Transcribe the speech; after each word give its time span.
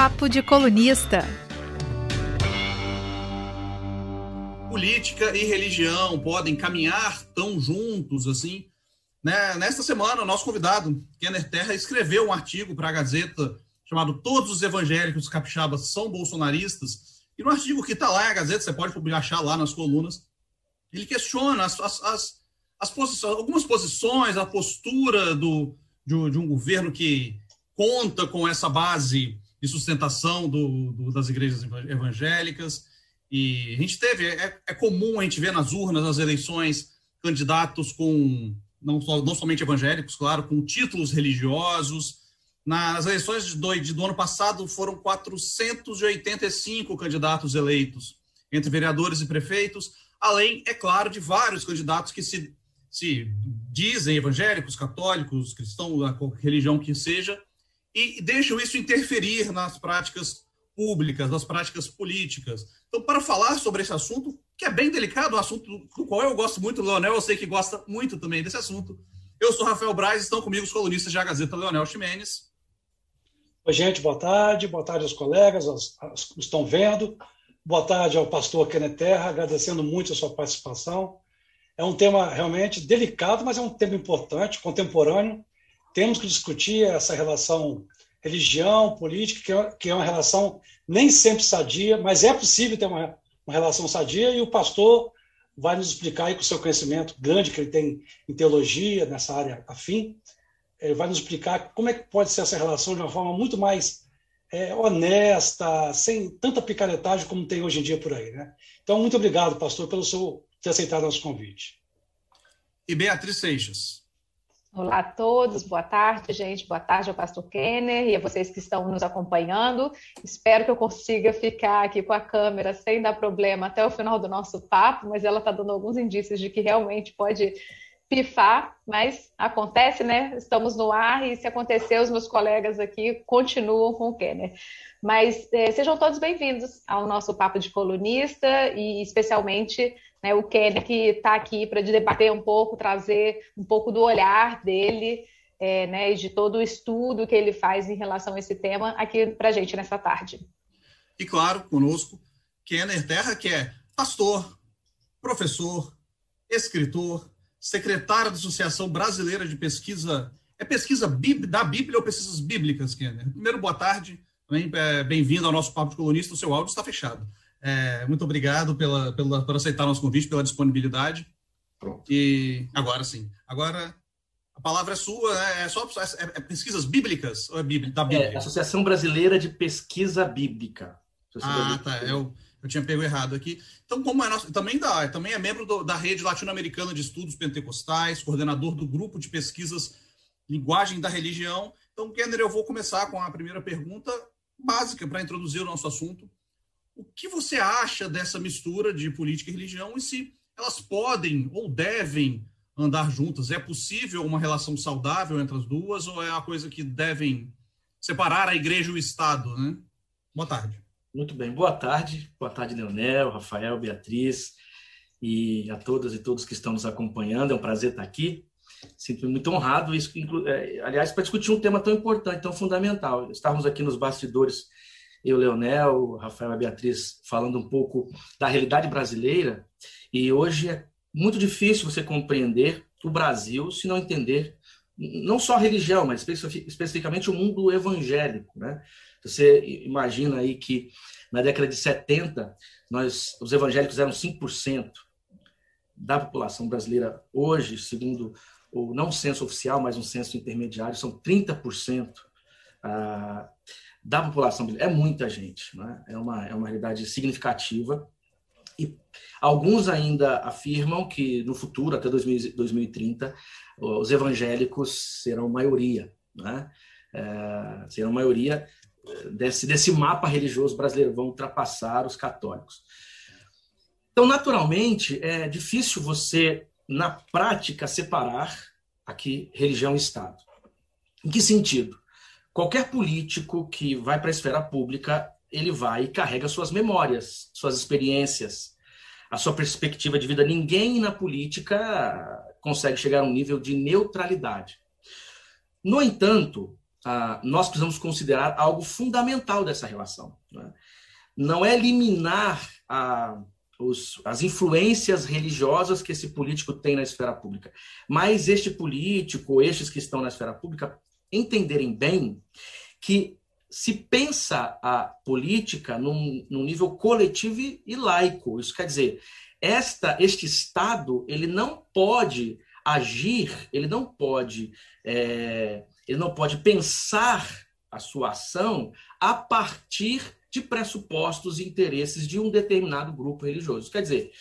Papo 0.00 0.28
de 0.28 0.40
Colunista. 0.44 1.26
Política 4.70 5.36
e 5.36 5.44
religião 5.44 6.20
podem 6.20 6.54
caminhar 6.54 7.24
tão 7.34 7.60
juntos 7.60 8.28
assim? 8.28 8.66
Né? 9.24 9.56
Nesta 9.56 9.82
semana, 9.82 10.22
o 10.22 10.24
nosso 10.24 10.44
convidado, 10.44 11.04
Kenner 11.18 11.50
Terra, 11.50 11.74
escreveu 11.74 12.28
um 12.28 12.32
artigo 12.32 12.76
para 12.76 12.90
a 12.90 12.92
Gazeta 12.92 13.56
chamado 13.84 14.22
Todos 14.22 14.52
os 14.52 14.62
Evangélicos 14.62 15.28
Capixabas 15.28 15.88
São 15.88 16.08
Bolsonaristas. 16.08 17.24
E 17.36 17.42
no 17.42 17.50
artigo 17.50 17.82
que 17.82 17.94
está 17.94 18.08
lá 18.08 18.28
na 18.28 18.34
Gazeta, 18.34 18.62
você 18.62 18.72
pode 18.72 19.12
achar 19.12 19.40
lá 19.40 19.56
nas 19.56 19.74
colunas, 19.74 20.28
ele 20.92 21.06
questiona 21.06 21.64
as, 21.64 21.80
as, 21.80 22.00
as, 22.04 22.34
as 22.78 22.90
posições, 22.90 23.36
algumas 23.36 23.64
posições, 23.64 24.36
a 24.36 24.46
postura 24.46 25.34
do, 25.34 25.76
de, 26.06 26.30
de, 26.30 26.38
um 26.38 26.46
governo 26.46 26.92
que 26.92 27.34
conta 27.74 28.28
com 28.28 28.46
essa 28.46 28.68
base 28.68 29.36
de 29.60 29.68
sustentação 29.68 30.48
do, 30.48 30.92
do, 30.92 31.12
das 31.12 31.28
igrejas 31.28 31.62
evangélicas. 31.62 32.86
E 33.30 33.74
a 33.74 33.76
gente 33.76 33.98
teve, 33.98 34.26
é, 34.26 34.58
é, 34.66 34.74
comum 34.74 35.20
a 35.20 35.24
gente 35.24 35.40
ver 35.40 35.52
nas 35.52 35.72
urnas, 35.72 36.02
nas 36.02 36.18
eleições, 36.18 36.92
candidatos 37.22 37.92
com, 37.92 38.56
não, 38.80 38.98
não 38.98 39.34
somente 39.34 39.62
evangélicos, 39.62 40.16
claro, 40.16 40.44
com 40.44 40.64
títulos 40.64 41.12
religiosos. 41.12 42.26
Nas 42.64 43.04
eleições 43.06 43.46
de 43.46 43.56
do, 43.56 43.74
de, 43.74 43.92
do 43.92 44.04
ano 44.04 44.14
passado, 44.14 44.66
foram 44.68 44.96
485 44.96 46.96
candidatos 46.96 47.54
eleitos, 47.54 48.16
entre 48.52 48.70
vereadores 48.70 49.20
e 49.20 49.26
prefeitos, 49.26 49.92
além, 50.20 50.62
é 50.66 50.74
claro, 50.74 51.10
de 51.10 51.20
vários 51.20 51.64
candidatos 51.64 52.12
que 52.12 52.22
se, 52.22 52.54
se 52.90 53.30
dizem 53.70 54.16
evangélicos, 54.16 54.76
católicos, 54.76 55.52
cristãos, 55.52 56.02
a 56.02 56.16
religião 56.40 56.78
que 56.78 56.94
seja, 56.94 57.40
e 57.98 58.22
deixam 58.22 58.60
isso 58.60 58.76
interferir 58.76 59.50
nas 59.52 59.78
práticas 59.78 60.46
públicas, 60.76 61.28
nas 61.30 61.44
práticas 61.44 61.88
políticas. 61.88 62.64
Então, 62.88 63.02
para 63.02 63.20
falar 63.20 63.58
sobre 63.58 63.82
esse 63.82 63.92
assunto, 63.92 64.38
que 64.56 64.64
é 64.64 64.70
bem 64.70 64.90
delicado, 64.90 65.34
um 65.34 65.38
assunto 65.38 65.66
do 65.96 66.06
qual 66.06 66.22
eu 66.22 66.34
gosto 66.34 66.60
muito, 66.60 66.82
Leonel, 66.82 67.14
eu 67.14 67.20
sei 67.20 67.36
que 67.36 67.46
gosta 67.46 67.82
muito 67.88 68.18
também 68.18 68.42
desse 68.42 68.56
assunto. 68.56 68.98
Eu 69.40 69.52
sou 69.52 69.66
Rafael 69.66 69.94
Braz, 69.94 70.22
estão 70.22 70.40
comigo 70.40 70.64
os 70.64 70.72
colunistas 70.72 71.12
da 71.12 71.24
Gazeta, 71.24 71.56
Leonel 71.56 71.86
Ximenes. 71.86 72.48
Oi, 73.64 73.72
gente, 73.72 74.00
boa 74.00 74.18
tarde. 74.18 74.66
Boa 74.66 74.84
tarde 74.84 75.02
aos 75.02 75.12
colegas, 75.12 75.66
aos, 75.66 75.96
que 76.32 76.40
estão 76.40 76.64
vendo. 76.64 77.18
Boa 77.64 77.84
tarde 77.84 78.16
ao 78.16 78.26
pastor 78.26 78.66
Kenneth 78.66 78.96
Terra, 78.96 79.28
agradecendo 79.28 79.82
muito 79.82 80.12
a 80.12 80.16
sua 80.16 80.34
participação. 80.34 81.18
É 81.76 81.84
um 81.84 81.94
tema 81.94 82.28
realmente 82.30 82.80
delicado, 82.80 83.44
mas 83.44 83.58
é 83.58 83.60
um 83.60 83.68
tema 83.68 83.94
importante, 83.94 84.60
contemporâneo. 84.60 85.44
Temos 85.98 86.20
que 86.20 86.28
discutir 86.28 86.84
essa 86.84 87.12
relação 87.12 87.84
religião, 88.20 88.94
política, 88.94 89.42
que 89.42 89.52
é, 89.52 89.70
que 89.72 89.90
é 89.90 89.94
uma 89.96 90.04
relação 90.04 90.60
nem 90.86 91.10
sempre 91.10 91.42
sadia, 91.42 91.98
mas 91.98 92.22
é 92.22 92.32
possível 92.32 92.78
ter 92.78 92.86
uma, 92.86 93.18
uma 93.44 93.52
relação 93.52 93.88
sadia, 93.88 94.30
e 94.30 94.40
o 94.40 94.46
pastor 94.46 95.10
vai 95.56 95.74
nos 95.74 95.88
explicar 95.88 96.26
aí 96.26 96.36
com 96.36 96.40
o 96.40 96.44
seu 96.44 96.60
conhecimento 96.60 97.16
grande 97.18 97.50
que 97.50 97.60
ele 97.60 97.70
tem 97.72 98.00
em 98.28 98.32
teologia, 98.32 99.06
nessa 99.06 99.34
área 99.34 99.64
afim, 99.66 100.16
ele 100.80 100.94
vai 100.94 101.08
nos 101.08 101.18
explicar 101.18 101.74
como 101.74 101.88
é 101.88 101.94
que 101.94 102.08
pode 102.08 102.30
ser 102.30 102.42
essa 102.42 102.56
relação 102.56 102.94
de 102.94 103.00
uma 103.00 103.10
forma 103.10 103.36
muito 103.36 103.58
mais 103.58 104.04
é, 104.52 104.72
honesta, 104.76 105.92
sem 105.92 106.30
tanta 106.30 106.62
picaretagem 106.62 107.26
como 107.26 107.44
tem 107.44 107.60
hoje 107.60 107.80
em 107.80 107.82
dia 107.82 107.98
por 107.98 108.14
aí. 108.14 108.30
Né? 108.30 108.54
Então, 108.84 109.00
muito 109.00 109.16
obrigado, 109.16 109.56
pastor, 109.56 109.88
pelo 109.88 110.04
seu 110.04 110.46
ter 110.62 110.70
aceitado 110.70 111.02
nosso 111.02 111.20
convite. 111.20 111.82
E 112.86 112.94
Beatriz 112.94 113.38
Seixas. 113.38 114.06
Olá 114.78 115.00
a 115.00 115.02
todos, 115.02 115.64
boa 115.64 115.82
tarde, 115.82 116.32
gente. 116.32 116.64
Boa 116.68 116.78
tarde 116.78 117.10
ao 117.10 117.16
pastor 117.16 117.42
Kenner 117.48 118.06
e 118.06 118.14
a 118.14 118.20
vocês 118.20 118.48
que 118.48 118.60
estão 118.60 118.88
nos 118.88 119.02
acompanhando. 119.02 119.90
Espero 120.22 120.64
que 120.64 120.70
eu 120.70 120.76
consiga 120.76 121.32
ficar 121.32 121.84
aqui 121.84 122.00
com 122.00 122.12
a 122.12 122.20
câmera 122.20 122.72
sem 122.72 123.02
dar 123.02 123.14
problema 123.14 123.66
até 123.66 123.84
o 123.84 123.90
final 123.90 124.20
do 124.20 124.28
nosso 124.28 124.68
papo, 124.68 125.08
mas 125.08 125.24
ela 125.24 125.40
está 125.40 125.50
dando 125.50 125.72
alguns 125.72 125.96
indícios 125.96 126.38
de 126.38 126.48
que 126.48 126.60
realmente 126.60 127.12
pode 127.12 127.54
pifar, 128.08 128.76
mas 128.86 129.32
acontece, 129.36 130.04
né? 130.04 130.34
Estamos 130.36 130.76
no 130.76 130.92
ar 130.92 131.26
e 131.26 131.34
se 131.34 131.48
acontecer, 131.48 132.00
os 132.00 132.08
meus 132.08 132.28
colegas 132.28 132.78
aqui 132.78 133.24
continuam 133.26 133.92
com 133.94 134.10
o 134.10 134.16
Kenner. 134.16 134.52
Mas 135.02 135.48
eh, 135.52 135.72
sejam 135.72 135.96
todos 135.96 136.20
bem-vindos 136.20 136.82
ao 136.86 137.04
nosso 137.04 137.36
papo 137.36 137.58
de 137.58 137.68
colunista 137.70 138.68
e 138.76 139.02
especialmente 139.02 139.92
né, 140.22 140.34
o 140.34 140.42
Kenner 140.42 140.84
que 140.84 140.92
está 140.92 141.34
aqui 141.34 141.66
para 141.66 141.80
debater 141.80 142.32
um 142.32 142.40
pouco, 142.40 142.76
trazer 142.76 143.38
um 143.56 143.64
pouco 143.64 143.92
do 143.92 144.00
olhar 144.00 144.62
dele 144.64 145.24
é, 145.60 145.86
né, 145.86 146.12
e 146.12 146.16
de 146.16 146.30
todo 146.30 146.58
o 146.58 146.62
estudo 146.62 147.26
que 147.26 147.34
ele 147.34 147.52
faz 147.52 147.88
em 147.88 147.96
relação 147.96 148.34
a 148.34 148.38
esse 148.38 148.54
tema 148.54 148.90
aqui 148.90 149.26
para 149.26 149.48
a 149.48 149.52
gente 149.52 149.76
nessa 149.76 149.98
tarde. 149.98 150.40
E 151.18 151.24
claro, 151.24 151.64
conosco, 151.64 152.20
Kenner 152.64 153.06
Terra, 153.06 153.34
que 153.34 153.48
é 153.48 153.72
pastor, 153.96 154.58
professor, 155.20 155.92
escritor, 156.48 157.28
secretário 157.58 158.30
da 158.30 158.36
Associação 158.36 158.88
Brasileira 158.88 159.46
de 159.46 159.56
Pesquisa. 159.56 160.32
É 160.58 160.64
pesquisa 160.64 161.06
da 161.48 161.64
Bíblia 161.64 161.98
ou 161.98 162.02
pesquisas 162.02 162.40
bíblicas, 162.40 162.94
Kenner? 162.94 163.28
Primeiro, 163.30 163.58
boa 163.58 163.74
tarde. 163.74 164.20
É, 164.74 165.04
bem-vindo 165.04 165.46
ao 165.46 165.52
nosso 165.52 165.74
Papo 165.74 165.90
de 165.90 165.96
Colunista. 165.96 166.34
O 166.34 166.36
seu 166.36 166.54
áudio 166.54 166.70
está 166.70 166.82
fechado. 166.82 167.26
É, 167.60 168.06
muito 168.06 168.24
obrigado 168.24 168.74
pela, 168.74 169.12
pela, 169.12 169.44
por 169.44 169.56
aceitar 169.56 169.86
nosso 169.86 170.00
convite, 170.00 170.28
pela 170.28 170.42
disponibilidade. 170.42 171.26
Pronto. 171.78 172.10
E 172.10 172.68
agora 172.74 173.04
sim. 173.04 173.30
Agora 173.46 173.94
a 174.58 174.60
palavra 174.60 174.92
é 174.92 174.96
sua, 174.96 175.34
né? 175.34 175.62
é 175.62 175.68
só 175.68 175.88
é, 176.18 176.22
é 176.22 176.40
pesquisas 176.40 176.84
bíblicas 176.84 177.48
ou 177.50 177.60
é 177.60 177.62
bíblia, 177.62 177.92
da 177.92 178.04
Bíblia? 178.04 178.32
É, 178.32 178.36
Associação 178.36 178.82
Brasileira 178.82 179.38
de 179.38 179.48
Pesquisa 179.48 180.24
Bíblica. 180.24 180.98
ah, 181.40 181.80
tá. 181.82 181.98
Eu, 181.98 182.34
eu 182.60 182.68
tinha 182.68 182.82
pego 182.82 183.02
errado 183.02 183.36
aqui. 183.36 183.62
Então, 183.84 184.02
como 184.02 184.24
é 184.24 184.28
nosso, 184.28 184.52
também 184.52 184.78
dá, 184.78 185.08
também 185.08 185.32
é 185.32 185.38
membro 185.38 185.64
do, 185.64 185.84
da 185.84 185.96
rede 185.96 186.24
latino-americana 186.24 186.92
de 186.92 187.00
estudos 187.00 187.36
pentecostais, 187.36 188.22
coordenador 188.22 188.74
do 188.74 188.86
grupo 188.86 189.18
de 189.18 189.28
pesquisas 189.28 189.94
Linguagem 190.48 191.00
da 191.00 191.08
Religião. 191.08 191.72
Então, 191.92 192.10
Kenner, 192.10 192.40
eu 192.40 192.48
vou 192.48 192.64
começar 192.64 193.06
com 193.06 193.20
a 193.20 193.30
primeira 193.30 193.62
pergunta 193.62 194.10
básica 194.58 195.06
para 195.06 195.22
introduzir 195.22 195.62
o 195.62 195.64
nosso 195.64 195.86
assunto. 195.86 196.28
O 196.98 197.04
que 197.04 197.28
você 197.28 197.58
acha 197.58 198.08
dessa 198.08 198.40
mistura 198.40 198.92
de 198.92 199.08
política 199.08 199.50
e 199.50 199.52
religião 199.52 199.94
e 199.96 200.00
se 200.00 200.34
elas 200.58 200.80
podem 200.80 201.48
ou 201.52 201.68
devem 201.68 202.44
andar 202.76 203.08
juntas? 203.08 203.52
É 203.52 203.58
possível 203.60 204.26
uma 204.26 204.40
relação 204.40 204.76
saudável 204.76 205.38
entre 205.38 205.56
as 205.56 205.64
duas 205.64 206.08
ou 206.08 206.20
é 206.20 206.28
uma 206.28 206.42
coisa 206.42 206.68
que 206.68 206.82
devem 206.82 207.54
separar 208.00 208.48
a 208.48 208.56
igreja 208.56 208.90
e 208.90 208.94
o 208.94 208.98
Estado? 208.98 209.56
Né? 209.56 209.76
Boa 210.34 210.48
tarde. 210.48 210.82
Muito 211.14 211.36
bem, 211.36 211.52
boa 211.52 211.70
tarde. 211.70 212.34
Boa 212.36 212.50
tarde, 212.50 212.74
Leonel, 212.74 213.30
Rafael, 213.30 213.78
Beatriz 213.78 214.54
e 215.22 215.70
a 215.70 215.76
todas 215.76 216.12
e 216.14 216.18
todos 216.18 216.44
que 216.44 216.52
estão 216.52 216.72
nos 216.72 216.84
acompanhando. 216.84 217.52
É 217.52 217.54
um 217.54 217.60
prazer 217.60 217.90
estar 217.90 218.02
aqui. 218.02 218.44
Sinto-me 218.96 219.30
muito 219.30 219.52
honrado, 219.52 219.92
é, 220.48 220.80
aliás, 220.80 221.12
para 221.12 221.22
discutir 221.22 221.52
um 221.52 221.60
tema 221.60 221.78
tão 221.78 221.94
importante, 221.94 222.42
tão 222.42 222.52
fundamental. 222.52 223.30
Estávamos 223.30 223.64
aqui 223.66 223.84
nos 223.84 223.96
bastidores 223.96 224.66
eu, 225.24 225.36
Leonel, 225.36 226.16
Rafael 226.16 226.52
e 226.52 226.58
Beatriz 226.58 227.20
falando 227.24 227.58
um 227.58 227.68
pouco 227.68 228.08
da 228.38 228.46
realidade 228.46 228.88
brasileira, 228.88 229.66
e 230.12 230.32
hoje 230.32 230.68
é 230.68 230.86
muito 231.12 231.38
difícil 231.38 231.90
você 231.90 232.02
compreender 232.02 232.84
o 233.04 233.10
Brasil 233.10 233.70
se 233.70 233.86
não 233.86 233.98
entender 233.98 234.56
não 234.98 235.38
só 235.38 235.54
a 235.54 235.58
religião, 235.58 236.04
mas 236.04 236.26
especificamente 236.26 237.30
o 237.30 237.34
mundo 237.34 237.72
evangélico. 237.72 238.58
Né? 238.58 238.82
Você 239.24 239.64
imagina 239.84 240.38
aí 240.38 240.56
que 240.56 240.90
na 241.30 241.40
década 241.40 241.68
de 241.68 241.76
70, 241.76 242.56
nós, 242.90 243.36
os 243.40 243.52
evangélicos 243.52 243.98
eram 243.98 244.10
5% 244.10 244.90
da 245.96 246.18
população 246.18 246.68
brasileira. 246.68 247.22
Hoje, 247.32 247.78
segundo 247.78 248.32
o 248.72 248.92
não 248.94 249.12
censo 249.12 249.44
oficial, 249.44 249.80
mas 249.80 249.96
um 249.96 250.02
censo 250.02 250.36
intermediário, 250.36 250.96
são 250.96 251.18
30%. 251.20 252.12
Ah, 252.82 253.48
da 254.08 254.22
população 254.22 254.64
brasileira. 254.64 254.90
É 254.90 254.96
muita 254.96 255.28
gente, 255.28 255.76
né? 255.76 256.02
é, 256.08 256.16
uma, 256.16 256.46
é 256.46 256.54
uma 256.54 256.66
realidade 256.66 257.04
significativa. 257.04 258.08
E 258.78 258.96
alguns 259.40 259.88
ainda 259.88 260.38
afirmam 260.38 261.06
que 261.06 261.42
no 261.42 261.54
futuro, 261.54 261.96
até 261.96 262.08
2030, 262.08 263.34
os 263.76 264.10
evangélicos 264.10 265.22
serão 265.22 265.48
maioria, 265.48 266.12
né? 266.34 266.70
É, 267.12 267.86
serão 267.88 268.12
maioria 268.12 268.66
desse, 269.32 269.66
desse 269.66 269.90
mapa 269.92 270.28
religioso 270.28 270.76
brasileiro, 270.76 271.14
vão 271.14 271.26
ultrapassar 271.26 272.06
os 272.06 272.16
católicos. 272.16 272.82
Então, 274.12 274.26
naturalmente, 274.26 275.18
é 275.22 275.48
difícil 275.48 276.02
você, 276.02 276.66
na 276.88 277.10
prática, 277.10 277.86
separar 277.86 278.56
aqui 279.04 279.50
religião 279.54 279.94
e 279.94 279.96
Estado. 279.96 280.36
Em 281.24 281.30
que 281.30 281.40
sentido? 281.40 281.98
Qualquer 282.58 282.90
político 282.90 283.68
que 283.68 283.94
vai 283.94 284.18
para 284.18 284.30
a 284.30 284.32
esfera 284.32 284.60
pública, 284.60 285.32
ele 285.48 285.70
vai 285.70 286.02
e 286.02 286.08
carrega 286.08 286.48
suas 286.48 286.72
memórias, 286.72 287.50
suas 287.54 287.76
experiências, 287.76 288.76
a 289.30 289.36
sua 289.36 289.52
perspectiva 289.52 290.18
de 290.18 290.26
vida. 290.26 290.44
Ninguém 290.44 290.98
na 290.98 291.12
política 291.12 292.44
consegue 292.60 292.96
chegar 292.96 293.20
a 293.20 293.22
um 293.22 293.32
nível 293.32 293.60
de 293.60 293.76
neutralidade. 293.76 294.80
No 295.84 296.02
entanto, 296.02 296.76
ah, 297.04 297.40
nós 297.44 297.68
precisamos 297.68 297.96
considerar 297.96 298.56
algo 298.58 298.82
fundamental 298.82 299.64
dessa 299.64 299.86
relação. 299.86 300.36
Né? 300.50 300.74
Não 301.36 301.64
é 301.64 301.76
eliminar 301.76 302.68
a, 302.88 303.40
os, 303.78 304.20
as 304.24 304.42
influências 304.42 305.26
religiosas 305.26 306.02
que 306.02 306.10
esse 306.10 306.30
político 306.30 306.72
tem 306.72 306.96
na 306.96 307.02
esfera 307.02 307.32
pública, 307.32 307.72
mas 308.08 308.48
este 308.48 308.68
político, 308.68 309.62
estes 309.62 309.88
que 309.88 310.00
estão 310.00 310.20
na 310.20 310.26
esfera 310.26 310.52
pública, 310.52 310.98
entenderem 311.32 311.94
bem 311.94 312.42
que 313.00 313.38
se 313.70 313.94
pensa 313.94 314.78
a 314.82 315.04
política 315.24 315.98
num, 315.98 316.46
num 316.50 316.64
nível 316.64 316.90
coletivo 316.92 317.60
e, 317.60 317.96
laico. 317.96 318.58
Isso 318.58 318.74
quer 318.74 318.86
dizer, 318.86 319.20
esta, 319.60 320.16
este 320.20 320.46
Estado 320.46 321.24
ele 321.28 321.46
não 321.46 321.84
pode 321.92 322.58
agir, 322.84 323.68
ele 323.72 323.86
não 323.86 324.04
pode, 324.06 324.72
é, 325.04 325.84
ele 326.06 326.18
não 326.18 326.34
pode 326.34 326.58
pensar 326.58 327.66
a 327.90 327.98
sua 327.98 328.30
ação 328.30 328.92
a 329.20 329.34
partir 329.34 330.22
de 330.50 330.62
pressupostos 330.62 331.58
e 331.58 331.68
interesses 331.68 332.26
de 332.26 332.40
um 332.40 332.50
determinado 332.50 333.12
grupo 333.12 333.44
religioso. 333.44 333.90
Quer 333.90 334.02
dizer, 334.02 334.32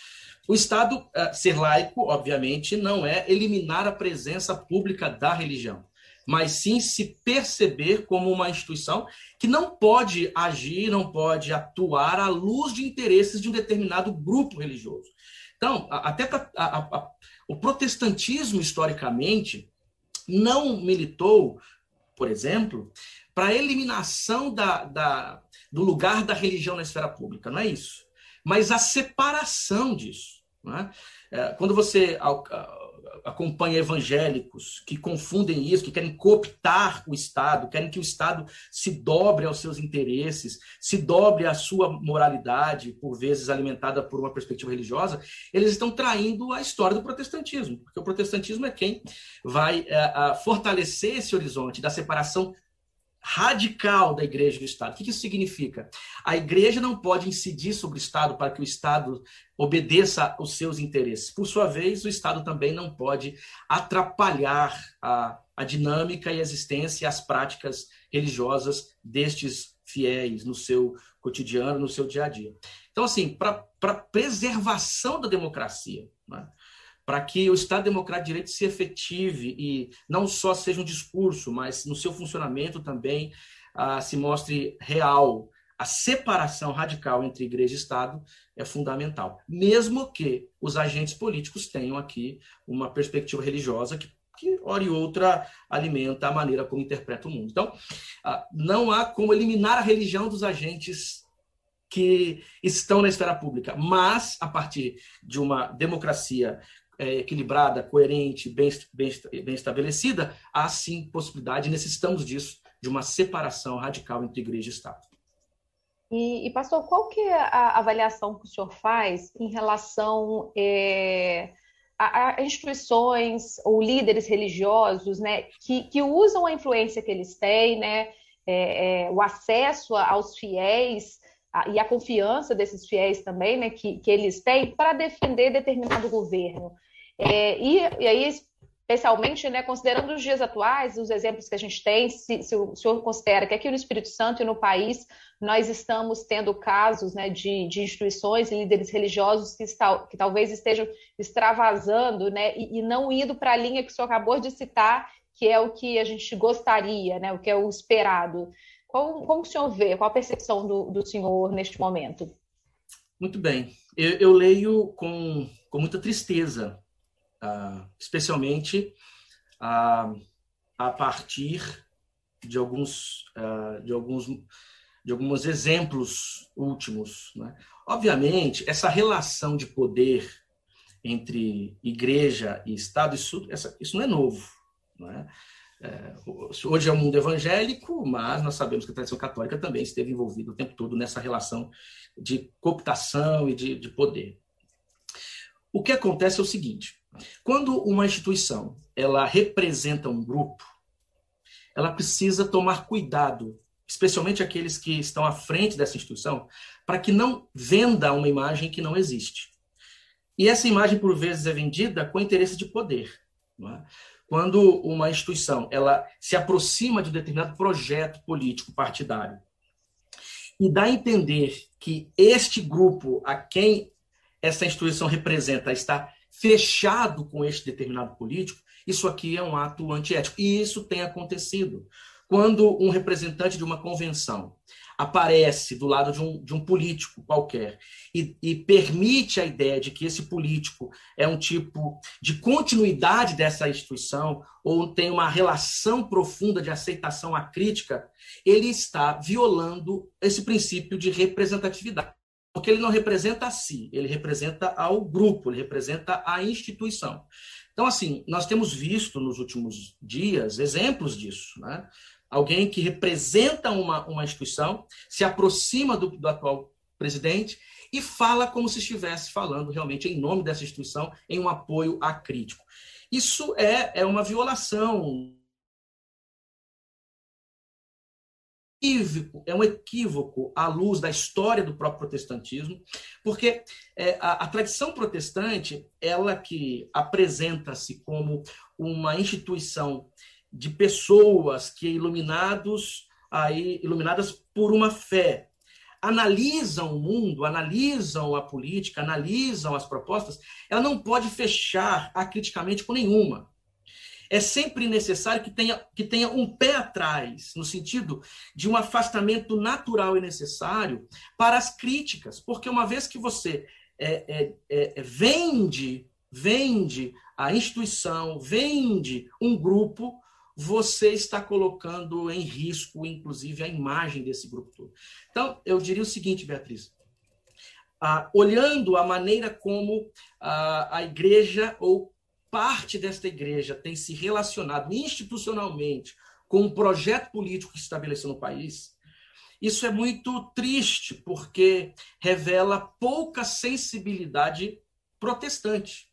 o 0.48 0.54
Estado 0.54 0.98
uh, 0.98 1.34
ser 1.34 1.60
laico, 1.60 2.10
obviamente, 2.10 2.78
não 2.78 3.06
é 3.06 3.26
eliminar 3.30 3.86
a 3.86 3.92
presença 3.92 4.56
pública 4.56 5.10
da 5.10 5.34
religião 5.34 5.86
mas 6.28 6.52
sim 6.52 6.82
se 6.82 7.18
perceber 7.24 8.06
como 8.06 8.30
uma 8.30 8.50
instituição 8.50 9.08
que 9.40 9.48
não 9.48 9.78
pode 9.78 10.30
agir, 10.36 10.92
não 10.92 11.10
pode 11.10 11.54
atuar 11.54 12.20
à 12.20 12.28
luz 12.28 12.74
de 12.74 12.86
interesses 12.86 13.42
de 13.42 13.48
um 13.48 13.52
determinado 13.54 14.14
grupo 14.14 14.60
religioso. 14.60 15.10
Então, 15.56 15.88
até 15.90 16.24
a, 16.58 16.78
a, 16.78 17.10
o 17.48 17.56
protestantismo, 17.56 18.60
historicamente, 18.60 19.72
não 20.28 20.82
militou, 20.82 21.62
por 22.14 22.30
exemplo, 22.30 22.92
para 23.34 23.48
a 23.48 23.54
eliminação 23.54 24.54
da, 24.54 24.84
da, 24.84 25.42
do 25.72 25.82
lugar 25.82 26.26
da 26.26 26.34
religião 26.34 26.76
na 26.76 26.82
esfera 26.82 27.08
pública, 27.08 27.50
não 27.50 27.60
é 27.60 27.68
isso. 27.68 28.06
Mas 28.44 28.70
a 28.70 28.78
separação 28.78 29.96
disso. 29.96 30.38
É? 31.32 31.54
Quando 31.54 31.74
você 31.74 32.18
acompanha 33.26 33.80
evangélicos 33.80 34.84
que 34.86 34.98
confundem 34.98 35.66
isso, 35.72 35.84
que 35.84 35.92
querem 35.92 36.16
cooptar 36.16 37.04
o 37.08 37.14
Estado, 37.14 37.70
querem 37.70 37.90
que 37.90 38.00
o 38.00 38.02
Estado 38.02 38.46
se 38.72 38.92
dobre 38.92 39.46
aos 39.46 39.60
seus 39.60 39.78
interesses, 39.78 40.60
se 40.80 40.98
dobre 40.98 41.46
à 41.46 41.54
sua 41.54 41.90
moralidade, 42.02 42.94
por 42.94 43.18
vezes 43.18 43.50
alimentada 43.50 44.04
por 44.04 44.20
uma 44.20 44.34
perspectiva 44.34 44.72
religiosa, 44.72 45.20
eles 45.54 45.72
estão 45.72 45.92
traindo 45.92 46.52
a 46.52 46.62
história 46.62 46.96
do 46.96 47.04
protestantismo, 47.04 47.78
porque 47.80 48.00
o 48.00 48.04
protestantismo 48.04 48.66
é 48.66 48.72
quem 48.72 49.02
vai 49.44 49.86
é, 49.88 50.34
fortalecer 50.44 51.18
esse 51.18 51.36
horizonte 51.36 51.82
da 51.82 51.90
separação 51.90 52.54
radical 53.30 54.16
da 54.16 54.24
igreja 54.24 54.56
e 54.56 54.60
do 54.60 54.66
Estado. 54.66 54.94
O 54.94 54.96
que 54.96 55.10
isso 55.10 55.20
significa? 55.20 55.90
A 56.24 56.38
igreja 56.38 56.80
não 56.80 57.02
pode 57.02 57.28
incidir 57.28 57.74
sobre 57.74 57.98
o 57.98 58.00
Estado 58.00 58.38
para 58.38 58.50
que 58.50 58.62
o 58.62 58.64
Estado 58.64 59.22
obedeça 59.58 60.34
aos 60.40 60.54
seus 60.54 60.80
interesses. 60.80 61.30
Por 61.30 61.46
sua 61.46 61.68
vez, 61.68 62.06
o 62.06 62.08
Estado 62.08 62.42
também 62.42 62.72
não 62.72 62.96
pode 62.96 63.38
atrapalhar 63.68 64.82
a, 65.02 65.38
a 65.58 65.64
dinâmica 65.66 66.32
e 66.32 66.40
a 66.40 66.42
existência 66.42 67.04
e 67.04 67.08
as 67.08 67.20
práticas 67.20 67.88
religiosas 68.10 68.96
destes 69.04 69.76
fiéis 69.84 70.46
no 70.46 70.56
seu 70.56 70.96
cotidiano, 71.20 71.80
no 71.80 71.90
seu 71.90 72.08
dia 72.08 72.26
a 72.26 72.30
dia. 72.30 72.56
Então, 72.92 73.04
assim, 73.04 73.28
para 73.38 73.94
preservação 74.10 75.20
da 75.20 75.28
democracia, 75.28 76.10
né? 76.26 76.48
Para 77.08 77.22
que 77.22 77.50
o 77.50 77.54
Estado 77.54 77.86
Democrático 77.86 78.26
de 78.26 78.34
Direito 78.34 78.50
se 78.50 78.66
efetive 78.66 79.56
e 79.58 79.90
não 80.10 80.28
só 80.28 80.54
seja 80.54 80.82
um 80.82 80.84
discurso, 80.84 81.54
mas 81.54 81.86
no 81.86 81.96
seu 81.96 82.12
funcionamento 82.12 82.82
também 82.82 83.32
ah, 83.74 84.02
se 84.02 84.18
mostre 84.18 84.76
real. 84.82 85.50
A 85.80 85.86
separação 85.86 86.74
radical 86.74 87.24
entre 87.24 87.46
igreja 87.46 87.76
e 87.76 87.78
Estado 87.78 88.22
é 88.58 88.66
fundamental, 88.66 89.40
mesmo 89.48 90.12
que 90.12 90.50
os 90.60 90.76
agentes 90.76 91.14
políticos 91.14 91.68
tenham 91.68 91.98
aqui 91.98 92.40
uma 92.68 92.92
perspectiva 92.92 93.42
religiosa 93.42 93.98
que, 93.98 94.12
que 94.38 94.60
hora 94.62 94.84
e 94.84 94.90
outra, 94.90 95.48
alimenta 95.70 96.28
a 96.28 96.34
maneira 96.34 96.66
como 96.66 96.82
interpreta 96.82 97.30
o 97.30 97.32
mundo. 97.32 97.50
Então, 97.50 97.72
ah, 98.26 98.46
não 98.52 98.92
há 98.92 99.06
como 99.06 99.34
eliminar 99.34 99.78
a 99.78 99.82
religião 99.82 100.28
dos 100.28 100.44
agentes 100.44 101.26
que 101.90 102.44
estão 102.62 103.02
na 103.02 103.08
esfera 103.08 103.34
pública, 103.34 103.74
mas 103.78 104.36
a 104.42 104.48
partir 104.48 104.98
de 105.24 105.40
uma 105.40 105.68
democracia 105.68 106.60
é, 106.98 107.16
equilibrada, 107.18 107.84
coerente, 107.84 108.50
bem, 108.50 108.70
bem, 108.94 109.12
bem 109.44 109.56
estabelecida, 109.56 110.36
há 110.54 110.68
sim 110.68 111.10
possibilidade, 111.12 111.70
necessitamos 111.70 112.26
disso, 112.26 112.60
de 112.82 112.90
uma 112.90 113.02
separação 113.02 113.78
radical 113.78 114.24
entre 114.24 114.42
igreja 114.42 114.70
e 114.70 114.74
Estado. 114.74 115.08
E, 116.10 116.48
e 116.48 116.54
pastor, 116.54 116.88
qual 116.88 117.10
que 117.10 117.20
é 117.20 117.34
a 117.34 117.78
avaliação 117.78 118.36
que 118.36 118.46
o 118.46 118.48
senhor 118.48 118.72
faz 118.72 119.36
em 119.38 119.52
relação 119.52 120.52
é, 120.56 121.54
a, 122.00 122.36
a, 122.36 122.42
instituições 122.42 123.58
ou 123.66 123.82
líderes 123.82 124.28
religiosos, 124.28 125.20
né, 125.20 125.44
que, 125.62 125.84
que 125.84 126.02
usam 126.02 126.46
a 126.46 126.54
influência 126.54 127.02
que 127.02 127.12
eles 127.12 127.38
têm, 127.38 127.80
né, 127.80 128.10
é, 128.46 129.04
é, 129.06 129.12
o 129.12 129.22
acesso 129.22 129.96
aos 129.96 130.38
fiéis 130.38 131.20
a, 131.52 131.68
e 131.70 131.78
a 131.78 131.86
confiança 131.86 132.56
desses 132.56 132.88
fiéis 132.88 133.22
também, 133.22 133.58
né, 133.58 133.70
que, 133.70 134.00
que 134.00 134.10
eles 134.10 134.42
têm 134.42 134.76
para 134.76 134.94
defender 134.94 135.52
determinado 135.52 136.10
governo? 136.10 136.74
É, 137.18 137.60
e, 137.60 137.80
e, 138.00 138.08
aí, 138.08 138.28
especialmente, 138.88 139.50
né, 139.50 139.64
considerando 139.64 140.14
os 140.14 140.22
dias 140.22 140.42
atuais, 140.42 140.98
os 140.98 141.10
exemplos 141.10 141.50
que 141.50 141.56
a 141.56 141.60
gente 141.60 141.84
tem, 141.84 142.10
se, 142.10 142.42
se, 142.44 142.56
o 142.56 142.76
senhor 142.76 143.02
considera 143.02 143.46
que 143.46 143.54
aqui 143.54 143.70
no 143.70 143.76
Espírito 143.76 144.08
Santo 144.08 144.42
e 144.42 144.46
no 144.46 144.56
país 144.56 145.06
nós 145.42 145.68
estamos 145.68 146.24
tendo 146.24 146.54
casos 146.54 147.14
né, 147.14 147.30
de, 147.30 147.68
de 147.68 147.82
instituições 147.82 148.50
e 148.50 148.56
líderes 148.56 148.90
religiosos 148.90 149.56
que, 149.56 149.64
está, 149.64 150.00
que 150.08 150.16
talvez 150.16 150.52
estejam 150.52 150.88
extravasando 151.20 152.30
né, 152.30 152.56
e, 152.58 152.80
e 152.80 152.82
não 152.82 153.12
indo 153.12 153.36
para 153.36 153.52
a 153.52 153.58
linha 153.58 153.84
que 153.84 153.92
o 153.92 153.96
senhor 153.96 154.06
acabou 154.06 154.40
de 154.40 154.52
citar, 154.52 155.12
que 155.36 155.48
é 155.48 155.60
o 155.60 155.72
que 155.72 156.00
a 156.00 156.04
gente 156.04 156.36
gostaria, 156.36 157.20
né, 157.20 157.34
o 157.34 157.40
que 157.40 157.50
é 157.50 157.56
o 157.56 157.70
esperado. 157.70 158.52
Como, 158.88 159.28
como 159.28 159.42
o 159.42 159.46
senhor 159.46 159.70
vê? 159.70 159.98
Qual 159.98 160.10
a 160.10 160.14
percepção 160.14 160.66
do, 160.66 160.90
do 160.92 161.06
senhor 161.06 161.52
neste 161.52 161.80
momento? 161.80 162.32
Muito 163.20 163.38
bem. 163.38 163.74
Eu, 163.98 164.12
eu 164.12 164.32
leio 164.32 164.94
com, 164.96 165.50
com 165.70 165.80
muita 165.80 166.00
tristeza 166.00 166.80
ah, 167.42 167.88
especialmente 168.00 168.94
a, 169.60 170.14
a 170.78 170.90
partir 170.92 171.86
de 172.44 172.58
alguns, 172.58 173.26
uh, 173.38 173.84
de 173.84 173.92
alguns, 173.92 174.28
de 175.04 175.12
alguns 175.12 175.46
exemplos 175.46 176.50
últimos. 176.56 177.32
Né? 177.36 177.56
Obviamente, 177.88 178.68
essa 178.70 178.90
relação 178.90 179.58
de 179.58 179.66
poder 179.66 180.30
entre 181.04 181.78
igreja 181.84 182.62
e 182.66 182.74
Estado, 182.74 183.16
isso, 183.16 183.48
essa, 183.50 183.76
isso 183.80 183.98
não 183.98 184.04
é 184.04 184.08
novo. 184.08 184.50
Não 184.98 185.12
é? 185.12 185.28
Hoje 186.66 186.90
é 186.90 186.92
o 186.92 186.98
mundo 186.98 187.18
evangélico, 187.18 188.04
mas 188.04 188.42
nós 188.42 188.56
sabemos 188.56 188.84
que 188.84 188.92
a 188.92 188.96
tradição 188.96 189.18
católica 189.18 189.60
também 189.60 189.84
esteve 189.84 190.12
envolvida 190.12 190.52
o 190.52 190.56
tempo 190.56 190.74
todo 190.76 190.98
nessa 190.98 191.20
relação 191.20 191.70
de 192.18 192.52
cooptação 192.60 193.48
e 193.48 193.54
de, 193.54 193.76
de 193.76 193.90
poder. 193.90 194.40
O 195.72 195.84
que 195.84 195.92
acontece 195.92 196.40
é 196.40 196.42
o 196.44 196.46
seguinte: 196.46 197.00
quando 197.44 197.78
uma 197.84 198.06
instituição 198.06 198.78
ela 198.96 199.26
representa 199.26 200.10
um 200.10 200.24
grupo, 200.24 200.64
ela 201.76 201.92
precisa 201.92 202.48
tomar 202.48 202.88
cuidado, 202.88 203.60
especialmente 203.88 204.42
aqueles 204.42 204.78
que 204.78 205.00
estão 205.00 205.24
à 205.24 205.32
frente 205.32 205.78
dessa 205.78 205.96
instituição, 205.96 206.48
para 206.86 206.98
que 206.98 207.12
não 207.12 207.48
venda 207.54 208.12
uma 208.12 208.28
imagem 208.28 208.72
que 208.72 208.82
não 208.82 208.98
existe. 208.98 209.52
E 210.38 210.48
essa 210.48 210.68
imagem, 210.68 211.00
por 211.00 211.16
vezes, 211.16 211.46
é 211.46 211.54
vendida 211.54 212.06
com 212.06 212.20
interesse 212.20 212.58
de 212.58 212.66
poder. 212.66 213.20
É? 213.60 213.82
Quando 214.28 214.82
uma 214.82 215.10
instituição 215.10 215.70
ela 215.72 216.06
se 216.20 216.36
aproxima 216.36 217.02
de 217.02 217.10
um 217.10 217.14
determinado 217.14 217.56
projeto 217.56 218.22
político 218.26 218.72
partidário 218.72 219.40
e 220.60 220.72
dá 220.72 220.84
a 220.84 220.90
entender 220.90 221.68
que 221.80 222.12
este 222.18 222.62
grupo 222.62 223.22
a 223.26 223.36
quem 223.36 223.92
essa 224.42 224.66
instituição 224.66 225.08
representa 225.08 225.72
está 225.72 226.14
fechado 226.40 227.26
com 227.26 227.44
este 227.44 227.66
determinado 227.66 228.16
político, 228.16 228.62
isso 228.86 229.08
aqui 229.08 229.36
é 229.36 229.44
um 229.44 229.56
ato 229.56 229.92
antiético. 229.92 230.40
E 230.40 230.62
isso 230.62 230.84
tem 230.84 231.02
acontecido. 231.02 231.86
Quando 232.28 232.78
um 232.82 232.90
representante 232.90 233.58
de 233.58 233.64
uma 233.64 233.82
convenção 233.82 234.56
aparece 234.98 235.76
do 235.76 235.86
lado 235.86 236.12
de 236.12 236.22
um, 236.22 236.44
de 236.44 236.54
um 236.56 236.66
político 236.66 237.24
qualquer 237.24 237.78
e, 238.14 238.36
e, 238.42 238.56
permite 238.56 239.40
a 239.40 239.46
ideia 239.46 239.80
de 239.80 239.92
que 239.92 240.06
esse 240.06 240.24
político 240.24 240.90
é 241.16 241.28
um 241.28 241.38
tipo 241.38 242.00
de 242.20 242.40
continuidade 242.40 243.36
dessa 243.36 243.70
instituição 243.70 244.42
ou 244.64 244.94
tem 244.94 245.12
uma 245.12 245.30
relação 245.30 246.10
profunda 246.10 246.62
de 246.62 246.72
aceitação 246.72 247.36
à 247.36 247.42
crítica, 247.42 248.10
ele 248.44 248.68
está 248.68 249.14
violando 249.14 250.10
esse 250.20 250.42
princípio 250.42 250.98
de 250.98 251.12
representatividade 251.12 252.17
porque 252.58 252.72
ele 252.72 252.82
não 252.82 252.90
representa 252.90 253.46
a 253.46 253.52
si, 253.52 253.88
ele 253.94 254.08
representa 254.08 254.70
ao 254.70 255.06
grupo, 255.06 255.52
ele 255.52 255.62
representa 255.62 256.24
a 256.26 256.44
instituição. 256.44 257.24
Então, 257.72 257.86
assim, 257.86 258.24
nós 258.28 258.48
temos 258.48 258.74
visto 258.74 259.20
nos 259.20 259.38
últimos 259.38 259.96
dias 260.02 260.58
exemplos 260.58 261.16
disso. 261.16 261.60
Né? 261.60 261.88
alguém 262.28 262.68
que 262.68 262.82
representa 262.82 263.70
uma, 263.70 264.08
uma 264.08 264.24
instituição, 264.24 264.88
se 265.08 265.24
aproxima 265.24 265.96
do, 265.96 266.10
do 266.10 266.28
atual 266.28 266.74
presidente 266.98 267.60
e 267.94 268.02
fala 268.02 268.48
como 268.48 268.68
se 268.68 268.80
estivesse 268.80 269.32
falando 269.32 269.72
realmente 269.72 270.10
em 270.10 270.20
nome 270.20 270.44
dessa 270.44 270.64
instituição, 270.64 271.12
em 271.30 271.40
um 271.40 271.48
apoio 271.48 272.00
a 272.02 272.12
crítico. 272.12 272.66
Isso 273.12 273.56
é, 273.56 274.02
é 274.02 274.04
uma 274.04 274.24
violação 274.24 275.37
equívoco, 278.88 279.44
é 279.46 279.54
um 279.54 279.64
equívoco 279.64 280.54
à 280.56 280.68
luz 280.68 281.00
da 281.00 281.10
história 281.10 281.64
do 281.64 281.76
próprio 281.76 282.00
protestantismo, 282.00 282.82
porque 283.24 283.64
é, 283.96 284.18
a, 284.20 284.44
a, 284.44 284.48
tradição 284.48 284.94
protestante, 284.94 285.86
ela 286.00 286.36
que 286.36 286.90
apresenta-se 286.94 288.02
como 288.04 288.44
uma 288.78 289.20
instituição 289.20 290.10
de 290.52 290.70
pessoas 290.70 291.70
que 291.70 291.88
iluminados 291.88 293.08
aí 293.30 293.82
iluminadas 293.84 294.32
por 294.32 294.72
uma 294.72 294.90
fé 294.90 295.50
analisam 296.02 296.96
o 296.96 297.00
mundo, 297.00 297.44
analisam 297.44 298.36
a 298.36 298.42
política, 298.42 299.02
analisam 299.02 299.76
as 299.76 299.86
propostas, 299.86 300.40
ela 300.70 300.80
não 300.80 301.00
pode 301.00 301.28
fechar 301.28 302.12
acriticamente 302.14 302.84
com 302.84 302.94
nenhuma 302.94 303.50
é 304.30 304.40
sempre 304.40 304.88
necessário 304.88 305.44
que 305.44 305.52
tenha, 305.52 305.84
que 305.96 306.04
tenha 306.04 306.30
um 306.30 306.56
pé 306.56 306.76
atrás, 306.76 307.52
no 307.56 307.64
sentido 307.64 308.22
de 308.56 308.70
um 308.70 308.76
afastamento 308.76 309.56
natural 309.56 310.18
e 310.18 310.22
necessário 310.22 311.08
para 311.38 311.58
as 311.58 311.76
críticas, 311.76 312.40
porque 312.40 312.70
uma 312.70 312.86
vez 312.86 313.08
que 313.08 313.18
você 313.18 313.66
é, 314.00 314.26
é, 314.28 314.54
é, 314.70 315.02
vende, 315.02 316.08
vende 316.32 317.14
a 317.38 317.54
instituição, 317.54 318.40
vende 318.40 319.30
um 319.42 319.56
grupo, 319.56 320.20
você 320.56 321.10
está 321.10 321.42
colocando 321.42 322.32
em 322.32 322.42
risco, 322.42 323.06
inclusive, 323.06 323.64
a 323.64 323.68
imagem 323.68 324.24
desse 324.24 324.50
grupo 324.50 324.72
todo. 324.76 324.94
Então, 325.30 325.62
eu 325.66 325.78
diria 325.78 326.02
o 326.02 326.06
seguinte, 326.06 326.46
Beatriz. 326.46 326.92
Ah, 328.02 328.30
olhando 328.34 328.96
a 328.96 329.06
maneira 329.06 329.50
como 329.50 330.12
a, 330.40 330.98
a 330.98 331.04
igreja 331.04 331.76
ou 331.80 332.14
parte 332.58 332.98
desta 332.98 333.28
igreja 333.28 333.76
tem 333.76 333.96
se 333.96 334.16
relacionado 334.16 334.92
institucionalmente 334.92 336.16
com 336.48 336.62
um 336.62 336.74
projeto 336.74 337.32
político 337.32 337.72
que 337.72 337.78
se 337.78 337.84
estabeleceu 337.84 338.32
no 338.32 338.40
país, 338.40 338.98
isso 339.62 339.86
é 339.86 339.92
muito 339.92 340.52
triste, 340.56 341.14
porque 341.14 341.94
revela 342.20 342.80
pouca 342.80 343.44
sensibilidade 343.44 344.82
protestante, 345.20 346.12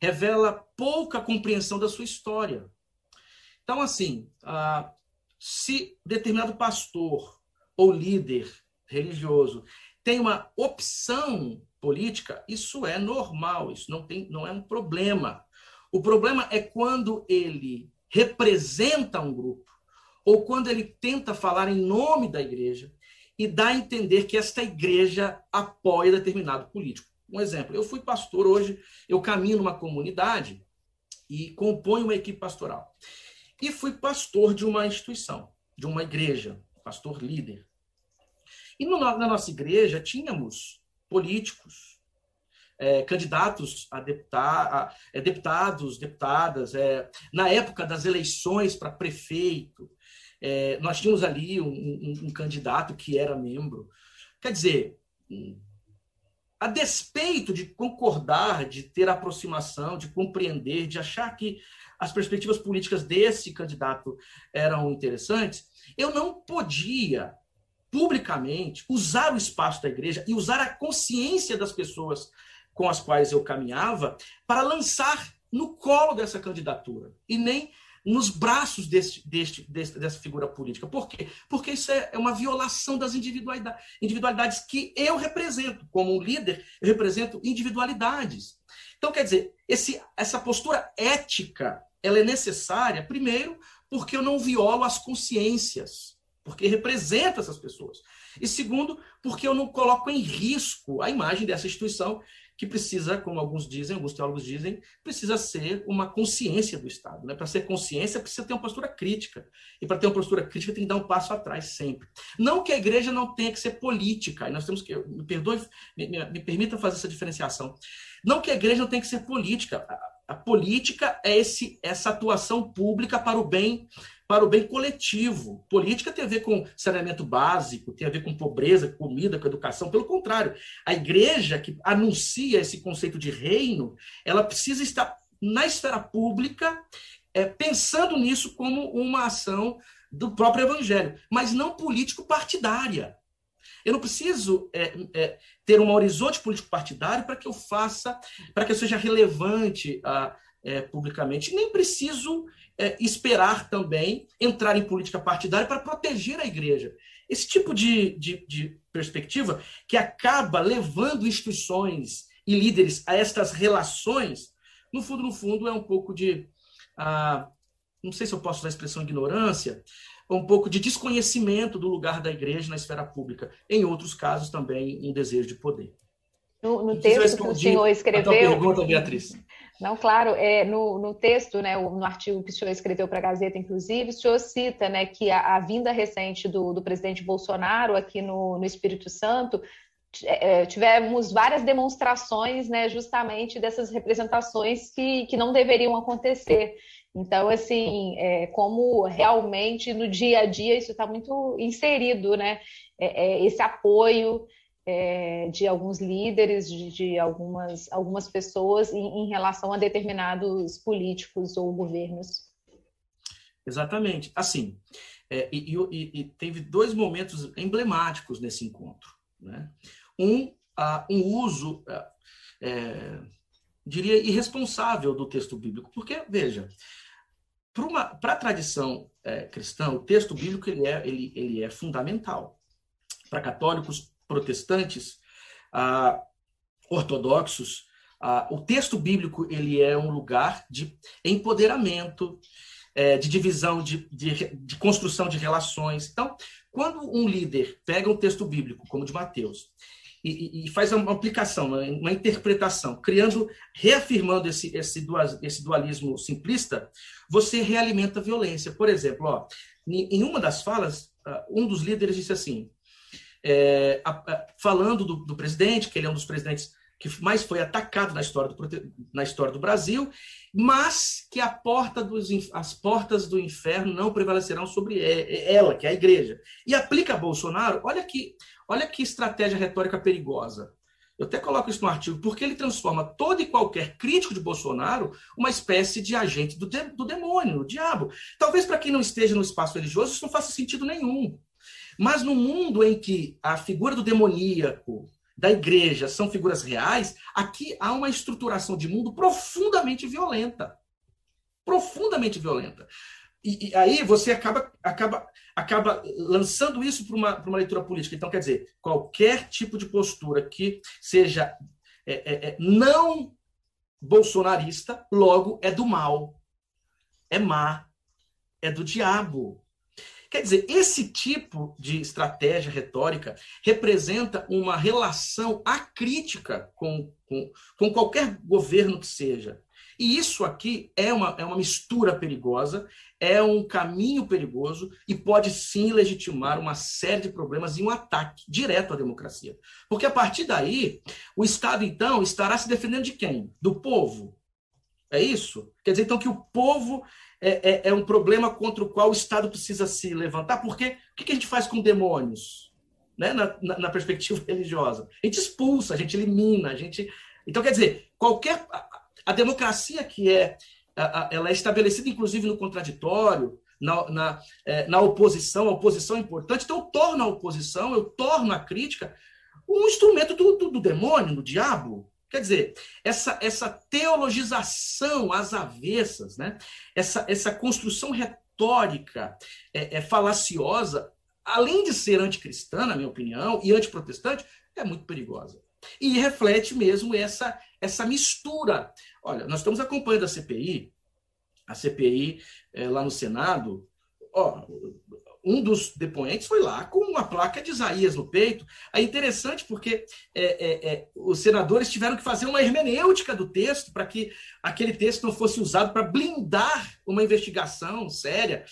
revela 0.00 0.66
pouca 0.78 1.20
compreensão 1.20 1.78
da 1.78 1.90
sua 1.90 2.06
história. 2.06 2.66
Então, 3.64 3.82
assim, 3.82 4.30
se 5.38 5.98
determinado 6.06 6.56
pastor 6.56 7.38
ou 7.76 7.92
líder 7.92 8.50
religioso 8.86 9.62
tem 10.02 10.18
uma 10.18 10.50
opção 10.56 11.60
política, 11.84 12.42
isso 12.48 12.86
é 12.86 12.98
normal, 12.98 13.70
isso 13.70 13.90
não, 13.90 14.06
tem, 14.06 14.26
não 14.30 14.46
é 14.46 14.50
um 14.50 14.62
problema. 14.62 15.44
O 15.92 16.00
problema 16.00 16.48
é 16.50 16.58
quando 16.58 17.26
ele 17.28 17.92
representa 18.08 19.20
um 19.20 19.34
grupo, 19.34 19.70
ou 20.24 20.46
quando 20.46 20.70
ele 20.70 20.82
tenta 20.82 21.34
falar 21.34 21.68
em 21.68 21.76
nome 21.76 22.32
da 22.32 22.40
igreja 22.40 22.90
e 23.38 23.46
dá 23.46 23.66
a 23.66 23.76
entender 23.76 24.24
que 24.24 24.38
esta 24.38 24.62
igreja 24.62 25.38
apoia 25.52 26.10
determinado 26.10 26.70
político. 26.70 27.06
Um 27.30 27.38
exemplo, 27.38 27.76
eu 27.76 27.82
fui 27.82 28.00
pastor 28.00 28.46
hoje, 28.46 28.82
eu 29.06 29.20
caminho 29.20 29.58
numa 29.58 29.78
comunidade 29.78 30.64
e 31.28 31.50
componho 31.50 32.04
uma 32.04 32.14
equipe 32.14 32.38
pastoral. 32.38 32.96
E 33.60 33.70
fui 33.70 33.92
pastor 33.92 34.54
de 34.54 34.64
uma 34.64 34.86
instituição, 34.86 35.50
de 35.76 35.86
uma 35.86 36.02
igreja, 36.02 36.58
pastor 36.82 37.22
líder. 37.22 37.66
E 38.80 38.86
na 38.86 39.28
nossa 39.28 39.50
igreja 39.50 40.00
tínhamos 40.00 40.82
políticos, 41.14 42.00
é, 42.76 43.02
candidatos 43.02 43.86
a, 43.88 44.00
deputar, 44.00 44.74
a 44.74 44.94
é, 45.12 45.20
deputados, 45.20 45.96
deputadas. 45.96 46.74
É, 46.74 47.08
na 47.32 47.48
época 47.48 47.86
das 47.86 48.04
eleições 48.04 48.74
para 48.74 48.90
prefeito, 48.90 49.88
é, 50.42 50.76
nós 50.80 51.00
tínhamos 51.00 51.22
ali 51.22 51.60
um, 51.60 51.68
um, 51.68 52.14
um, 52.24 52.30
candidato 52.32 52.96
que 52.96 53.16
era 53.16 53.36
membro. 53.36 53.88
Quer 54.42 54.50
dizer, 54.50 54.98
a 56.58 56.66
despeito 56.66 57.54
de 57.54 57.66
concordar, 57.66 58.68
de 58.68 58.82
ter 58.82 59.08
aproximação, 59.08 59.96
de 59.96 60.08
compreender, 60.08 60.88
de 60.88 60.98
achar 60.98 61.30
que 61.36 61.60
as 61.96 62.10
perspectivas 62.10 62.58
políticas 62.58 63.04
desse 63.04 63.52
candidato 63.52 64.18
eram 64.52 64.90
interessantes, 64.90 65.64
eu 65.96 66.12
não 66.12 66.40
podia 66.40 67.36
publicamente, 67.94 68.84
usar 68.88 69.32
o 69.32 69.36
espaço 69.36 69.80
da 69.80 69.88
igreja 69.88 70.24
e 70.26 70.34
usar 70.34 70.60
a 70.60 70.74
consciência 70.74 71.56
das 71.56 71.70
pessoas 71.70 72.28
com 72.72 72.88
as 72.88 72.98
quais 72.98 73.30
eu 73.30 73.44
caminhava 73.44 74.18
para 74.48 74.62
lançar 74.62 75.32
no 75.52 75.76
colo 75.76 76.12
dessa 76.12 76.40
candidatura 76.40 77.14
e 77.28 77.38
nem 77.38 77.70
nos 78.04 78.30
braços 78.30 78.88
deste, 78.88 79.26
deste, 79.28 79.70
deste, 79.70 79.96
dessa 79.96 80.18
figura 80.18 80.48
política. 80.48 80.88
Por 80.88 81.06
quê? 81.06 81.28
Porque 81.48 81.70
isso 81.70 81.92
é, 81.92 82.10
é 82.12 82.18
uma 82.18 82.34
violação 82.34 82.98
das 82.98 83.14
individualidades, 83.14 83.80
individualidades 84.02 84.66
que 84.66 84.92
eu 84.96 85.16
represento. 85.16 85.86
Como 85.92 86.16
um 86.16 86.20
líder, 86.20 86.66
eu 86.82 86.88
represento 86.88 87.40
individualidades. 87.44 88.56
Então, 88.98 89.12
quer 89.12 89.22
dizer, 89.22 89.54
esse, 89.68 90.02
essa 90.16 90.40
postura 90.40 90.92
ética 90.98 91.80
ela 92.02 92.18
é 92.18 92.24
necessária, 92.24 93.06
primeiro, 93.06 93.56
porque 93.88 94.16
eu 94.16 94.22
não 94.22 94.36
violo 94.36 94.82
as 94.82 94.98
consciências 94.98 96.13
porque 96.44 96.68
representa 96.68 97.40
essas 97.40 97.58
pessoas. 97.58 98.02
E 98.40 98.46
segundo, 98.46 98.98
porque 99.22 99.48
eu 99.48 99.54
não 99.54 99.66
coloco 99.68 100.10
em 100.10 100.20
risco 100.20 101.00
a 101.02 101.08
imagem 101.08 101.46
dessa 101.46 101.66
instituição 101.66 102.20
que 102.56 102.66
precisa, 102.66 103.18
como 103.18 103.40
alguns 103.40 103.68
dizem, 103.68 103.96
alguns 103.96 104.12
teólogos 104.12 104.44
dizem, 104.44 104.80
precisa 105.02 105.36
ser 105.36 105.84
uma 105.88 106.06
consciência 106.06 106.78
do 106.78 106.86
Estado. 106.86 107.26
Né? 107.26 107.34
Para 107.34 107.46
ser 107.46 107.62
consciência, 107.66 108.20
precisa 108.20 108.46
ter 108.46 108.52
uma 108.52 108.62
postura 108.62 108.86
crítica. 108.86 109.44
E 109.82 109.86
para 109.86 109.98
ter 109.98 110.06
uma 110.06 110.14
postura 110.14 110.46
crítica, 110.46 110.72
tem 110.72 110.84
que 110.84 110.88
dar 110.88 110.96
um 110.96 111.06
passo 111.08 111.32
atrás 111.32 111.64
sempre. 111.70 112.06
Não 112.38 112.62
que 112.62 112.72
a 112.72 112.76
igreja 112.76 113.10
não 113.10 113.34
tenha 113.34 113.50
que 113.50 113.58
ser 113.58 113.80
política, 113.80 114.48
e 114.48 114.52
nós 114.52 114.64
temos 114.64 114.82
que, 114.82 114.94
me 114.94 115.24
perdoe, 115.24 115.60
me, 115.96 116.06
me, 116.06 116.30
me 116.30 116.40
permita 116.40 116.78
fazer 116.78 116.96
essa 116.96 117.08
diferenciação. 117.08 117.74
Não 118.24 118.40
que 118.40 118.52
a 118.52 118.54
igreja 118.54 118.82
não 118.82 118.88
tenha 118.88 119.02
que 119.02 119.08
ser 119.08 119.20
política. 119.20 119.84
A, 119.88 120.14
a 120.28 120.34
política 120.34 121.20
é 121.24 121.36
esse, 121.36 121.78
essa 121.82 122.10
atuação 122.10 122.72
pública 122.72 123.18
para 123.18 123.38
o 123.38 123.44
bem 123.44 123.88
para 124.26 124.44
o 124.44 124.48
bem 124.48 124.66
coletivo. 124.66 125.64
Política 125.68 126.12
tem 126.12 126.24
a 126.24 126.28
ver 126.28 126.40
com 126.40 126.66
saneamento 126.76 127.24
básico, 127.24 127.92
tem 127.92 128.06
a 128.06 128.10
ver 128.10 128.22
com 128.22 128.36
pobreza, 128.36 128.88
com 128.88 129.08
comida, 129.08 129.38
com 129.38 129.46
educação. 129.46 129.90
Pelo 129.90 130.04
contrário, 130.04 130.54
a 130.86 130.94
igreja 130.94 131.58
que 131.58 131.76
anuncia 131.84 132.60
esse 132.60 132.80
conceito 132.80 133.18
de 133.18 133.30
reino, 133.30 133.94
ela 134.24 134.42
precisa 134.42 134.82
estar 134.82 135.16
na 135.40 135.66
esfera 135.66 135.98
pública, 135.98 136.82
é, 137.34 137.44
pensando 137.44 138.16
nisso 138.16 138.54
como 138.54 138.90
uma 138.92 139.26
ação 139.26 139.78
do 140.10 140.34
próprio 140.34 140.64
evangelho, 140.64 141.18
mas 141.30 141.52
não 141.52 141.76
político-partidária. 141.76 143.16
Eu 143.84 143.92
não 143.92 144.00
preciso 144.00 144.70
é, 144.72 144.94
é, 145.12 145.38
ter 145.66 145.80
um 145.80 145.90
horizonte 145.92 146.40
político-partidário 146.40 147.24
para 147.24 147.36
que 147.36 147.46
eu 147.46 147.52
faça, 147.52 148.18
para 148.54 148.64
que 148.64 148.72
eu 148.72 148.76
seja 148.76 148.96
relevante 148.96 150.00
ah, 150.04 150.34
é, 150.62 150.80
publicamente. 150.80 151.54
Nem 151.54 151.70
preciso 151.70 152.46
é, 152.78 152.96
esperar 153.00 153.68
também 153.70 154.26
entrar 154.40 154.76
em 154.76 154.84
política 154.84 155.18
partidária 155.18 155.66
para 155.66 155.80
proteger 155.80 156.40
a 156.40 156.46
igreja. 156.46 156.94
Esse 157.28 157.48
tipo 157.48 157.72
de, 157.72 158.18
de, 158.18 158.44
de 158.46 158.78
perspectiva 158.92 159.62
que 159.88 159.96
acaba 159.96 160.60
levando 160.60 161.26
instituições 161.26 162.26
e 162.46 162.58
líderes 162.58 163.02
a 163.06 163.14
estas 163.14 163.52
relações, 163.52 164.52
no 164.92 165.02
fundo, 165.02 165.22
no 165.22 165.32
fundo, 165.32 165.66
é 165.66 165.72
um 165.72 165.82
pouco 165.82 166.14
de. 166.14 166.48
Ah, 166.96 167.48
não 168.02 168.12
sei 168.12 168.26
se 168.26 168.34
eu 168.34 168.40
posso 168.40 168.60
usar 168.60 168.68
a 168.68 168.70
expressão 168.70 169.02
ignorância, 169.02 169.82
um 170.28 170.46
pouco 170.46 170.68
de 170.68 170.78
desconhecimento 170.78 171.78
do 171.78 171.88
lugar 171.88 172.20
da 172.20 172.30
igreja 172.30 172.68
na 172.68 172.76
esfera 172.76 173.04
pública. 173.04 173.50
Em 173.68 173.84
outros 173.84 174.14
casos, 174.14 174.50
também 174.50 175.00
um 175.08 175.12
desejo 175.12 175.48
de 175.48 175.54
poder. 175.54 175.94
No, 176.62 176.82
no 176.82 177.00
texto 177.00 177.42
que 177.42 177.48
o 177.48 177.54
senhor 177.54 177.86
escreveu. 177.86 178.32
A 178.32 178.34
pergunta, 178.34 178.84
Beatriz. 178.84 179.34
Não, 179.80 179.96
claro, 179.96 180.30
é, 180.36 180.64
no, 180.64 180.98
no 180.98 181.14
texto, 181.14 181.60
né, 181.60 181.76
no 181.76 182.04
artigo 182.04 182.42
que 182.44 182.50
o 182.50 182.54
senhor 182.54 182.70
escreveu 182.70 183.08
para 183.08 183.18
a 183.18 183.22
Gazeta, 183.22 183.58
inclusive, 183.58 184.10
o 184.10 184.12
senhor 184.12 184.38
cita 184.38 184.88
né, 184.88 185.04
que 185.04 185.30
a, 185.30 185.56
a 185.56 185.60
vinda 185.60 185.90
recente 185.90 186.46
do, 186.46 186.72
do, 186.72 186.80
presidente 186.80 187.24
Bolsonaro 187.24 187.96
aqui 187.96 188.22
no, 188.22 188.56
no 188.56 188.64
Espírito 188.64 189.10
Santo 189.10 189.60
é, 190.22 190.60
é, 190.60 190.66
tivemos 190.66 191.32
várias 191.32 191.62
demonstrações 191.62 192.68
né, 192.68 192.88
justamente 192.88 193.58
dessas 193.58 193.90
representações 193.90 194.94
que, 194.94 195.26
que 195.26 195.36
não 195.36 195.52
deveriam 195.52 195.96
acontecer. 195.96 196.76
Então, 197.12 197.48
assim, 197.48 198.16
é, 198.18 198.46
como 198.48 199.02
realmente 199.04 199.92
no 199.92 200.06
dia 200.06 200.40
a 200.40 200.46
dia 200.46 200.76
isso 200.76 200.92
está 200.92 201.06
muito 201.06 201.56
inserido, 201.58 202.36
né? 202.36 202.60
É, 202.98 203.24
é 203.24 203.44
esse 203.44 203.62
apoio, 203.62 204.46
é, 204.86 205.48
de 205.48 205.66
alguns 205.66 206.00
líderes, 206.00 206.68
de, 206.68 206.90
de, 206.90 207.18
algumas, 207.18 207.90
algumas 207.90 208.28
pessoas 208.28 208.92
em, 208.92 209.24
em, 209.24 209.28
relação 209.28 209.72
a 209.72 209.78
determinados 209.78 210.78
políticos 210.78 211.56
ou 211.56 211.72
governos. 211.72 212.52
Exatamente. 213.66 214.30
Assim, 214.34 214.78
é, 215.30 215.48
e, 215.50 215.74
e, 215.74 216.20
e, 216.20 216.24
teve 216.24 216.60
dois 216.60 216.92
momentos 216.92 217.50
emblemáticos 217.56 218.40
nesse 218.40 218.64
encontro. 218.64 219.10
Né? 219.40 219.70
Um, 220.18 220.54
um 221.10 221.22
uso, 221.38 221.82
uh, 221.88 222.04
é, 222.60 223.20
diria, 223.86 224.18
irresponsável 224.18 225.14
do 225.14 225.26
texto 225.26 225.56
bíblico. 225.56 225.90
Porque, 225.94 226.24
veja, 226.28 226.68
para 228.20 228.32
a 228.32 228.36
tradição 228.36 229.10
é, 229.22 229.42
cristã, 229.44 229.90
o 229.90 230.00
texto 230.00 230.34
bíblico 230.34 230.68
ele 230.68 230.86
é, 230.86 231.06
ele, 231.06 231.32
ele 231.34 231.62
é 231.62 231.70
fundamental. 231.70 232.60
Para 233.30 233.40
católicos, 233.40 234.13
protestantes, 234.26 235.18
uh, 235.74 236.20
ortodoxos, 236.90 237.84
o 238.50 238.60
texto 238.60 238.98
bíblico 238.98 239.46
ele 239.50 239.82
é 239.82 239.98
um 239.98 240.10
lugar 240.10 240.64
de 240.70 240.96
empoderamento, 241.22 242.40
é, 242.94 243.18
de 243.18 243.28
divisão, 243.28 243.82
de, 243.82 244.08
de, 244.10 244.54
de, 244.54 244.76
construção 244.76 245.28
de 245.28 245.36
relações. 245.36 246.08
Então, 246.10 246.36
quando 246.70 247.00
um 247.00 247.28
líder 247.28 247.80
pega 247.84 248.10
um 248.10 248.16
texto 248.16 248.46
bíblico, 248.46 248.86
como 248.88 249.02
o 249.02 249.06
de 249.06 249.12
Mateus, 249.12 249.70
e, 250.24 250.64
e 250.64 250.70
faz 250.70 250.90
uma 250.92 251.12
aplicação, 251.12 251.66
uma, 251.66 251.82
uma, 251.82 252.12
interpretação, 252.12 252.98
criando, 253.00 253.46
reafirmando 253.76 254.48
esse, 254.48 254.74
esse, 254.74 255.06
esse 255.42 255.62
dualismo 255.62 256.16
simplista, 256.16 256.90
você 257.28 257.60
realimenta 257.60 258.20
a 258.20 258.22
violência. 258.22 258.72
Por 258.72 258.88
exemplo, 258.88 259.26
ó, 259.26 259.46
em 259.86 260.22
uma 260.22 260.40
das 260.40 260.62
falas, 260.62 261.12
ah, 261.26 261.44
um 261.50 261.66
dos 261.66 261.82
líderes 261.82 262.16
disse 262.16 262.32
assim, 262.32 262.70
é, 263.44 264.00
a, 264.04 264.10
a, 264.10 264.46
falando 264.56 265.04
do, 265.04 265.16
do 265.16 265.36
presidente, 265.36 265.90
que 265.90 265.98
ele 265.98 266.06
é 266.06 266.10
um 266.10 266.14
dos 266.14 266.24
presidentes 266.24 266.72
que 266.98 267.22
mais 267.22 267.42
foi 267.42 267.60
atacado 267.60 268.14
na 268.14 268.20
história 268.20 268.54
do, 268.54 268.92
na 269.12 269.22
história 269.22 269.52
do 269.52 269.58
Brasil, 269.58 270.10
mas 270.54 271.26
que 271.30 271.40
porta 271.62 272.02
dos, 272.02 272.30
as 272.52 272.72
portas 272.72 273.28
do 273.28 273.38
inferno 273.38 273.92
não 273.92 274.12
prevalecerão 274.12 274.66
sobre 274.66 275.00
ela, 275.44 275.74
que 275.74 275.86
é 275.86 275.90
a 275.90 275.94
igreja. 275.94 276.40
E 276.66 276.74
aplica 276.74 277.16
Bolsonaro, 277.16 277.80
olha 277.84 278.02
que, 278.02 278.36
olha 278.66 278.86
que 278.86 279.02
estratégia 279.02 279.58
retórica 279.58 280.00
perigosa. 280.00 280.72
Eu 281.18 281.26
até 281.26 281.38
coloco 281.38 281.70
isso 281.70 281.82
no 281.82 281.90
artigo, 281.90 282.18
porque 282.20 282.42
ele 282.42 282.56
transforma 282.56 283.04
todo 283.04 283.40
e 283.40 283.46
qualquer 283.46 283.96
crítico 283.96 284.34
de 284.34 284.40
Bolsonaro 284.40 285.12
uma 285.38 285.50
espécie 285.50 286.00
de 286.00 286.16
agente 286.16 286.58
do, 286.58 286.66
de, 286.66 286.84
do 286.96 287.04
demônio, 287.04 287.58
do 287.58 287.66
diabo. 287.66 288.10
Talvez 288.38 288.66
para 288.66 288.78
quem 288.78 288.90
não 288.90 289.00
esteja 289.00 289.34
no 289.34 289.42
espaço 289.42 289.74
religioso 289.74 290.12
isso 290.12 290.24
não 290.24 290.32
faça 290.32 290.50
sentido 290.50 290.84
nenhum. 290.84 291.38
Mas 291.98 292.22
no 292.22 292.34
mundo 292.34 292.82
em 292.82 292.98
que 292.98 293.38
a 293.42 293.56
figura 293.56 293.94
do 293.94 294.02
demoníaco, 294.02 295.08
da 295.36 295.50
igreja 295.50 296.08
são 296.08 296.30
figuras 296.30 296.62
reais, 296.62 297.16
aqui 297.34 297.76
há 297.80 297.92
uma 297.92 298.08
estruturação 298.08 298.76
de 298.76 298.88
mundo 298.88 299.12
profundamente 299.12 300.06
violenta. 300.06 300.78
Profundamente 301.64 302.38
violenta. 302.38 302.86
E, 303.42 303.68
e 303.68 303.74
aí 303.74 304.02
você 304.02 304.32
acaba, 304.32 304.72
acaba, 304.82 305.26
acaba 305.54 306.02
lançando 306.16 306.82
isso 306.82 307.06
para 307.06 307.16
uma, 307.16 307.38
uma 307.44 307.58
leitura 307.58 307.82
política. 307.84 308.14
Então, 308.14 308.30
quer 308.30 308.38
dizer, 308.38 308.74
qualquer 308.80 309.48
tipo 309.48 309.76
de 309.76 309.86
postura 309.86 310.48
que 310.48 310.80
seja 311.00 311.56
é, 312.06 312.14
é, 312.14 312.48
é, 312.48 312.56
não 312.58 313.34
bolsonarista, 314.00 315.06
logo 315.10 315.58
é 315.62 315.70
do 315.70 315.86
mal, 315.86 316.38
é 317.30 317.38
má, 317.38 317.88
é 318.60 318.70
do 318.70 318.84
diabo. 318.84 319.63
Quer 320.34 320.42
dizer, 320.42 320.66
esse 320.68 321.12
tipo 321.12 321.76
de 321.78 322.00
estratégia 322.00 322.68
retórica 322.68 323.36
representa 323.64 324.44
uma 324.50 324.76
relação 324.76 325.62
acrítica 325.64 326.72
com, 326.74 327.14
com, 327.24 327.52
com 327.78 327.92
qualquer 327.92 328.40
governo 328.42 328.98
que 328.98 329.06
seja. 329.06 329.62
E 329.96 330.16
isso 330.18 330.44
aqui 330.44 330.90
é 330.96 331.12
uma, 331.12 331.36
é 331.38 331.44
uma 331.44 331.56
mistura 331.56 332.18
perigosa, 332.18 332.88
é 333.20 333.40
um 333.40 333.64
caminho 333.64 334.26
perigoso 334.26 334.90
e 335.06 335.14
pode 335.14 335.50
sim 335.50 335.92
legitimar 335.92 336.58
uma 336.58 336.74
série 336.74 337.22
de 337.22 337.28
problemas 337.28 337.78
e 337.78 337.84
um 337.84 337.90
ataque 337.90 338.42
direto 338.48 338.92
à 338.92 338.96
democracia. 338.96 339.56
Porque 339.88 340.04
a 340.04 340.10
partir 340.10 340.46
daí, 340.46 341.00
o 341.36 341.44
Estado, 341.44 341.84
então, 341.84 342.24
estará 342.24 342.58
se 342.58 342.68
defendendo 342.68 343.04
de 343.04 343.12
quem? 343.12 343.54
Do 343.62 343.80
povo. 343.80 344.36
É 345.12 345.22
isso? 345.22 345.70
Quer 345.84 345.92
dizer, 345.92 346.02
então, 346.02 346.18
que 346.18 346.28
o 346.28 346.34
povo 346.34 347.04
é, 347.48 347.70
é, 347.70 347.88
é, 347.88 347.94
um 347.94 348.04
problema 348.04 348.48
contra 348.48 348.82
o 348.82 348.88
qual 348.88 349.10
o 349.10 349.12
Estado 349.12 349.48
precisa 349.48 349.86
se 349.86 350.14
levantar, 350.14 350.58
porque 350.58 350.96
o 351.12 351.16
que 351.16 351.32
a 351.32 351.34
gente 351.34 351.46
faz 351.46 351.66
com 351.66 351.80
demônios? 351.80 352.72
Né? 353.16 353.32
Na, 353.32 353.56
na, 353.62 353.78
na, 353.78 353.90
perspectiva 353.90 354.42
religiosa. 354.48 355.08
A 355.22 355.26
gente 355.26 355.38
expulsa, 355.38 355.94
a 355.94 355.96
gente 355.96 356.16
elimina, 356.16 356.70
a 356.70 356.74
gente. 356.74 357.08
Então, 357.46 357.62
quer 357.62 357.70
dizer, 357.70 358.08
qualquer. 358.18 358.66
A, 359.26 359.32
democracia 359.32 360.02
que 360.02 360.30
é. 360.30 360.56
Ela 361.30 361.48
é 361.48 361.52
estabelecida, 361.52 362.08
inclusive, 362.08 362.46
no 362.46 362.56
contraditório, 362.56 363.58
na, 363.80 364.08
na, 364.08 364.40
é, 364.64 364.86
na 364.86 365.00
oposição, 365.00 365.68
a 365.68 365.72
oposição 365.72 366.16
é 366.16 366.20
importante, 366.20 366.64
então 366.64 366.78
eu 366.78 366.82
torno 366.84 367.24
a 367.24 367.26
oposição, 367.26 367.92
eu 367.92 368.04
torno 368.04 368.52
a 368.52 368.60
crítica 368.60 369.12
um 369.68 369.86
instrumento 369.86 370.34
do, 370.34 370.56
do, 370.56 370.70
do 370.70 370.80
demônio, 370.80 371.36
do 371.36 371.42
diabo. 371.42 372.10
Quer 372.34 372.40
dizer, 372.40 372.74
essa, 373.04 373.38
essa 373.40 373.68
teologização 373.88 375.32
às 375.32 375.54
avessas, 375.54 376.36
né? 376.36 376.58
essa, 376.92 377.24
essa 377.28 377.54
construção 377.54 378.10
retórica 378.10 379.38
é, 379.72 379.98
é 379.98 380.02
falaciosa, 380.02 381.12
além 381.44 381.84
de 381.84 381.94
ser 381.94 382.20
anticristã, 382.20 382.86
na 382.86 382.96
minha 382.96 383.08
opinião, 383.08 383.60
e 383.62 383.72
antiprotestante, 383.72 384.44
é 384.74 384.82
muito 384.82 385.04
perigosa. 385.04 385.62
E 386.00 386.18
reflete 386.18 386.74
mesmo 386.74 387.14
essa, 387.14 387.56
essa 387.80 388.04
mistura. 388.04 388.92
Olha, 389.22 389.46
nós 389.46 389.60
estamos 389.60 389.78
acompanhando 389.78 390.24
a 390.24 390.28
CPI, 390.28 390.92
a 391.68 391.74
CPI 391.76 392.42
é, 392.72 392.88
lá 392.88 393.04
no 393.04 393.12
Senado, 393.12 393.88
ó, 394.32 394.66
um 395.44 395.62
dos 395.62 395.92
depoentes 395.94 396.46
foi 396.46 396.60
lá 396.60 396.84
com 396.84 397.00
uma 397.00 397.24
placa 397.24 397.60
de 397.60 397.70
Isaías 397.70 398.14
no 398.14 398.28
peito. 398.28 398.64
É 398.92 399.00
interessante 399.00 399.64
porque 399.64 400.06
é, 400.34 400.44
é, 400.44 400.92
é, 400.92 401.08
os 401.14 401.40
senadores 401.40 401.90
tiveram 401.90 402.16
que 402.16 402.22
fazer 402.22 402.46
uma 402.46 402.62
hermenêutica 402.62 403.34
do 403.34 403.48
texto 403.48 403.92
para 403.92 404.06
que 404.06 404.32
aquele 404.62 404.94
texto 404.94 405.24
não 405.24 405.32
fosse 405.32 405.60
usado 405.60 405.92
para 405.92 406.02
blindar 406.02 406.98
uma 407.06 407.22
investigação 407.22 408.08
séria. 408.08 408.64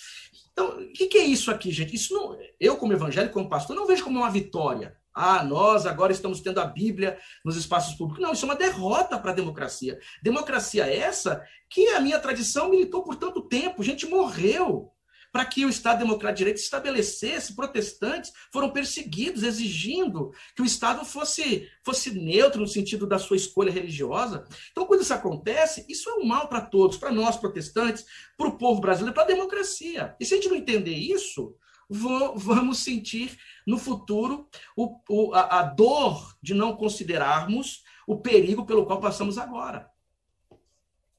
Então, 0.53 0.81
o 0.81 0.93
que, 0.93 1.07
que, 1.07 1.19
é 1.19 1.25
isso 1.25 1.51
aqui, 1.51 1.71
gente? 1.71 1.95
Isso 1.95 2.15
não, 2.15 2.39
eu, 2.61 2.77
como 2.77 2.93
evangélico, 2.93 3.35
como 3.35 3.49
pastor, 3.49 3.77
não 3.77 3.87
vejo 3.87 4.05
como 4.05 4.19
uma 4.19 4.31
vitória. 4.31 4.97
Ah, 5.15 5.45
nós 5.45 5.85
agora 5.85 6.13
estamos 6.13 6.41
tendo 6.41 6.59
a 6.59 6.65
Bíblia 6.65 7.19
nos 7.45 7.57
espaços 7.57 7.95
públicos. 7.95 8.23
Não, 8.23 8.33
isso 8.33 8.45
é 8.45 8.49
uma 8.49 8.57
derrota 8.57 9.19
para 9.19 9.31
a 9.31 9.35
democracia. 9.35 9.99
Democracia 10.23 10.87
essa 10.87 11.43
que 11.69 11.89
a 11.89 12.01
minha 12.01 12.19
tradição 12.19 12.71
militou 12.71 13.03
por 13.03 13.17
tanto 13.17 13.43
tempo. 13.43 13.83
Gente 13.83 14.07
morreu 14.07 14.91
para 15.33 15.47
que 15.47 15.65
o 15.65 15.71
Estado 15.71 16.01
Democrático 16.01 16.35
de 16.35 16.39
Direito 16.39 16.59
se 16.59 16.65
estabelecesse, 16.65 17.57
protestantes 17.57 18.33
foram 18.53 18.71
perseguidos, 18.71 19.43
exigindo 19.43 20.31
que 20.55 20.61
o 20.61 20.67
Estado 20.67 21.05
fosse, 21.07 21.69
fosse 21.83 22.11
neutro 22.11 22.61
no 22.61 22.69
sentido 22.69 23.07
da 23.07 23.19
sua 23.19 23.37
escolha 23.37 23.73
religiosa. 23.73 24.47
Então, 24.71 24.85
quando 24.85 25.01
isso 25.01 25.15
acontece, 25.15 25.87
isso 25.89 26.11
é 26.11 26.15
um 26.15 26.27
mal 26.27 26.49
para 26.49 26.61
todos, 26.61 26.99
para 26.99 27.11
nós 27.11 27.39
protestantes, 27.39 28.05
para 28.37 28.47
o 28.47 28.59
povo 28.59 28.81
brasileiro, 28.81 29.15
para 29.15 29.25
a 29.25 29.27
democracia. 29.27 30.15
E 30.21 30.27
se 30.27 30.35
a 30.35 30.37
gente 30.37 30.51
não 30.51 30.57
entender 30.57 30.95
isso, 30.95 31.57
vamos 31.89 32.79
sentir 32.79 33.39
no 33.67 33.79
futuro 33.79 34.49
o, 34.77 35.01
o, 35.09 35.35
a, 35.35 35.61
a 35.61 35.63
dor 35.63 36.37
de 36.43 36.53
não 36.53 36.77
considerarmos 36.77 37.83
o 38.07 38.21
perigo 38.21 38.67
pelo 38.67 38.85
qual 38.85 39.01
passamos 39.01 39.39
agora. 39.39 39.91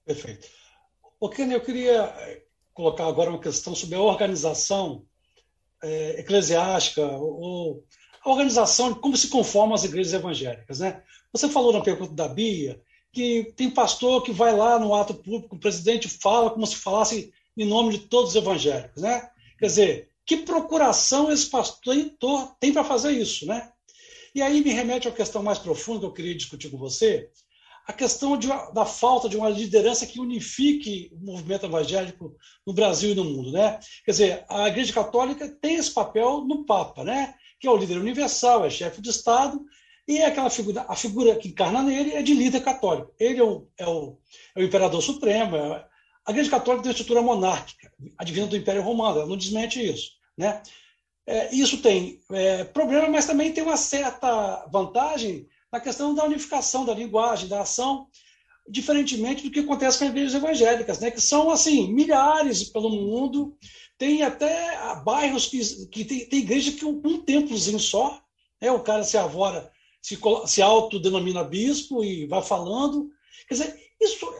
Perfeito. 0.05 0.47
O 1.19 1.29
Ken, 1.29 1.51
eu 1.51 1.61
queria 1.61 2.13
colocar 2.73 3.07
agora 3.07 3.29
uma 3.29 3.39
questão 3.39 3.75
sobre 3.75 3.95
a 3.95 4.01
organização 4.01 5.05
é, 5.81 6.19
eclesiástica, 6.19 7.05
ou 7.05 7.83
a 8.23 8.29
organização 8.29 8.93
como 8.93 9.17
se 9.17 9.27
conformam 9.27 9.75
as 9.75 9.83
igrejas 9.83 10.13
evangélicas. 10.13 10.79
Né? 10.79 11.01
Você 11.31 11.49
falou 11.49 11.73
na 11.73 11.81
pergunta 11.81 12.13
da 12.13 12.27
Bia 12.27 12.81
que 13.11 13.53
tem 13.55 13.69
pastor 13.69 14.23
que 14.23 14.31
vai 14.31 14.55
lá 14.55 14.79
no 14.79 14.95
ato 14.95 15.13
público, 15.13 15.55
o 15.55 15.59
presidente 15.59 16.09
fala 16.09 16.49
como 16.49 16.65
se 16.65 16.75
falasse 16.77 17.31
em 17.55 17.65
nome 17.65 17.91
de 17.91 17.99
todos 18.07 18.31
os 18.31 18.35
evangélicos. 18.35 19.03
Né? 19.03 19.29
Quer 19.59 19.65
dizer, 19.67 20.09
que 20.25 20.37
procuração 20.37 21.31
esse 21.31 21.47
pastor 21.47 21.95
tem 22.59 22.73
para 22.73 22.83
fazer 22.83 23.11
isso? 23.11 23.45
Né? 23.45 23.69
E 24.33 24.41
aí 24.41 24.63
me 24.63 24.71
remete 24.71 25.07
à 25.07 25.11
questão 25.11 25.43
mais 25.43 25.59
profunda 25.59 25.99
que 25.99 26.05
eu 26.05 26.13
queria 26.13 26.35
discutir 26.35 26.71
com 26.71 26.77
você, 26.77 27.29
a 27.85 27.91
questão 27.91 28.37
de, 28.37 28.47
da 28.47 28.85
falta 28.85 29.27
de 29.27 29.35
uma 29.35 29.49
liderança 29.49 30.05
que 30.05 30.19
unifique 30.19 31.11
o 31.13 31.25
movimento 31.25 31.65
evangélico 31.65 32.35
no 32.65 32.73
Brasil 32.73 33.11
e 33.11 33.15
no 33.15 33.25
mundo. 33.25 33.51
Né? 33.51 33.79
Quer 34.05 34.11
dizer, 34.11 34.45
a 34.47 34.67
Igreja 34.69 34.93
Católica 34.93 35.49
tem 35.61 35.75
esse 35.75 35.91
papel 35.91 36.45
no 36.45 36.65
Papa, 36.65 37.03
né? 37.03 37.35
que 37.59 37.67
é 37.67 37.71
o 37.71 37.77
líder 37.77 37.97
universal, 37.97 38.65
é 38.65 38.69
chefe 38.69 39.01
de 39.01 39.09
Estado, 39.09 39.61
e 40.07 40.17
é 40.17 40.25
aquela 40.25 40.49
figura, 40.49 40.85
a 40.87 40.95
figura 40.95 41.35
que 41.35 41.49
encarna 41.49 41.81
nele 41.81 42.11
é 42.11 42.21
de 42.21 42.33
líder 42.33 42.61
católico. 42.61 43.13
Ele 43.19 43.39
é 43.39 43.43
o, 43.43 43.67
é 43.77 43.87
o, 43.87 44.17
é 44.55 44.59
o 44.59 44.63
imperador 44.63 45.01
supremo. 45.01 45.55
É, 45.55 45.85
a 46.25 46.31
Igreja 46.31 46.49
Católica 46.49 46.83
tem 46.83 46.89
uma 46.89 46.93
estrutura 46.93 47.21
monárquica, 47.21 47.91
advinda 48.17 48.47
do 48.47 48.57
Império 48.57 48.81
Romano, 48.81 49.19
ela 49.19 49.27
não 49.27 49.37
desmente 49.37 49.81
isso. 49.81 50.11
Né? 50.37 50.61
É, 51.25 51.53
isso 51.55 51.81
tem 51.81 52.19
é, 52.31 52.63
problema, 52.65 53.07
mas 53.07 53.25
também 53.25 53.51
tem 53.51 53.63
uma 53.63 53.77
certa 53.77 54.65
vantagem 54.71 55.47
na 55.73 55.79
questão 55.79 56.13
da 56.13 56.23
unificação 56.23 56.85
da 56.85 56.93
linguagem, 56.93 57.49
da 57.49 57.61
ação. 57.61 58.07
diferentemente 58.69 59.43
do 59.43 59.51
que 59.51 59.59
acontece 59.59 59.97
com 59.97 60.05
as 60.05 60.11
igrejas 60.11 60.35
evangélicas, 60.35 60.99
né, 60.99 61.11
que 61.11 61.19
são 61.19 61.49
assim 61.49 61.91
milhares 61.91 62.63
pelo 62.63 62.89
mundo, 62.89 63.57
tem 63.97 64.23
até 64.23 64.77
bairros 65.03 65.47
que, 65.47 65.59
que 65.87 66.05
tem, 66.05 66.29
tem 66.29 66.39
igreja 66.39 66.71
que 66.71 66.85
um, 66.85 67.01
um 67.03 67.21
templozinho 67.21 67.79
só, 67.79 68.21
né, 68.61 68.71
o 68.71 68.79
cara 68.79 69.03
se 69.03 69.17
avora, 69.17 69.69
se, 70.01 70.17
se 70.45 70.61
autodenomina 70.61 71.43
bispo 71.43 72.05
e 72.05 72.25
vai 72.25 72.41
falando. 72.41 73.09
Quer 73.49 73.55
dizer, 73.55 73.79
isso, 73.99 74.33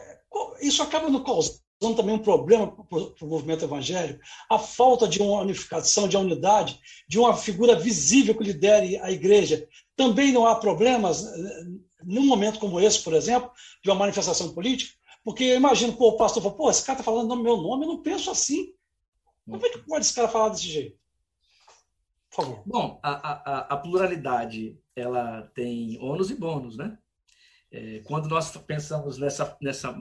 isso 0.62 0.82
acaba 0.82 1.10
no 1.10 1.22
causando 1.22 1.63
também 1.92 2.14
um 2.14 2.20
problema 2.20 2.68
para 2.68 2.98
o 2.98 3.28
movimento 3.28 3.64
evangélico, 3.64 4.20
a 4.48 4.60
falta 4.60 5.08
de 5.08 5.20
uma 5.20 5.40
unificação, 5.40 6.06
de 6.06 6.16
uma 6.16 6.24
unidade, 6.24 6.78
de 7.08 7.18
uma 7.18 7.36
figura 7.36 7.74
visível 7.74 8.36
que 8.36 8.44
lidere 8.44 8.96
a 8.98 9.10
igreja. 9.10 9.66
Também 9.96 10.30
não 10.30 10.46
há 10.46 10.54
problemas 10.54 11.26
eh, 11.26 11.64
num 12.04 12.24
momento 12.24 12.60
como 12.60 12.80
esse, 12.80 13.02
por 13.02 13.12
exemplo, 13.12 13.50
de 13.82 13.90
uma 13.90 13.96
manifestação 13.96 14.54
política, 14.54 14.94
porque 15.24 15.42
eu 15.42 15.56
imagino, 15.56 15.96
pô, 15.96 16.10
o 16.10 16.16
pastor 16.16 16.42
fala, 16.42 16.54
pô, 16.54 16.70
esse 16.70 16.84
cara 16.84 17.00
está 17.00 17.04
falando 17.04 17.34
no 17.34 17.42
meu 17.42 17.56
nome, 17.56 17.84
eu 17.84 17.88
não 17.88 18.02
penso 18.02 18.30
assim. 18.30 18.72
Como 19.44 19.64
é 19.66 19.70
que 19.70 19.78
pode 19.78 20.04
esse 20.04 20.14
cara 20.14 20.28
falar 20.28 20.50
desse 20.50 20.68
jeito? 20.68 20.96
Por 22.30 22.44
favor. 22.44 22.62
Bom, 22.66 23.00
a, 23.02 23.10
a, 23.10 23.58
a 23.74 23.76
pluralidade, 23.76 24.78
ela 24.94 25.42
tem 25.54 25.98
ônus 26.00 26.30
e 26.30 26.34
bônus, 26.34 26.76
né? 26.76 26.96
É, 27.70 28.00
quando 28.04 28.28
nós 28.28 28.56
pensamos 28.58 29.18
nessa, 29.18 29.56
nessa 29.60 29.92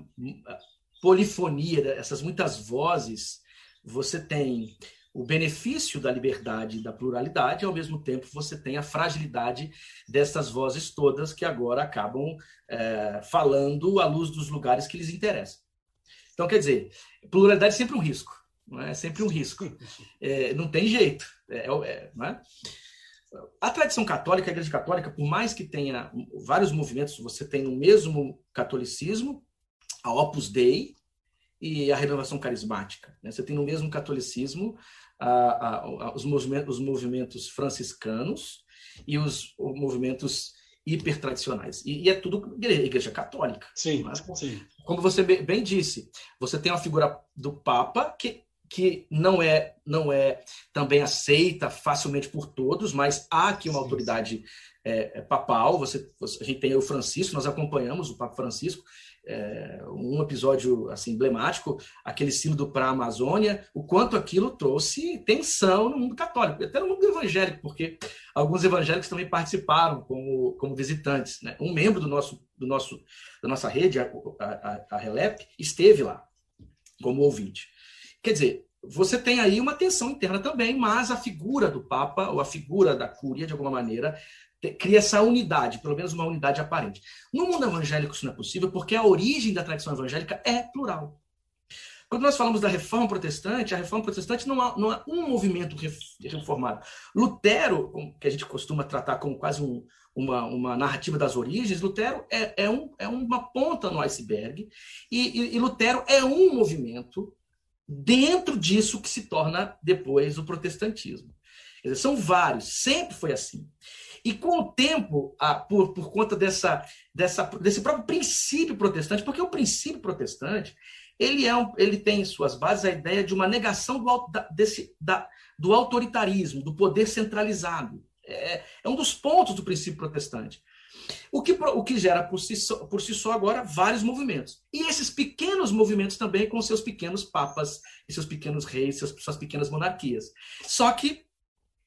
polifonia, 1.03 1.95
essas 1.95 2.21
muitas 2.21 2.65
vozes, 2.65 3.41
você 3.83 4.25
tem 4.25 4.77
o 5.13 5.25
benefício 5.25 5.99
da 5.99 6.09
liberdade 6.09 6.77
e 6.77 6.81
da 6.81 6.93
pluralidade, 6.93 7.63
e 7.63 7.67
ao 7.67 7.73
mesmo 7.73 8.01
tempo 8.01 8.25
você 8.31 8.57
tem 8.57 8.77
a 8.77 8.81
fragilidade 8.81 9.69
dessas 10.07 10.49
vozes 10.49 10.95
todas 10.95 11.33
que 11.33 11.43
agora 11.43 11.83
acabam 11.83 12.37
é, 12.69 13.19
falando 13.21 13.99
à 13.99 14.05
luz 14.05 14.29
dos 14.29 14.47
lugares 14.47 14.87
que 14.87 14.97
lhes 14.97 15.09
interessam. 15.09 15.59
Então, 16.33 16.47
quer 16.47 16.59
dizer, 16.59 16.89
pluralidade 17.29 17.75
é 17.75 17.77
sempre 17.77 17.97
um 17.97 18.01
risco, 18.01 18.31
não 18.65 18.79
é? 18.79 18.91
é 18.91 18.93
sempre 18.93 19.23
um 19.23 19.27
risco. 19.27 19.65
É, 20.21 20.53
não 20.53 20.71
tem 20.71 20.87
jeito. 20.87 21.25
É, 21.49 21.67
é, 21.67 22.11
não 22.15 22.25
é? 22.27 22.41
A 23.59 23.69
tradição 23.69 24.05
católica, 24.05 24.49
a 24.49 24.53
Igreja 24.53 24.71
Católica, 24.71 25.11
por 25.11 25.27
mais 25.27 25.53
que 25.53 25.65
tenha 25.65 26.09
vários 26.45 26.71
movimentos, 26.71 27.19
você 27.19 27.45
tem 27.45 27.63
no 27.63 27.75
mesmo 27.75 28.39
catolicismo 28.53 29.42
a 30.03 30.13
Opus 30.13 30.49
Dei 30.49 30.95
e 31.59 31.91
a 31.91 31.95
renovação 31.95 32.37
carismática. 32.37 33.17
Né? 33.23 33.31
Você 33.31 33.41
tem 33.41 33.55
no 33.55 33.63
mesmo 33.63 33.89
catolicismo 33.89 34.77
a, 35.17 35.77
a, 35.77 36.13
os, 36.13 36.25
movimentos, 36.25 36.77
os 36.77 36.83
movimentos 36.83 37.49
franciscanos 37.49 38.63
e 39.07 39.17
os, 39.17 39.55
os 39.57 39.79
movimentos 39.79 40.53
hipertradicionais. 40.85 41.83
E, 41.85 42.03
e 42.03 42.09
é 42.09 42.13
tudo 42.13 42.57
igreja 42.61 43.09
católica. 43.09 43.65
Sim, 43.73 44.03
sim. 44.35 44.61
Como 44.83 45.01
você 45.01 45.23
bem 45.23 45.63
disse, 45.63 46.11
você 46.37 46.59
tem 46.59 46.71
a 46.71 46.77
figura 46.77 47.17
do 47.35 47.53
Papa 47.53 48.13
que 48.19 48.43
que 48.69 49.05
não 49.11 49.39
é 49.39 49.75
não 49.85 50.11
é 50.11 50.43
também 50.73 51.03
aceita 51.03 51.69
facilmente 51.69 52.27
por 52.27 52.47
todos, 52.47 52.91
mas 52.91 53.27
há 53.29 53.49
aqui 53.49 53.69
uma 53.69 53.77
sim, 53.77 53.83
autoridade 53.83 54.43
é, 54.83 55.19
é, 55.19 55.21
papal. 55.21 55.77
Você, 55.77 56.11
a 56.41 56.43
gente 56.43 56.59
tem 56.59 56.75
o 56.75 56.81
Francisco, 56.81 57.35
nós 57.35 57.45
acompanhamos 57.45 58.09
o 58.09 58.17
Papa 58.17 58.35
Francisco, 58.35 58.83
é, 59.25 59.81
um 59.88 60.21
episódio 60.21 60.89
assim 60.89 61.12
emblemático, 61.12 61.77
aquele 62.03 62.31
sínodo 62.31 62.71
para 62.71 62.88
a 62.88 62.89
Amazônia, 62.89 63.65
o 63.73 63.83
quanto 63.83 64.17
aquilo 64.17 64.51
trouxe 64.51 65.19
tensão 65.19 65.89
no 65.89 65.97
mundo 65.97 66.15
católico, 66.15 66.63
até 66.63 66.79
no 66.79 66.89
mundo 66.89 67.05
evangélico, 67.05 67.62
porque 67.62 67.97
alguns 68.36 68.63
evangélicos 68.63 69.07
também 69.07 69.29
participaram 69.29 70.01
como, 70.01 70.53
como 70.53 70.75
visitantes. 70.75 71.41
Né? 71.41 71.55
Um 71.59 71.73
membro 71.73 72.01
do 72.01 72.07
nosso, 72.07 72.45
do 72.57 72.67
nosso, 72.67 73.01
da 73.41 73.47
nossa 73.47 73.69
rede, 73.69 73.99
a, 73.99 74.12
a, 74.39 74.86
a 74.91 74.97
Relep, 74.97 75.45
esteve 75.57 76.03
lá 76.03 76.23
como 77.01 77.21
ouvinte. 77.21 77.67
Quer 78.21 78.33
dizer, 78.33 78.65
você 78.83 79.17
tem 79.17 79.39
aí 79.39 79.62
uma 79.62 79.75
tensão 79.75 80.09
interna 80.09 80.39
também, 80.39 80.77
mas 80.77 81.09
a 81.09 81.15
figura 81.15 81.69
do 81.69 81.83
Papa, 81.83 82.29
ou 82.29 82.41
a 82.41 82.45
figura 82.45 82.95
da 82.95 83.07
Cúria, 83.07 83.47
de 83.47 83.53
alguma 83.53 83.71
maneira, 83.71 84.17
cria 84.71 84.99
essa 84.99 85.21
unidade, 85.21 85.80
pelo 85.80 85.95
menos 85.95 86.13
uma 86.13 86.26
unidade 86.26 86.62
aparente. 86.62 87.02
No 87.34 87.47
mundo 87.47 87.65
evangélico 87.65 88.13
isso 88.13 88.26
não 88.26 88.34
é 88.34 88.36
possível 88.36 88.71
porque 88.71 88.95
a 88.95 89.06
origem 89.06 89.54
da 89.54 89.63
tradição 89.63 89.93
evangélica 89.93 90.41
é 90.45 90.63
plural. 90.63 91.19
Quando 92.10 92.23
nós 92.23 92.38
falamos 92.38 92.62
da 92.62 92.67
reforma 92.67 93.08
protestante, 93.08 93.73
a 93.73 93.78
reforma 93.78 94.06
protestante 94.06 94.47
não 94.47 94.62
há, 94.62 94.78
não 94.78 94.91
há 94.91 95.04
um 95.08 95.28
movimento 95.28 95.76
reformado. 96.21 96.86
Lutero, 97.15 97.91
que 98.21 98.28
a 98.28 98.30
gente 98.30 98.45
costuma 98.45 98.84
tratar 98.84 99.17
como 99.17 99.39
quase 99.39 99.63
um, 99.63 99.84
uma, 100.15 100.45
uma 100.45 100.78
narrativa 100.78 101.17
das 101.17 101.36
origens, 101.36 101.82
Lutero 101.82 102.23
é, 102.32 102.65
é, 102.65 102.69
um, 102.69 102.93
é 102.99 103.08
uma 103.08 103.52
ponta 103.52 103.89
no 103.89 103.99
iceberg, 103.99 104.69
e, 105.12 105.41
e, 105.41 105.56
e 105.56 105.60
Lutero 105.60 106.04
é 106.08 106.23
um 106.23 106.54
movimento 106.54 107.36
dentro 107.88 108.58
disso 108.58 109.02
que 109.02 109.10
se 109.10 109.23
torna 109.23 109.76
depois 109.82 110.38
o 110.38 110.45
protestantismo. 110.45 111.34
Dizer, 111.84 111.95
são 111.95 112.15
vários, 112.15 112.65
sempre 112.65 113.15
foi 113.15 113.34
assim. 113.34 113.67
E 114.23 114.33
com 114.33 114.59
o 114.59 114.71
tempo, 114.71 115.36
a, 115.39 115.55
por, 115.55 115.93
por 115.93 116.12
conta 116.12 116.36
dessa, 116.36 116.86
dessa, 117.13 117.43
desse 117.59 117.81
próprio 117.81 118.05
princípio 118.05 118.77
protestante, 118.77 119.23
porque 119.23 119.41
o 119.41 119.49
princípio 119.49 119.99
protestante 119.99 120.75
ele, 121.19 121.45
é 121.45 121.55
um, 121.55 121.73
ele 121.77 121.97
tem 121.97 122.21
em 122.21 122.25
suas 122.25 122.55
bases 122.55 122.86
a 122.86 122.91
ideia 122.91 123.23
de 123.23 123.33
uma 123.33 123.47
negação 123.47 124.03
do, 124.03 124.27
da, 124.27 124.47
desse, 124.49 124.95
da, 124.99 125.27
do 125.57 125.73
autoritarismo, 125.73 126.63
do 126.63 126.75
poder 126.75 127.07
centralizado. 127.07 128.03
É, 128.25 128.63
é, 128.83 128.89
um 128.89 128.95
dos 128.95 129.13
pontos 129.13 129.53
do 129.53 129.63
princípio 129.63 129.97
protestante. 129.97 130.63
O 131.31 131.41
que, 131.41 131.51
o 131.51 131.83
que 131.83 131.97
gera 131.97 132.23
por 132.23 132.39
si, 132.39 132.55
só, 132.55 132.86
por 132.86 133.01
si 133.01 133.13
só 133.13 133.33
agora 133.33 133.63
vários 133.63 134.03
movimentos. 134.03 134.63
E 134.71 134.88
esses 134.88 135.09
pequenos 135.09 135.71
movimentos 135.71 136.17
também 136.17 136.47
com 136.47 136.62
seus 136.62 136.81
pequenos 136.81 137.23
papas, 137.23 137.81
e 138.07 138.13
seus 138.13 138.25
pequenos 138.25 138.65
reis, 138.65 138.99
suas 138.99 139.38
pequenas 139.38 139.69
monarquias. 139.69 140.31
Só 140.65 140.91
que 140.93 141.25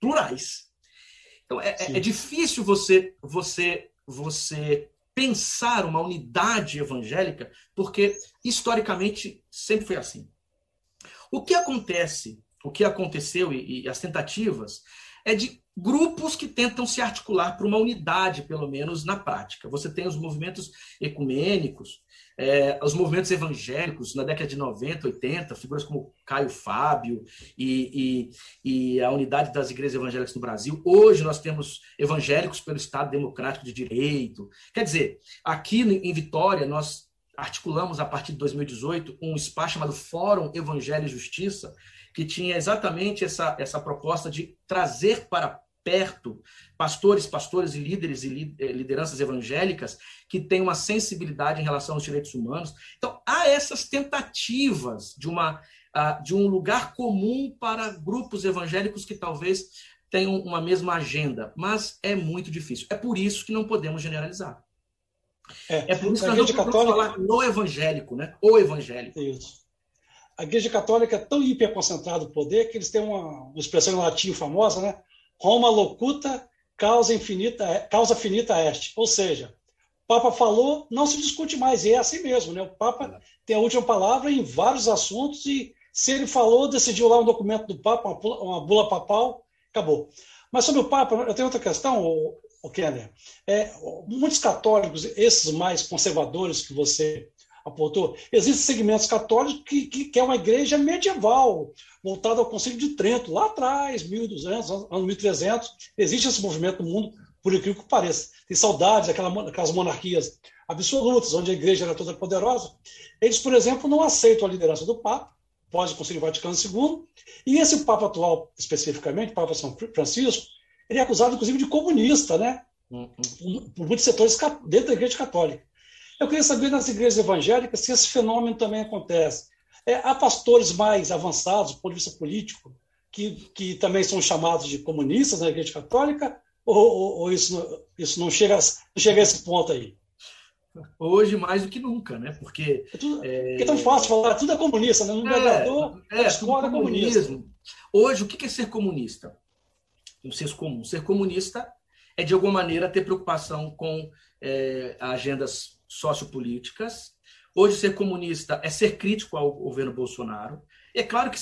plurais. 0.01 0.66
Então 1.47 1.61
é, 1.61 1.77
é, 1.79 1.97
é 1.97 2.01
difícil 2.01 2.63
você 2.63 3.15
você 3.23 3.91
você 4.07 4.91
pensar 5.15 5.87
uma 5.87 6.01
unidade 6.01 6.79
evangélica, 6.79 7.51
porque 7.75 8.15
historicamente 8.45 9.43
sempre 9.51 9.87
foi 9.87 9.97
assim. 9.97 10.29
O 11.33 11.43
que 11.43 11.55
acontece, 11.55 12.39
o 12.63 12.71
que 12.71 12.85
aconteceu 12.85 13.53
e, 13.53 13.83
e 13.83 13.89
as 13.89 13.99
tentativas 13.99 14.83
é 15.25 15.35
de 15.35 15.63
grupos 15.77 16.37
que 16.37 16.47
tentam 16.47 16.87
se 16.87 17.01
articular 17.01 17.57
para 17.57 17.67
uma 17.67 17.79
unidade, 17.79 18.43
pelo 18.43 18.69
menos 18.69 19.05
na 19.05 19.17
prática. 19.17 19.69
Você 19.69 19.93
tem 19.93 20.07
os 20.07 20.17
movimentos 20.17 20.71
ecumênicos, 21.01 22.03
é, 22.39 22.79
os 22.83 22.95
movimentos 22.95 23.31
evangélicos 23.31 24.15
na 24.15 24.23
década 24.23 24.47
de 24.47 24.57
90, 24.57 25.07
80, 25.07 25.55
figuras 25.55 25.85
como 25.85 26.13
Caio 26.25 26.51
Fábio 26.51 27.25
e, 27.57 28.31
e, 28.65 28.97
e, 28.97 29.01
a 29.01 29.11
unidade 29.11 29.53
das 29.53 29.71
igrejas 29.71 29.95
evangélicas 29.95 30.35
no 30.35 30.41
Brasil. 30.41 30.83
Hoje 30.85 31.23
nós 31.23 31.41
temos 31.41 31.81
evangélicos 31.99 32.61
pelo 32.61 32.77
Estado 32.77 33.11
Democrático 33.11 33.65
de 33.65 33.73
Direito. 33.73 34.49
Quer 34.75 34.85
dizer, 34.85 35.19
aqui 35.45 35.81
em 35.81 36.13
Vitória 36.13 36.67
nós 36.67 37.07
articulamos 37.37 38.01
a 38.01 38.05
partir 38.05 38.33
de 38.33 38.39
2018 38.39 39.19
um 39.23 39.35
espaço 39.35 39.75
chamado 39.75 39.93
Fórum 39.93 40.51
Evangelho 40.55 41.05
e 41.05 41.09
Justiça, 41.09 41.75
que 42.15 42.25
tinha 42.25 42.57
exatamente 42.57 43.25
essa, 43.25 43.57
essa 43.59 43.81
proposta 43.81 44.31
de 44.31 44.57
trazer 44.67 45.29
para 45.29 45.61
perto 45.87 46.43
pastores, 46.77 47.29
pastores 47.29 47.75
e 47.77 47.79
líderes 47.79 48.25
e 48.25 48.57
eh, 48.59 48.73
lideranças 48.73 49.21
evangélicas 49.21 49.97
que 50.29 50.41
têm 50.41 50.61
uma 50.61 50.75
sensibilidade 50.75 51.61
em 51.61 51.65
relação 51.65 51.95
aos 51.95 52.03
direitos 52.03 52.35
humanos. 52.35 52.75
Então, 52.99 53.23
há 53.25 53.47
essas 53.49 53.89
tentativas 53.89 55.15
de, 55.17 55.29
uma, 55.29 55.63
de 56.25 56.35
um 56.35 56.49
lugar 56.49 56.93
comum 56.95 57.57
para 57.61 57.91
grupos 57.91 58.45
evangélicos 58.45 59.05
que 59.05 59.15
talvez 59.15 59.71
tenham 60.11 60.37
uma 60.41 60.61
mesma 60.61 60.95
agenda, 60.95 61.53
mas 61.57 62.01
é 62.03 62.17
muito 62.17 62.51
difícil. 62.51 62.89
É 62.91 62.97
por 62.97 63.17
isso 63.17 63.47
que 63.47 63.53
não 63.53 63.65
podemos 63.65 64.03
generalizar. 64.03 64.61
É, 65.71 65.93
é 65.93 65.95
por 65.95 66.13
isso 66.13 66.23
que 66.23 66.29
nós 66.29 66.39
não 66.39 66.47
podemos 66.47 66.51
católica... 66.51 66.97
falar 66.97 67.19
no 67.19 67.43
evangélico, 67.45 68.17
né? 68.17 68.35
O 68.43 68.59
evangélico. 68.59 69.21
Isso. 69.21 69.65
A 70.37 70.43
Igreja 70.43 70.69
Católica 70.69 71.17
é 71.17 71.19
tão 71.19 71.43
hiperconcentrada 71.43 72.25
o 72.25 72.31
poder 72.31 72.67
que 72.67 72.77
eles 72.77 72.91
têm 72.91 73.01
uma, 73.01 73.45
uma 73.45 73.59
expressão 73.59 73.95
em 73.95 73.97
latim 73.97 74.35
famosa, 74.35 74.83
né? 74.83 75.01
Roma 75.41 75.69
locuta, 75.69 76.49
causa 76.77 77.15
infinita, 77.15 77.87
causa 77.91 78.15
finita 78.15 78.59
est. 78.61 78.93
Ou 78.97 79.07
seja, 79.07 79.55
o 80.05 80.07
Papa 80.07 80.31
falou, 80.31 80.87
não 80.91 81.07
se 81.07 81.17
discute 81.17 81.57
mais, 81.57 81.85
e 81.85 81.93
é 81.93 81.99
assim 81.99 82.23
mesmo, 82.23 82.53
né? 82.53 82.63
O 82.63 82.69
Papa 82.69 83.21
tem 83.45 83.57
a 83.57 83.61
última 83.61 83.83
palavra 83.83 84.31
em 84.31 84.43
vários 84.43 84.89
assuntos 84.89 85.45
e 85.47 85.75
se 85.93 86.13
ele 86.13 86.27
falou, 86.27 86.69
decidiu 86.69 87.09
lá 87.09 87.19
um 87.19 87.25
documento 87.25 87.67
do 87.67 87.79
Papa, 87.79 88.09
uma 88.09 88.21
bula, 88.21 88.43
uma 88.43 88.61
bula 88.61 88.89
papal, 88.89 89.47
acabou. 89.71 90.11
Mas 90.53 90.65
sobre 90.65 90.83
o 90.83 90.89
Papa, 90.89 91.15
eu 91.15 91.35
tenho 91.35 91.47
outra 91.47 91.61
questão, 91.61 92.05
o, 92.05 92.39
o 92.63 92.71
Kenner. 92.71 93.11
É, 93.47 93.73
muitos 94.07 94.39
católicos, 94.39 95.05
esses 95.17 95.51
mais 95.53 95.83
conservadores 95.83 96.67
que 96.67 96.75
você 96.75 97.31
apontou, 97.67 98.17
existem 98.31 98.77
segmentos 98.77 99.07
católicos 99.07 99.65
que, 99.67 99.87
que, 99.87 100.05
que, 100.07 100.21
é 100.21 100.23
uma 100.23 100.37
igreja 100.37 100.79
medieval, 100.79 101.73
voltada 102.03 102.39
ao 102.39 102.47
Concílio 102.47 102.79
de 102.79 102.91
Trento, 102.91 103.33
lá 103.33 103.47
atrás, 103.47 104.09
1200, 104.09 104.71
ano 104.71 105.05
1300, 105.05 105.69
existe 105.99 106.29
esse 106.29 106.41
movimento 106.41 106.83
no 106.83 106.89
mundo 106.89 107.13
por 107.43 107.53
incrível 107.53 107.83
que 107.83 107.89
pareça. 107.89 108.31
Tem 108.47 108.57
saudades 108.57 109.09
daquelas 109.09 109.73
monarquias 109.73 110.39
absolutas, 110.69 111.35
onde 111.35 111.51
a 111.51 111.55
igreja 111.55 111.85
era 111.85 111.95
toda 111.95 112.15
poderosa. 112.15 112.71
Eles, 113.21 113.39
por 113.39 113.53
exemplo, 113.53 113.91
não 113.91 114.01
aceitam 114.01 114.47
a 114.47 114.51
liderança 114.51 114.87
do 114.87 114.99
Papa, 114.99 115.35
pós 115.69 115.91
o 115.91 115.97
Concílio 115.97 116.23
Vaticano 116.23 116.55
II, 116.55 117.05
e 117.45 117.59
esse 117.59 117.85
Papa 117.85 118.07
atual, 118.07 118.53
especificamente, 118.57 119.33
Papa 119.33 119.55
São 119.55 119.77
Francisco, 119.93 120.47
ele 120.89 121.01
é 121.01 121.03
acusado, 121.03 121.35
inclusive, 121.35 121.59
de 121.59 121.67
comunista, 121.67 122.39
né? 122.39 122.63
Uhum. 122.89 123.09
Por 123.75 123.89
muitos 123.89 124.05
setores 124.05 124.39
dentro 124.69 124.87
da 124.87 124.93
Igreja 124.93 125.19
Católica. 125.19 125.67
Eu 126.19 126.29
queria 126.29 126.43
saber 126.43 126.71
nas 126.71 126.89
igrejas 126.89 127.19
evangélicas 127.19 127.81
se 127.81 127.93
esse 127.93 128.09
fenômeno 128.09 128.57
também 128.57 128.81
acontece. 128.81 129.49
É, 129.85 129.97
há 129.97 130.15
pastores 130.15 130.73
mais 130.73 131.13
avançados, 131.13 131.75
do 131.75 131.81
ponto 131.81 131.93
de 131.95 132.03
vista 132.03 132.19
político, 132.19 132.75
que, 133.13 133.51
que 133.55 133.75
também 133.75 134.03
são 134.03 134.21
chamados 134.21 134.67
de 134.67 134.79
comunistas 134.79 135.41
na 135.41 135.49
Igreja 135.49 135.73
Católica, 135.73 136.41
ou, 136.65 136.77
ou, 136.77 137.19
ou 137.21 137.33
isso, 137.33 137.85
isso 137.97 138.19
não, 138.19 138.31
chega, 138.31 138.57
não 138.57 139.03
chega 139.03 139.21
a 139.21 139.23
esse 139.23 139.45
ponto 139.45 139.73
aí? 139.73 139.97
Hoje 140.99 141.37
mais 141.37 141.63
do 141.63 141.69
que 141.69 141.79
nunca, 141.79 142.19
né? 142.19 142.33
Porque. 142.33 142.85
É, 142.93 142.99
tudo, 142.99 143.25
é... 143.25 143.63
é 143.63 143.65
tão 143.65 143.79
fácil 143.79 144.09
falar, 144.09 144.35
tudo 144.35 144.53
é 144.53 144.57
comunista, 144.57 145.05
né? 145.05 145.15
No 145.15 145.29
é, 145.29 145.39
é, 145.39 146.23
é, 146.23 146.31
tudo 146.31 146.71
comunista. 146.71 147.43
Hoje, 147.93 148.25
o 148.25 148.27
que 148.27 148.45
é 148.45 148.49
ser 148.49 148.69
comunista? 148.69 149.37
Um 150.23 150.33
senso 150.33 150.57
comum. 150.57 150.85
Ser 150.85 151.03
comunista 151.03 151.67
é, 152.17 152.23
de 152.23 152.35
alguma 152.35 152.53
maneira, 152.53 152.91
ter 152.91 153.05
preocupação 153.05 153.71
com 153.71 154.11
é, 154.41 154.97
agendas 155.01 155.76
sociopolíticas. 155.89 157.15
Hoje, 157.55 157.77
ser 157.77 157.95
comunista 157.95 158.61
é 158.63 158.71
ser 158.71 158.99
crítico 158.99 159.37
ao 159.37 159.53
governo 159.53 159.93
Bolsonaro. 159.93 160.61
E 160.95 161.01
é 161.01 161.03
claro 161.03 161.31
que 161.31 161.39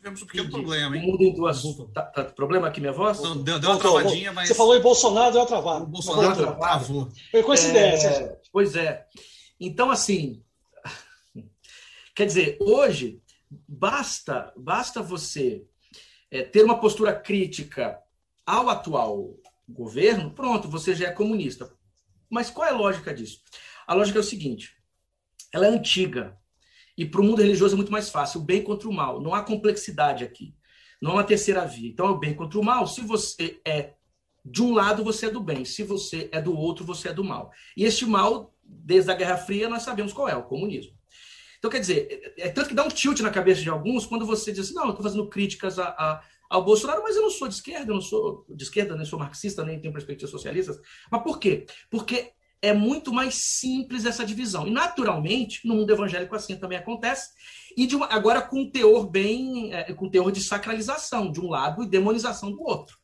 tivemos 0.00 0.22
um 0.22 0.26
pequeno 0.26 0.44
Entendi. 0.44 0.62
problema, 0.62 0.96
hein? 0.96 1.02
O 1.02 1.06
mundo 1.06 1.22
em 1.22 1.34
duas. 1.34 1.62
Tá, 1.92 2.02
tá, 2.02 2.24
problema 2.24 2.68
aqui, 2.68 2.80
minha 2.80 2.92
voz? 2.92 3.20
Não, 3.20 3.36
deu, 3.36 3.58
deu 3.58 3.70
uma 3.70 3.78
travadinha, 3.78 4.32
mas. 4.32 4.48
Você 4.48 4.54
falou 4.54 4.76
em 4.76 4.80
Bolsonaro, 4.80 5.32
deu 5.32 5.42
uma 5.42 5.46
travada. 5.46 5.84
O 5.84 5.86
Bolsonaro 5.86 6.56
travou. 6.56 7.08
Foi 7.30 7.42
coincidência. 7.42 8.08
É, 8.08 8.40
pois 8.50 8.74
é. 8.74 9.06
Então, 9.60 9.90
assim. 9.90 10.42
Quer 12.16 12.26
dizer, 12.26 12.56
hoje, 12.60 13.22
basta, 13.68 14.52
basta 14.56 15.02
você 15.02 15.64
é, 16.30 16.42
ter 16.42 16.64
uma 16.64 16.80
postura 16.80 17.12
crítica 17.12 17.98
ao 18.46 18.68
atual 18.68 19.36
governo, 19.72 20.30
pronto, 20.32 20.68
você 20.68 20.94
já 20.94 21.08
é 21.08 21.12
comunista. 21.12 21.72
Mas 22.28 22.50
qual 22.50 22.66
é 22.66 22.70
a 22.70 22.76
lógica 22.76 23.12
disso? 23.12 23.40
A 23.86 23.94
lógica 23.94 24.18
é 24.18 24.20
o 24.20 24.24
seguinte: 24.24 24.74
ela 25.52 25.66
é 25.66 25.70
antiga. 25.70 26.38
E 26.96 27.06
para 27.06 27.20
o 27.20 27.24
mundo 27.24 27.40
religioso 27.40 27.74
é 27.74 27.76
muito 27.76 27.92
mais 27.92 28.10
fácil, 28.10 28.40
o 28.40 28.44
bem 28.44 28.62
contra 28.62 28.88
o 28.88 28.92
mal. 28.92 29.20
Não 29.20 29.34
há 29.34 29.42
complexidade 29.42 30.22
aqui. 30.22 30.54
Não 31.00 31.12
há 31.12 31.14
uma 31.14 31.24
terceira 31.24 31.64
via. 31.64 31.88
Então 31.88 32.06
é 32.06 32.10
o 32.10 32.18
bem 32.18 32.34
contra 32.34 32.58
o 32.58 32.64
mal. 32.64 32.86
Se 32.86 33.00
você 33.00 33.60
é 33.66 33.94
de 34.44 34.62
um 34.62 34.72
lado, 34.72 35.02
você 35.02 35.26
é 35.26 35.30
do 35.30 35.40
bem. 35.40 35.64
Se 35.64 35.82
você 35.82 36.28
é 36.32 36.40
do 36.40 36.54
outro, 36.54 36.84
você 36.84 37.08
é 37.08 37.12
do 37.12 37.24
mal. 37.24 37.50
E 37.76 37.84
este 37.84 38.04
mal, 38.04 38.54
desde 38.62 39.10
a 39.10 39.14
Guerra 39.14 39.38
Fria, 39.38 39.68
nós 39.68 39.82
sabemos 39.82 40.12
qual 40.12 40.28
é, 40.28 40.36
o 40.36 40.44
comunismo. 40.44 40.92
Então, 41.58 41.70
quer 41.70 41.80
dizer, 41.80 42.34
é, 42.36 42.46
é 42.46 42.48
tanto 42.48 42.68
que 42.68 42.74
dá 42.74 42.84
um 42.84 42.88
tilt 42.88 43.20
na 43.20 43.30
cabeça 43.30 43.60
de 43.60 43.68
alguns 43.68 44.06
quando 44.06 44.26
você 44.26 44.50
diz 44.50 44.66
assim, 44.66 44.74
não, 44.74 44.84
eu 44.84 44.90
estou 44.90 45.02
fazendo 45.02 45.28
críticas 45.28 45.78
a, 45.78 45.88
a, 45.88 46.22
ao 46.50 46.64
Bolsonaro, 46.64 47.02
mas 47.02 47.14
eu 47.14 47.22
não 47.22 47.30
sou 47.30 47.46
de 47.46 47.54
esquerda, 47.54 47.92
eu 47.92 47.94
não 47.94 48.02
sou 48.02 48.44
de 48.48 48.64
esquerda, 48.64 48.96
nem 48.96 49.06
sou 49.06 49.18
marxista, 49.18 49.64
nem 49.64 49.80
tenho 49.80 49.92
perspectivas 49.92 50.30
socialistas. 50.30 50.80
Mas 51.08 51.22
por 51.22 51.38
quê? 51.38 51.64
Porque 51.88 52.32
é 52.60 52.74
muito 52.74 53.12
mais 53.12 53.36
simples 53.36 54.04
essa 54.04 54.26
divisão. 54.26 54.66
E, 54.66 54.70
naturalmente, 54.70 55.66
no 55.66 55.76
mundo 55.76 55.90
evangélico 55.90 56.34
assim 56.34 56.56
também 56.56 56.76
acontece, 56.76 57.30
e 57.76 57.86
uma, 57.94 58.06
agora 58.06 58.42
com 58.42 58.62
um 58.62 58.70
teor 58.70 59.08
bem, 59.08 59.72
é, 59.72 59.92
com 59.92 60.06
um 60.06 60.10
teor 60.10 60.32
de 60.32 60.42
sacralização 60.42 61.30
de 61.30 61.40
um 61.40 61.48
lado 61.48 61.84
e 61.84 61.88
demonização 61.88 62.50
do 62.50 62.60
outro. 62.60 62.98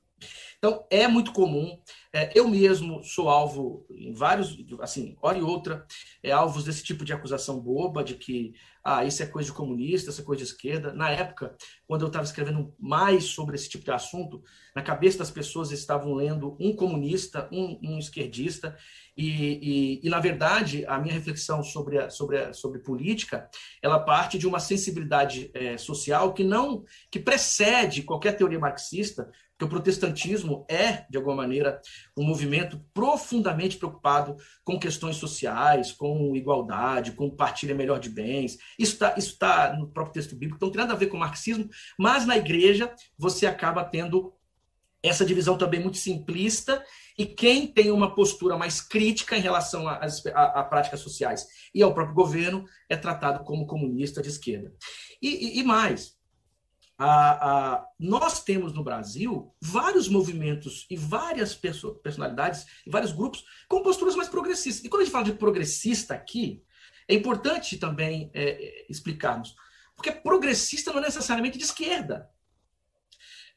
Então, 0.58 0.86
é 0.90 1.06
muito 1.06 1.32
comum. 1.32 1.78
É, 2.12 2.30
eu 2.34 2.48
mesmo 2.48 3.02
sou 3.02 3.28
alvo 3.28 3.86
em 3.90 4.12
vários, 4.12 4.56
assim, 4.80 5.16
hora 5.20 5.38
e 5.38 5.42
outra, 5.42 5.86
é 6.22 6.32
alvos 6.32 6.64
desse 6.64 6.82
tipo 6.82 7.04
de 7.04 7.12
acusação 7.12 7.60
boba, 7.60 8.02
de 8.02 8.14
que 8.14 8.54
ah, 8.88 9.04
isso 9.04 9.20
é 9.20 9.26
coisa 9.26 9.48
de 9.50 9.56
comunista, 9.56 10.10
isso 10.10 10.20
é 10.20 10.24
coisa 10.24 10.44
de 10.44 10.48
esquerda. 10.48 10.92
Na 10.92 11.10
época, 11.10 11.56
quando 11.88 12.02
eu 12.02 12.06
estava 12.06 12.24
escrevendo 12.24 12.72
mais 12.78 13.24
sobre 13.24 13.56
esse 13.56 13.68
tipo 13.68 13.84
de 13.84 13.90
assunto, 13.90 14.42
na 14.76 14.82
cabeça 14.82 15.18
das 15.18 15.30
pessoas 15.30 15.72
estavam 15.72 16.14
lendo 16.14 16.56
um 16.60 16.72
comunista, 16.72 17.48
um, 17.50 17.80
um 17.82 17.98
esquerdista, 17.98 18.76
e, 19.16 19.28
e, 19.28 20.06
e, 20.06 20.08
na 20.08 20.20
verdade, 20.20 20.84
a 20.86 20.98
minha 20.98 21.14
reflexão 21.14 21.64
sobre, 21.64 21.98
a, 21.98 22.10
sobre, 22.10 22.38
a, 22.38 22.52
sobre 22.52 22.78
política, 22.78 23.48
ela 23.82 23.98
parte 23.98 24.38
de 24.38 24.46
uma 24.46 24.60
sensibilidade 24.60 25.50
é, 25.52 25.76
social 25.76 26.32
que 26.32 26.44
não 26.44 26.84
que 27.10 27.18
precede 27.18 28.02
qualquer 28.02 28.36
teoria 28.36 28.58
marxista, 28.58 29.28
porque 29.56 29.64
o 29.64 29.68
protestantismo 29.68 30.66
é, 30.68 31.06
de 31.08 31.16
alguma 31.16 31.34
maneira, 31.34 31.80
um 32.14 32.24
movimento 32.24 32.78
profundamente 32.92 33.78
preocupado 33.78 34.36
com 34.62 34.78
questões 34.78 35.16
sociais, 35.16 35.90
com 35.92 36.36
igualdade, 36.36 37.12
com 37.12 37.30
partilha 37.30 37.74
melhor 37.74 37.98
de 37.98 38.10
bens. 38.10 38.58
Isso 38.78 38.92
está 38.92 39.14
isso 39.16 39.38
tá 39.38 39.74
no 39.74 39.88
próprio 39.88 40.12
texto 40.12 40.36
bíblico, 40.36 40.56
então 40.56 40.68
não 40.68 40.72
tem 40.72 40.82
nada 40.82 40.92
a 40.92 40.96
ver 40.96 41.06
com 41.06 41.16
o 41.16 41.20
marxismo, 41.20 41.68
mas 41.98 42.26
na 42.26 42.36
igreja 42.36 42.94
você 43.18 43.46
acaba 43.46 43.82
tendo 43.82 44.34
essa 45.02 45.24
divisão 45.24 45.56
também 45.56 45.80
muito 45.80 45.96
simplista 45.96 46.84
e 47.16 47.24
quem 47.24 47.66
tem 47.66 47.90
uma 47.90 48.14
postura 48.14 48.58
mais 48.58 48.80
crítica 48.80 49.38
em 49.38 49.40
relação 49.40 49.88
a, 49.88 50.64
práticas 50.64 51.00
sociais 51.00 51.46
e 51.74 51.82
ao 51.82 51.94
próprio 51.94 52.14
governo 52.14 52.64
é 52.88 52.96
tratado 52.96 53.42
como 53.44 53.66
comunista 53.66 54.20
de 54.20 54.28
esquerda. 54.28 54.72
E, 55.22 55.28
e, 55.28 55.60
e 55.60 55.64
mais, 55.64 56.16
a, 56.98 57.74
a, 57.74 57.88
nós 57.98 58.42
temos 58.42 58.72
no 58.72 58.82
Brasil 58.82 59.54
vários 59.60 60.08
movimentos 60.08 60.86
e 60.90 60.96
várias 60.96 61.54
perso 61.54 61.94
personalidades 61.96 62.66
e 62.86 62.90
vários 62.90 63.12
grupos 63.12 63.44
com 63.68 63.82
posturas 63.82 64.16
mais 64.16 64.28
progressistas. 64.28 64.84
E 64.84 64.88
quando 64.88 65.02
a 65.02 65.04
gente 65.04 65.12
fala 65.12 65.24
de 65.24 65.32
progressista 65.34 66.14
aqui, 66.14 66.62
é 67.08 67.14
importante 67.14 67.76
também 67.76 68.30
é, 68.34 68.86
explicarmos, 68.88 69.54
porque 69.94 70.10
progressista 70.10 70.90
não 70.90 70.98
é 70.98 71.02
necessariamente 71.02 71.58
de 71.58 71.64
esquerda. 71.64 72.30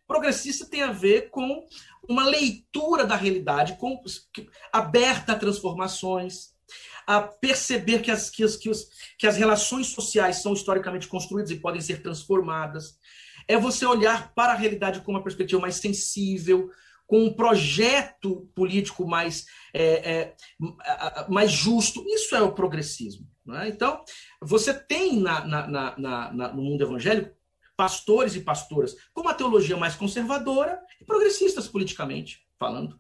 Progressista 0.08 0.66
tem 0.66 0.82
a 0.82 0.92
ver 0.92 1.30
com 1.30 1.68
uma 2.08 2.26
leitura 2.26 3.06
da 3.06 3.16
realidade 3.16 3.78
com, 3.78 4.02
aberta 4.72 5.34
a 5.34 5.40
transformações, 5.40 6.54
a 7.06 7.22
perceber 7.22 8.02
que 8.02 8.12
as, 8.12 8.30
que, 8.30 8.44
as, 8.44 8.56
que, 8.56 8.70
os, 8.70 8.90
que 9.18 9.28
as 9.28 9.38
relações 9.38 9.88
sociais 9.88 10.42
são 10.42 10.54
historicamente 10.54 11.08
construídas 11.08 11.52
e 11.52 11.60
podem 11.60 11.82
ser 11.82 12.02
transformadas. 12.02 13.00
É 13.50 13.58
você 13.58 13.86
olhar 13.86 14.34
para 14.34 14.54
a 14.54 14.56
realidade 14.56 15.02
com 15.02 15.12
uma 15.12 15.24
perspectiva 15.24 15.62
mais 15.62 15.76
sensível, 15.76 16.70
com 17.06 17.24
um 17.24 17.34
projeto 17.34 18.48
político 18.54 19.08
mais, 19.08 19.46
é, 19.74 19.84
é, 19.84 20.36
mais 21.28 21.52
justo. 21.52 22.06
Isso 22.08 22.36
é 22.36 22.42
o 22.42 22.54
progressismo. 22.54 23.28
É? 23.62 23.68
Então, 23.68 24.04
você 24.40 24.72
tem 24.72 25.20
na, 25.20 25.44
na, 25.46 25.98
na, 25.98 26.54
no 26.54 26.62
mundo 26.62 26.84
evangélico 26.84 27.36
pastores 27.76 28.36
e 28.36 28.42
pastoras 28.42 28.96
com 29.14 29.22
uma 29.22 29.34
teologia 29.34 29.76
mais 29.76 29.96
conservadora 29.96 30.80
e 31.02 31.06
progressistas 31.06 31.68
politicamente 31.68 32.46
falando. 32.60 33.00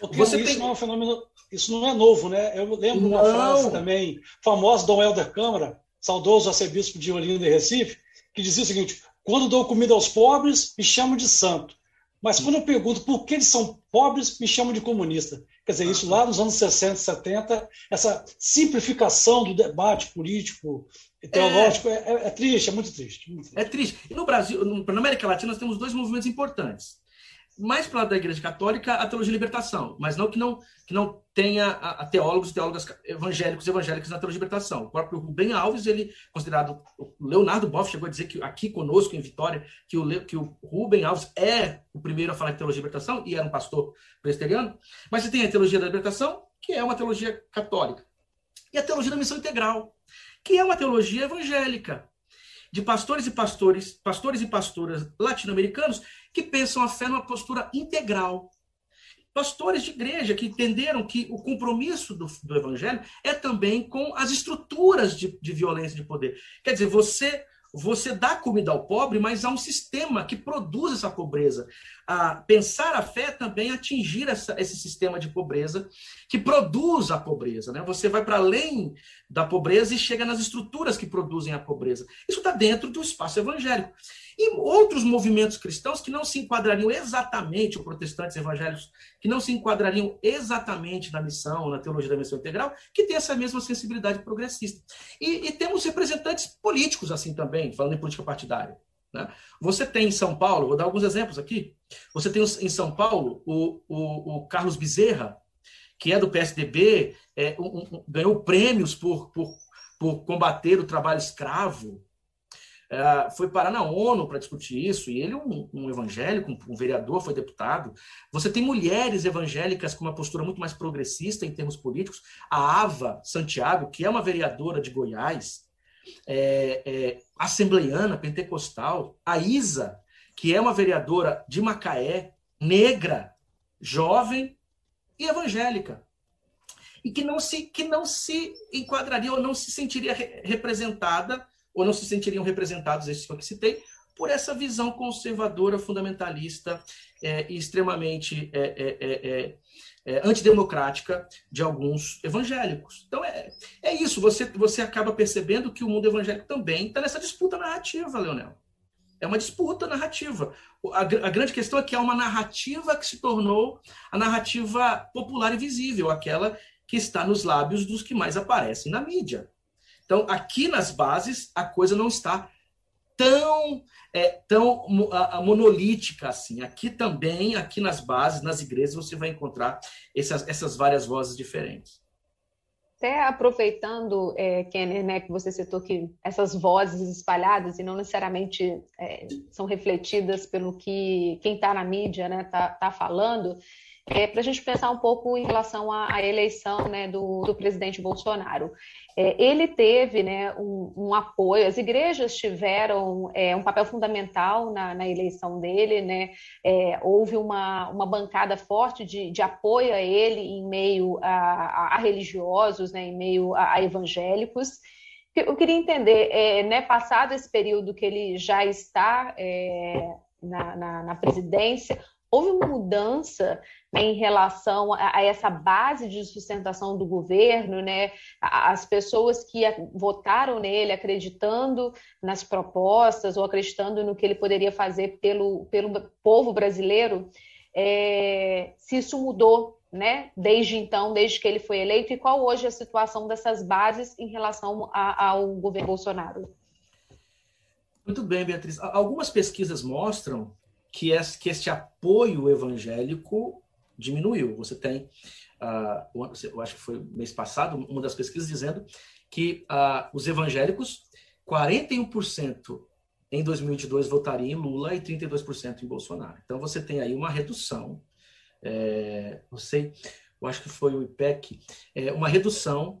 Porque 0.00 0.16
Você 0.16 0.38
isso 0.38 0.46
tem... 0.46 0.58
não 0.58 0.68
é 0.68 0.72
um 0.72 0.74
fenômeno, 0.74 1.22
isso 1.52 1.70
não 1.72 1.88
é 1.88 1.94
novo, 1.94 2.28
né? 2.28 2.58
Eu 2.58 2.74
lembro 2.74 3.02
não. 3.02 3.10
uma 3.10 3.20
frase 3.20 3.70
também 3.70 4.20
famosa 4.42 4.86
Dom 4.86 5.02
Helder 5.02 5.30
Câmara, 5.30 5.78
saudoso 6.00 6.48
arcebispo 6.48 6.98
de 6.98 7.12
Olinda 7.12 7.46
e 7.46 7.50
Recife, 7.50 7.98
que 8.34 8.42
dizia 8.42 8.62
o 8.62 8.66
seguinte: 8.66 9.02
quando 9.28 9.46
dou 9.46 9.66
comida 9.66 9.92
aos 9.92 10.08
pobres, 10.08 10.72
me 10.78 10.82
chamam 10.82 11.14
de 11.14 11.28
santo. 11.28 11.76
Mas 12.22 12.40
quando 12.40 12.54
eu 12.54 12.62
pergunto 12.62 13.02
por 13.02 13.26
que 13.26 13.34
eles 13.34 13.46
são 13.46 13.78
pobres, 13.92 14.40
me 14.40 14.48
chamam 14.48 14.72
de 14.72 14.80
comunista. 14.80 15.44
Quer 15.66 15.72
dizer, 15.72 15.84
isso 15.84 16.08
lá 16.08 16.24
nos 16.24 16.40
anos 16.40 16.54
60, 16.54 16.96
70, 16.96 17.68
essa 17.90 18.24
simplificação 18.38 19.44
do 19.44 19.54
debate 19.54 20.14
político 20.14 20.86
e 21.22 21.28
teológico 21.28 21.90
é, 21.90 22.04
é, 22.06 22.12
é 22.28 22.30
triste, 22.30 22.70
é 22.70 22.72
muito 22.72 22.90
triste, 22.90 23.30
muito 23.30 23.50
triste. 23.50 23.60
É 23.60 23.64
triste. 23.68 23.98
E 24.10 24.14
no 24.14 24.24
Brasil, 24.24 24.64
na 24.64 24.98
América 24.98 25.28
Latina, 25.28 25.52
nós 25.52 25.60
temos 25.60 25.76
dois 25.76 25.92
movimentos 25.92 26.26
importantes 26.26 26.96
mais 27.58 27.86
para 27.86 28.04
da 28.04 28.16
Igreja 28.16 28.40
Católica 28.40 28.94
a 28.94 29.06
teologia 29.06 29.32
de 29.32 29.38
libertação, 29.38 29.96
mas 29.98 30.16
não 30.16 30.30
que 30.30 30.38
não 30.38 30.60
que 30.86 30.94
não 30.94 31.22
tenha 31.34 31.66
a, 31.66 32.02
a 32.02 32.06
teólogos 32.06 32.52
teólogas 32.52 32.86
evangélicos 33.04 33.66
e 33.66 33.70
evangélicas 33.70 34.08
na 34.08 34.18
teologia 34.18 34.38
de 34.38 34.44
libertação. 34.44 34.84
O 34.84 34.90
próprio 34.90 35.18
Rubem 35.18 35.52
Alves, 35.52 35.86
ele 35.86 36.14
considerado 36.32 36.80
o 36.98 37.14
Leonardo 37.20 37.68
Boff 37.68 37.90
chegou 37.90 38.06
a 38.06 38.10
dizer 38.10 38.26
que 38.26 38.42
aqui 38.42 38.70
conosco 38.70 39.16
em 39.16 39.20
Vitória 39.20 39.66
que 39.88 39.98
o 39.98 40.24
que 40.24 40.36
o 40.36 40.56
Rubem 40.62 41.04
Alves 41.04 41.30
é 41.36 41.80
o 41.92 42.00
primeiro 42.00 42.32
a 42.32 42.34
falar 42.34 42.52
de 42.52 42.58
teologia 42.58 42.80
de 42.80 42.86
libertação 42.86 43.24
e 43.26 43.34
era 43.34 43.46
um 43.46 43.50
pastor 43.50 43.92
presbiteriano, 44.22 44.78
mas 45.10 45.24
você 45.24 45.30
tem 45.30 45.44
a 45.44 45.50
teologia 45.50 45.80
da 45.80 45.86
libertação, 45.86 46.44
que 46.62 46.72
é 46.72 46.82
uma 46.82 46.94
teologia 46.94 47.42
católica. 47.50 48.06
E 48.72 48.78
a 48.78 48.82
teologia 48.82 49.10
da 49.10 49.16
missão 49.16 49.38
integral, 49.38 49.96
que 50.44 50.56
é 50.56 50.64
uma 50.64 50.76
teologia 50.76 51.24
evangélica 51.24 52.07
de 52.72 52.82
pastores 52.82 53.26
e 53.26 53.30
pastores, 53.30 53.92
pastores 53.92 54.40
e 54.42 54.46
pastoras 54.46 55.08
latino-americanos 55.18 56.02
que 56.32 56.42
pensam 56.42 56.82
a 56.82 56.88
fé 56.88 57.08
numa 57.08 57.26
postura 57.26 57.70
integral. 57.72 58.50
Pastores 59.32 59.84
de 59.84 59.90
igreja 59.90 60.34
que 60.34 60.46
entenderam 60.46 61.06
que 61.06 61.28
o 61.30 61.42
compromisso 61.42 62.14
do, 62.14 62.26
do 62.42 62.56
evangelho 62.56 63.00
é 63.22 63.32
também 63.32 63.88
com 63.88 64.14
as 64.16 64.30
estruturas 64.30 65.16
de, 65.16 65.38
de 65.40 65.52
violência 65.52 65.96
de 65.96 66.04
poder. 66.04 66.36
Quer 66.64 66.72
dizer, 66.72 66.86
você 66.86 67.44
você 67.72 68.14
dá 68.14 68.36
comida 68.36 68.70
ao 68.70 68.86
pobre, 68.86 69.18
mas 69.18 69.44
há 69.44 69.50
um 69.50 69.56
sistema 69.56 70.24
que 70.24 70.36
produz 70.36 70.94
essa 70.94 71.10
pobreza. 71.10 71.68
Pensar 72.46 72.94
a 72.94 73.02
fé 73.02 73.30
também 73.30 73.70
atingir 73.70 74.28
essa, 74.28 74.54
esse 74.58 74.76
sistema 74.76 75.18
de 75.18 75.28
pobreza 75.28 75.88
que 76.28 76.38
produz 76.38 77.10
a 77.10 77.18
pobreza. 77.18 77.72
Né? 77.72 77.82
Você 77.86 78.08
vai 78.08 78.24
para 78.24 78.36
além 78.36 78.94
da 79.28 79.44
pobreza 79.44 79.94
e 79.94 79.98
chega 79.98 80.24
nas 80.24 80.40
estruturas 80.40 80.96
que 80.96 81.06
produzem 81.06 81.52
a 81.52 81.58
pobreza. 81.58 82.06
Isso 82.28 82.38
está 82.38 82.52
dentro 82.52 82.90
do 82.90 83.02
espaço 83.02 83.38
evangélico. 83.38 83.92
E 84.38 84.50
outros 84.50 85.02
movimentos 85.02 85.56
cristãos 85.56 86.00
que 86.00 86.12
não 86.12 86.24
se 86.24 86.38
enquadrariam 86.38 86.90
exatamente, 86.90 87.76
ou 87.76 87.82
protestantes 87.82 88.36
evangélicos, 88.36 88.90
que 89.20 89.26
não 89.26 89.40
se 89.40 89.50
enquadrariam 89.50 90.16
exatamente 90.22 91.12
na 91.12 91.20
missão, 91.20 91.68
na 91.68 91.80
teologia 91.80 92.10
da 92.10 92.16
missão 92.16 92.38
integral, 92.38 92.72
que 92.94 93.04
tem 93.04 93.16
essa 93.16 93.34
mesma 93.34 93.60
sensibilidade 93.60 94.20
progressista. 94.20 94.80
E, 95.20 95.48
e 95.48 95.52
temos 95.52 95.84
representantes 95.84 96.46
políticos 96.62 97.10
assim 97.10 97.34
também, 97.34 97.72
falando 97.72 97.94
em 97.94 97.98
política 97.98 98.22
partidária. 98.22 98.76
Né? 99.12 99.28
Você 99.60 99.86
tem 99.86 100.08
em 100.08 100.12
São 100.12 100.36
Paulo, 100.36 100.68
vou 100.68 100.76
dar 100.76 100.84
alguns 100.84 101.02
exemplos 101.02 101.38
aqui. 101.38 101.74
Você 102.14 102.30
tem 102.30 102.42
em 102.42 102.68
São 102.68 102.94
Paulo 102.94 103.42
o, 103.44 103.80
o, 103.88 104.36
o 104.36 104.46
Carlos 104.46 104.76
Bezerra, 104.76 105.36
que 105.98 106.12
é 106.12 106.18
do 106.18 106.30
PSDB, 106.30 107.16
é, 107.36 107.56
um, 107.58 107.78
um, 107.78 108.04
ganhou 108.06 108.44
prêmios 108.44 108.94
por, 108.94 109.30
por, 109.30 109.52
por 109.98 110.24
combater 110.24 110.78
o 110.78 110.86
trabalho 110.86 111.18
escravo. 111.18 112.04
É, 112.90 113.28
foi 113.36 113.50
parar 113.50 113.70
na 113.70 113.82
ONU 113.82 114.26
para 114.26 114.38
discutir 114.38 114.86
isso, 114.86 115.10
e 115.10 115.20
ele, 115.20 115.34
um, 115.34 115.68
um 115.74 115.90
evangélico, 115.90 116.50
um, 116.50 116.58
um, 116.68 116.74
vereador, 116.74 117.20
foi 117.20 117.34
deputado. 117.34 117.92
Você 118.32 118.50
tem 118.50 118.62
mulheres 118.62 119.26
evangélicas 119.26 119.94
com 119.94 120.06
uma 120.06 120.14
postura 120.14 120.42
muito 120.42 120.58
mais 120.58 120.72
progressista 120.72 121.44
em 121.44 121.54
termos 121.54 121.76
políticos. 121.76 122.22
A 122.50 122.82
Ava 122.82 123.20
Santiago, 123.22 123.90
que 123.90 124.06
é 124.06 124.10
uma 124.10 124.22
vereadora 124.22 124.80
de 124.80 124.90
Goiás, 124.90 125.68
é, 126.26 126.82
é, 126.86 127.18
assembleiana, 127.38 128.16
pentecostal. 128.16 129.18
A 129.24 129.36
Isa, 129.36 130.00
que 130.34 130.54
é 130.54 130.60
uma 130.60 130.72
vereadora 130.72 131.44
de 131.46 131.60
Macaé, 131.60 132.32
negra, 132.58 133.34
jovem 133.78 134.56
e 135.18 135.26
evangélica. 135.26 136.02
E 137.04 137.12
que 137.12 137.22
não 137.22 137.38
se, 137.38 137.64
que 137.64 137.84
não 137.84 138.06
se 138.06 138.54
enquadraria 138.72 139.32
ou 139.32 139.42
não 139.42 139.52
se 139.52 139.70
sentiria 139.70 140.14
re 140.14 140.40
representada 140.42 141.46
ou 141.80 141.86
não 141.86 141.92
se 141.92 142.04
sentiriam 142.04 142.42
representados, 142.42 143.08
esses 143.08 143.26
que 143.26 143.32
eu 143.32 143.40
citei, 143.40 143.82
por 144.16 144.28
essa 144.30 144.52
visão 144.52 144.90
conservadora, 144.90 145.78
fundamentalista 145.78 146.82
é, 147.22 147.46
e 147.50 147.56
extremamente 147.56 148.50
é 148.52 148.58
é, 148.60 148.98
é, 149.00 149.30
é, 149.30 149.58
é, 150.04 150.28
antidemocrática 150.28 151.28
de 151.50 151.62
alguns 151.62 152.22
evangélicos. 152.24 153.04
Então 153.06 153.24
é, 153.24 153.50
é 153.80 153.94
isso, 153.94 154.20
você, 154.20 154.44
você 154.44 154.82
acaba 154.82 155.12
percebendo 155.12 155.72
que 155.72 155.84
o 155.84 155.88
mundo 155.88 156.08
evangélico 156.08 156.48
também 156.48 156.88
está 156.88 157.00
nessa 157.00 157.20
disputa 157.20 157.56
narrativa, 157.56 158.18
Leonel. 158.18 158.58
É 159.20 159.26
uma 159.26 159.38
disputa 159.38 159.86
narrativa. 159.86 160.52
A, 160.92 161.00
a, 161.00 161.30
grande 161.30 161.52
questão 161.52 161.78
é 161.78 161.82
que 161.82 161.94
é 161.94 161.98
uma 161.98 162.14
narrativa 162.14 162.96
que 162.96 163.06
se 163.06 163.20
tornou 163.20 163.80
a 164.10 164.18
narrativa 164.18 165.08
popular 165.12 165.54
e 165.54 165.58
visível, 165.58 166.10
aquela 166.10 166.58
que 166.86 166.96
está 166.96 167.26
nos 167.26 167.44
lábios 167.44 167.84
dos 167.84 168.02
que 168.02 168.14
mais 168.14 168.36
aparecem 168.36 168.90
na 168.90 169.00
mídia. 169.00 169.48
Então, 170.08 170.24
aqui 170.26 170.68
nas 170.68 170.90
bases, 170.90 171.52
a 171.54 171.62
coisa 171.62 171.94
não 171.94 172.08
está 172.08 172.50
tão, 173.14 173.84
é, 174.10 174.40
tão 174.48 174.88
monolítica 175.44 176.30
assim. 176.30 176.62
Aqui 176.62 176.88
também, 176.88 177.56
aqui 177.56 177.78
nas 177.78 178.00
bases, 178.00 178.40
nas 178.40 178.62
igrejas, 178.62 178.94
você 178.94 179.14
vai 179.16 179.28
encontrar 179.28 179.78
essas, 180.16 180.48
essas 180.48 180.76
várias 180.78 181.04
vozes 181.04 181.36
diferentes. 181.36 182.00
Até 182.96 183.22
aproveitando, 183.22 184.34
é, 184.38 184.64
Kenner, 184.64 185.04
né, 185.04 185.20
que 185.20 185.30
você 185.30 185.52
citou 185.52 185.82
que 185.82 186.10
essas 186.24 186.54
vozes 186.54 187.16
espalhadas 187.18 187.78
e 187.78 187.82
não 187.82 187.94
necessariamente 187.94 188.82
é, 188.98 189.28
são 189.50 189.66
refletidas 189.66 190.46
pelo 190.46 190.78
que 190.78 191.38
quem 191.42 191.56
está 191.56 191.74
na 191.74 191.84
mídia 191.84 192.24
está 192.24 192.36
né, 192.36 192.44
tá, 192.44 192.68
tá 192.70 192.90
falando, 192.90 193.58
é, 194.10 194.26
para 194.26 194.40
a 194.40 194.42
gente 194.42 194.62
pensar 194.62 194.90
um 194.90 194.98
pouco 194.98 195.36
em 195.36 195.44
relação 195.44 195.92
à, 195.92 196.14
à 196.14 196.22
eleição 196.22 196.88
né, 196.88 197.08
do, 197.08 197.42
do, 197.42 197.54
presidente 197.54 198.00
Bolsonaro. 198.00 198.72
É, 199.16 199.42
ele 199.42 199.68
teve 199.68 200.22
né, 200.22 200.54
um, 200.54 200.92
um, 200.96 201.14
apoio, 201.14 201.66
as 201.66 201.76
igrejas 201.76 202.36
tiveram 202.36 203.30
é, 203.34 203.54
um 203.54 203.62
papel 203.62 203.84
fundamental 203.84 204.72
na, 204.72 204.94
na 204.94 205.08
eleição 205.08 205.60
dele, 205.60 206.00
né? 206.00 206.30
É, 206.64 206.98
houve 207.02 207.36
uma, 207.36 207.88
uma 207.90 208.06
bancada 208.06 208.56
forte 208.56 209.04
de, 209.04 209.30
de 209.30 209.42
apoio 209.42 209.92
a 209.92 210.00
ele 210.00 210.40
em 210.40 210.64
meio 210.66 211.18
a, 211.22 211.28
a, 211.28 211.94
a 211.94 211.98
religiosos, 211.98 212.92
né, 212.92 213.06
em 213.06 213.16
meio 213.16 213.54
a, 213.54 213.74
a 213.74 213.82
evangélicos. 213.82 214.78
Eu 215.34 215.54
queria 215.56 215.76
entender, 215.76 216.30
é, 216.32 216.62
né, 216.62 216.82
passado 216.82 217.32
esse 217.32 217.50
período 217.50 217.94
que 217.94 218.04
ele 218.04 218.36
já 218.38 218.64
está 218.64 219.34
é, 219.38 220.14
na, 220.42 220.76
na, 220.76 221.02
na 221.02 221.14
presidência, 221.14 221.98
houve 222.30 222.50
uma 222.50 222.66
mudança 222.66 223.60
né, 223.92 224.02
em 224.02 224.14
relação 224.14 224.92
a, 224.92 225.22
essa 225.22 225.48
base 225.48 226.08
de 226.08 226.24
sustentação 226.24 226.96
do 226.96 227.06
governo, 227.06 227.80
né, 227.80 228.12
as 228.40 228.84
pessoas 228.84 229.44
que 229.44 229.62
votaram 229.94 230.60
nele 230.60 230.92
acreditando 230.92 231.92
nas 232.22 232.44
propostas 232.44 233.36
ou 233.36 233.44
acreditando 233.44 234.04
no 234.04 234.14
que 234.14 234.26
ele 234.26 234.34
poderia 234.34 234.70
fazer 234.70 235.18
pelo, 235.20 235.66
pelo 235.66 236.10
povo 236.22 236.52
brasileiro, 236.52 237.30
é, 237.74 238.74
se 238.76 238.98
isso 238.98 239.18
mudou 239.18 239.78
né, 239.90 240.30
desde 240.36 240.76
então, 240.76 241.14
desde 241.14 241.40
que 241.40 241.48
ele 241.48 241.58
foi 241.58 241.78
eleito, 241.78 242.12
e 242.12 242.18
qual 242.18 242.44
hoje 242.44 242.66
é 242.66 242.68
a 242.68 242.72
situação 242.72 243.26
dessas 243.26 243.62
bases 243.62 244.18
em 244.18 244.28
relação 244.28 244.90
a, 244.92 245.30
ao 245.30 245.54
governo 245.54 245.86
Bolsonaro? 245.86 246.54
Muito 248.04 248.22
bem, 248.22 248.44
Beatriz. 248.44 248.78
Algumas 248.80 249.30
pesquisas 249.30 249.82
mostram 249.82 250.54
que, 250.92 251.10
este 251.10 251.70
apoio 251.70 252.50
evangélico 252.50 253.62
diminuiu. 253.96 254.56
Você 254.56 254.74
tem, 254.74 255.10
uh, 255.60 256.26
eu 256.44 256.60
acho 256.60 256.74
que 256.74 256.80
foi 256.80 257.00
mês 257.12 257.32
passado, 257.32 257.76
uma 257.76 258.00
das 258.00 258.14
pesquisas 258.14 258.48
dizendo 258.48 258.84
que 259.30 259.66
uh, 259.70 260.08
os 260.14 260.26
evangélicos, 260.26 261.02
41% 261.46 262.80
em 263.30 263.42
2022 263.42 264.08
votariam 264.08 264.58
em 264.58 264.62
Lula 264.62 264.94
e 264.94 265.00
32% 265.00 265.82
em 265.82 265.86
Bolsonaro. 265.86 266.38
Então 266.44 266.58
você 266.58 266.80
tem 266.80 267.00
aí 267.00 267.14
uma 267.14 267.28
redução. 267.28 268.02
É, 268.62 269.42
não 269.50 269.58
sei, 269.58 269.92
eu 270.40 270.48
acho 270.48 270.62
que 270.62 270.68
foi 270.68 270.92
o 270.92 271.02
IPEC, 271.02 271.60
é, 271.94 272.10
uma 272.12 272.28
redução, 272.28 273.00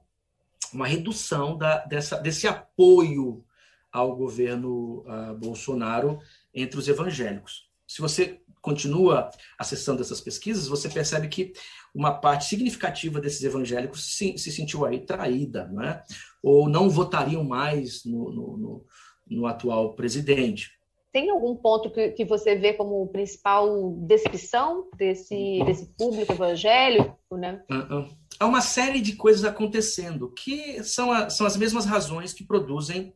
uma 0.72 0.86
redução 0.86 1.56
da, 1.56 1.84
dessa, 1.84 2.16
desse 2.18 2.46
apoio 2.46 3.44
ao 3.90 4.14
governo 4.14 5.00
uh, 5.00 5.34
Bolsonaro 5.36 6.20
entre 6.54 6.78
os 6.78 6.86
evangélicos 6.86 7.67
se 7.88 8.02
você 8.02 8.40
continua 8.60 9.30
acessando 9.58 10.02
essas 10.02 10.20
pesquisas, 10.20 10.68
você 10.68 10.88
percebe 10.88 11.28
que 11.28 11.52
uma 11.94 12.12
parte 12.12 12.44
significativa 12.44 13.20
desses 13.20 13.42
evangélicos 13.42 14.14
se, 14.14 14.36
se 14.36 14.52
sentiu 14.52 14.84
aí 14.84 15.00
traída, 15.00 15.66
não 15.72 15.82
é? 15.82 16.04
ou 16.42 16.68
não 16.68 16.90
votariam 16.90 17.42
mais 17.42 18.04
no, 18.04 18.30
no, 18.30 18.56
no, 18.56 18.84
no 19.30 19.46
atual 19.46 19.94
presidente. 19.94 20.78
Tem 21.10 21.30
algum 21.30 21.56
ponto 21.56 21.90
que, 21.90 22.10
que 22.10 22.24
você 22.24 22.54
vê 22.54 22.74
como 22.74 23.08
principal 23.08 23.94
descrição 24.06 24.88
desse, 24.96 25.64
desse 25.64 25.86
público 25.96 26.32
evangélico? 26.32 27.16
Né? 27.32 27.62
Há 28.38 28.46
uma 28.46 28.60
série 28.60 29.00
de 29.00 29.16
coisas 29.16 29.44
acontecendo 29.44 30.30
que 30.32 30.84
são, 30.84 31.10
a, 31.10 31.30
são 31.30 31.46
as 31.46 31.56
mesmas 31.56 31.86
razões 31.86 32.34
que 32.34 32.44
produzem, 32.44 33.14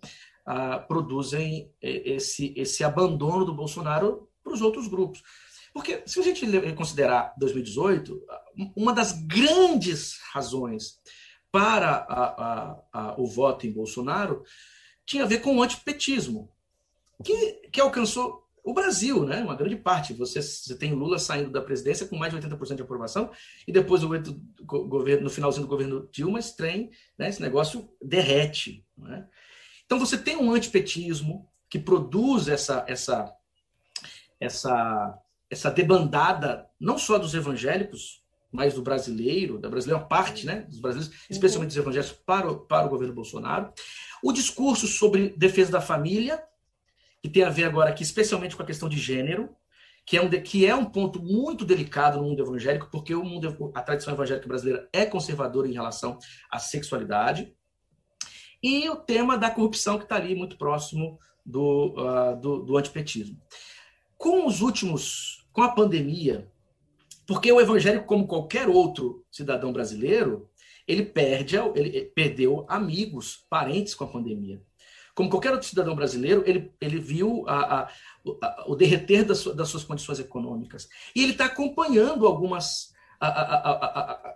uh, 0.48 0.86
produzem 0.88 1.70
esse, 1.82 2.54
esse 2.56 2.82
abandono 2.82 3.44
do 3.44 3.54
Bolsonaro 3.54 4.26
para 4.42 4.52
os 4.52 4.60
outros 4.60 4.88
grupos. 4.88 5.22
Porque 5.72 6.02
se 6.06 6.20
a 6.20 6.22
gente 6.22 6.46
considerar 6.74 7.34
2018, 7.38 8.20
uma 8.76 8.92
das 8.92 9.12
grandes 9.26 10.18
razões 10.32 11.00
para 11.50 11.96
a, 12.08 12.24
a, 12.24 12.82
a, 12.92 13.20
o 13.20 13.26
voto 13.26 13.66
em 13.66 13.72
Bolsonaro 13.72 14.42
tinha 15.04 15.24
a 15.24 15.26
ver 15.26 15.40
com 15.40 15.56
o 15.56 15.62
antipetismo, 15.62 16.50
que, 17.24 17.68
que 17.70 17.80
alcançou 17.80 18.42
o 18.64 18.72
Brasil, 18.72 19.24
né? 19.24 19.42
uma 19.42 19.56
grande 19.56 19.76
parte. 19.76 20.14
Você, 20.14 20.40
você 20.40 20.76
tem 20.76 20.94
Lula 20.94 21.18
saindo 21.18 21.50
da 21.50 21.60
presidência 21.60 22.06
com 22.06 22.16
mais 22.16 22.32
de 22.32 22.40
80% 22.40 22.76
de 22.76 22.82
aprovação, 22.82 23.30
e 23.66 23.72
depois 23.72 24.04
o 24.04 24.08
governo, 24.66 25.24
no 25.24 25.30
finalzinho 25.30 25.66
do 25.66 25.70
governo 25.70 26.08
Dilma, 26.12 26.38
trem, 26.56 26.90
né? 27.18 27.28
esse 27.28 27.42
negócio 27.42 27.88
derrete. 28.00 28.86
Né? 28.96 29.26
Então 29.84 29.98
você 29.98 30.16
tem 30.16 30.36
um 30.36 30.52
antipetismo 30.52 31.48
que 31.68 31.78
produz 31.78 32.48
essa, 32.48 32.84
essa 32.86 33.34
essa, 34.42 35.18
essa 35.48 35.70
debandada, 35.70 36.66
não 36.80 36.98
só 36.98 37.18
dos 37.18 37.34
evangélicos, 37.34 38.22
mas 38.50 38.74
do 38.74 38.82
brasileiro, 38.82 39.58
da 39.58 39.70
brasileira 39.70 40.04
parte, 40.04 40.44
né, 40.44 40.62
dos 40.62 40.78
brasileiros, 40.78 41.14
uhum. 41.14 41.26
especialmente 41.30 41.68
dos 41.68 41.78
evangélicos, 41.78 42.12
para 42.26 42.50
o, 42.50 42.60
para 42.60 42.86
o 42.86 42.90
governo 42.90 43.14
Bolsonaro. 43.14 43.72
O 44.22 44.32
discurso 44.32 44.86
sobre 44.86 45.30
defesa 45.36 45.72
da 45.72 45.80
família, 45.80 46.42
que 47.22 47.30
tem 47.30 47.44
a 47.44 47.48
ver 47.48 47.64
agora 47.64 47.90
aqui 47.90 48.02
especialmente 48.02 48.56
com 48.56 48.62
a 48.62 48.66
questão 48.66 48.88
de 48.88 48.98
gênero, 48.98 49.48
que 50.04 50.16
é 50.16 50.22
um, 50.22 50.28
que 50.28 50.66
é 50.66 50.74
um 50.74 50.84
ponto 50.84 51.22
muito 51.22 51.64
delicado 51.64 52.18
no 52.18 52.24
mundo 52.24 52.42
evangélico, 52.42 52.88
porque 52.90 53.14
o 53.14 53.24
mundo, 53.24 53.72
a 53.74 53.80
tradição 53.80 54.12
evangélica 54.12 54.48
brasileira 54.48 54.88
é 54.92 55.06
conservadora 55.06 55.68
em 55.68 55.72
relação 55.72 56.18
à 56.50 56.58
sexualidade. 56.58 57.54
E 58.60 58.88
o 58.90 58.96
tema 58.96 59.38
da 59.38 59.50
corrupção, 59.50 59.98
que 59.98 60.04
está 60.04 60.16
ali 60.16 60.34
muito 60.34 60.58
próximo 60.58 61.18
do, 61.46 61.94
uh, 61.96 62.40
do, 62.40 62.62
do 62.64 62.76
antipetismo. 62.76 63.40
Com 64.22 64.46
os 64.46 64.60
últimos, 64.60 65.44
com 65.52 65.62
a 65.62 65.72
pandemia, 65.72 66.48
porque 67.26 67.50
o 67.50 67.60
evangélico, 67.60 68.06
como 68.06 68.24
qualquer 68.24 68.68
outro 68.68 69.26
cidadão 69.28 69.72
brasileiro, 69.72 70.48
ele 70.86 71.04
perde, 71.04 71.56
ele 71.74 72.04
perdeu 72.04 72.64
amigos, 72.68 73.44
parentes 73.50 73.96
com 73.96 74.04
a 74.04 74.06
pandemia. 74.06 74.62
Como 75.12 75.28
qualquer 75.28 75.50
outro 75.50 75.66
cidadão 75.66 75.96
brasileiro, 75.96 76.44
ele, 76.46 76.72
ele 76.80 77.00
viu 77.00 77.44
a, 77.48 77.80
a, 77.80 77.88
a, 78.42 78.64
o 78.68 78.76
derreter 78.76 79.24
das, 79.24 79.42
das, 79.42 79.68
suas 79.68 79.82
condições 79.82 80.20
econômicas. 80.20 80.88
E 81.16 81.20
ele 81.24 81.32
está 81.32 81.46
acompanhando 81.46 82.24
algumas, 82.24 82.92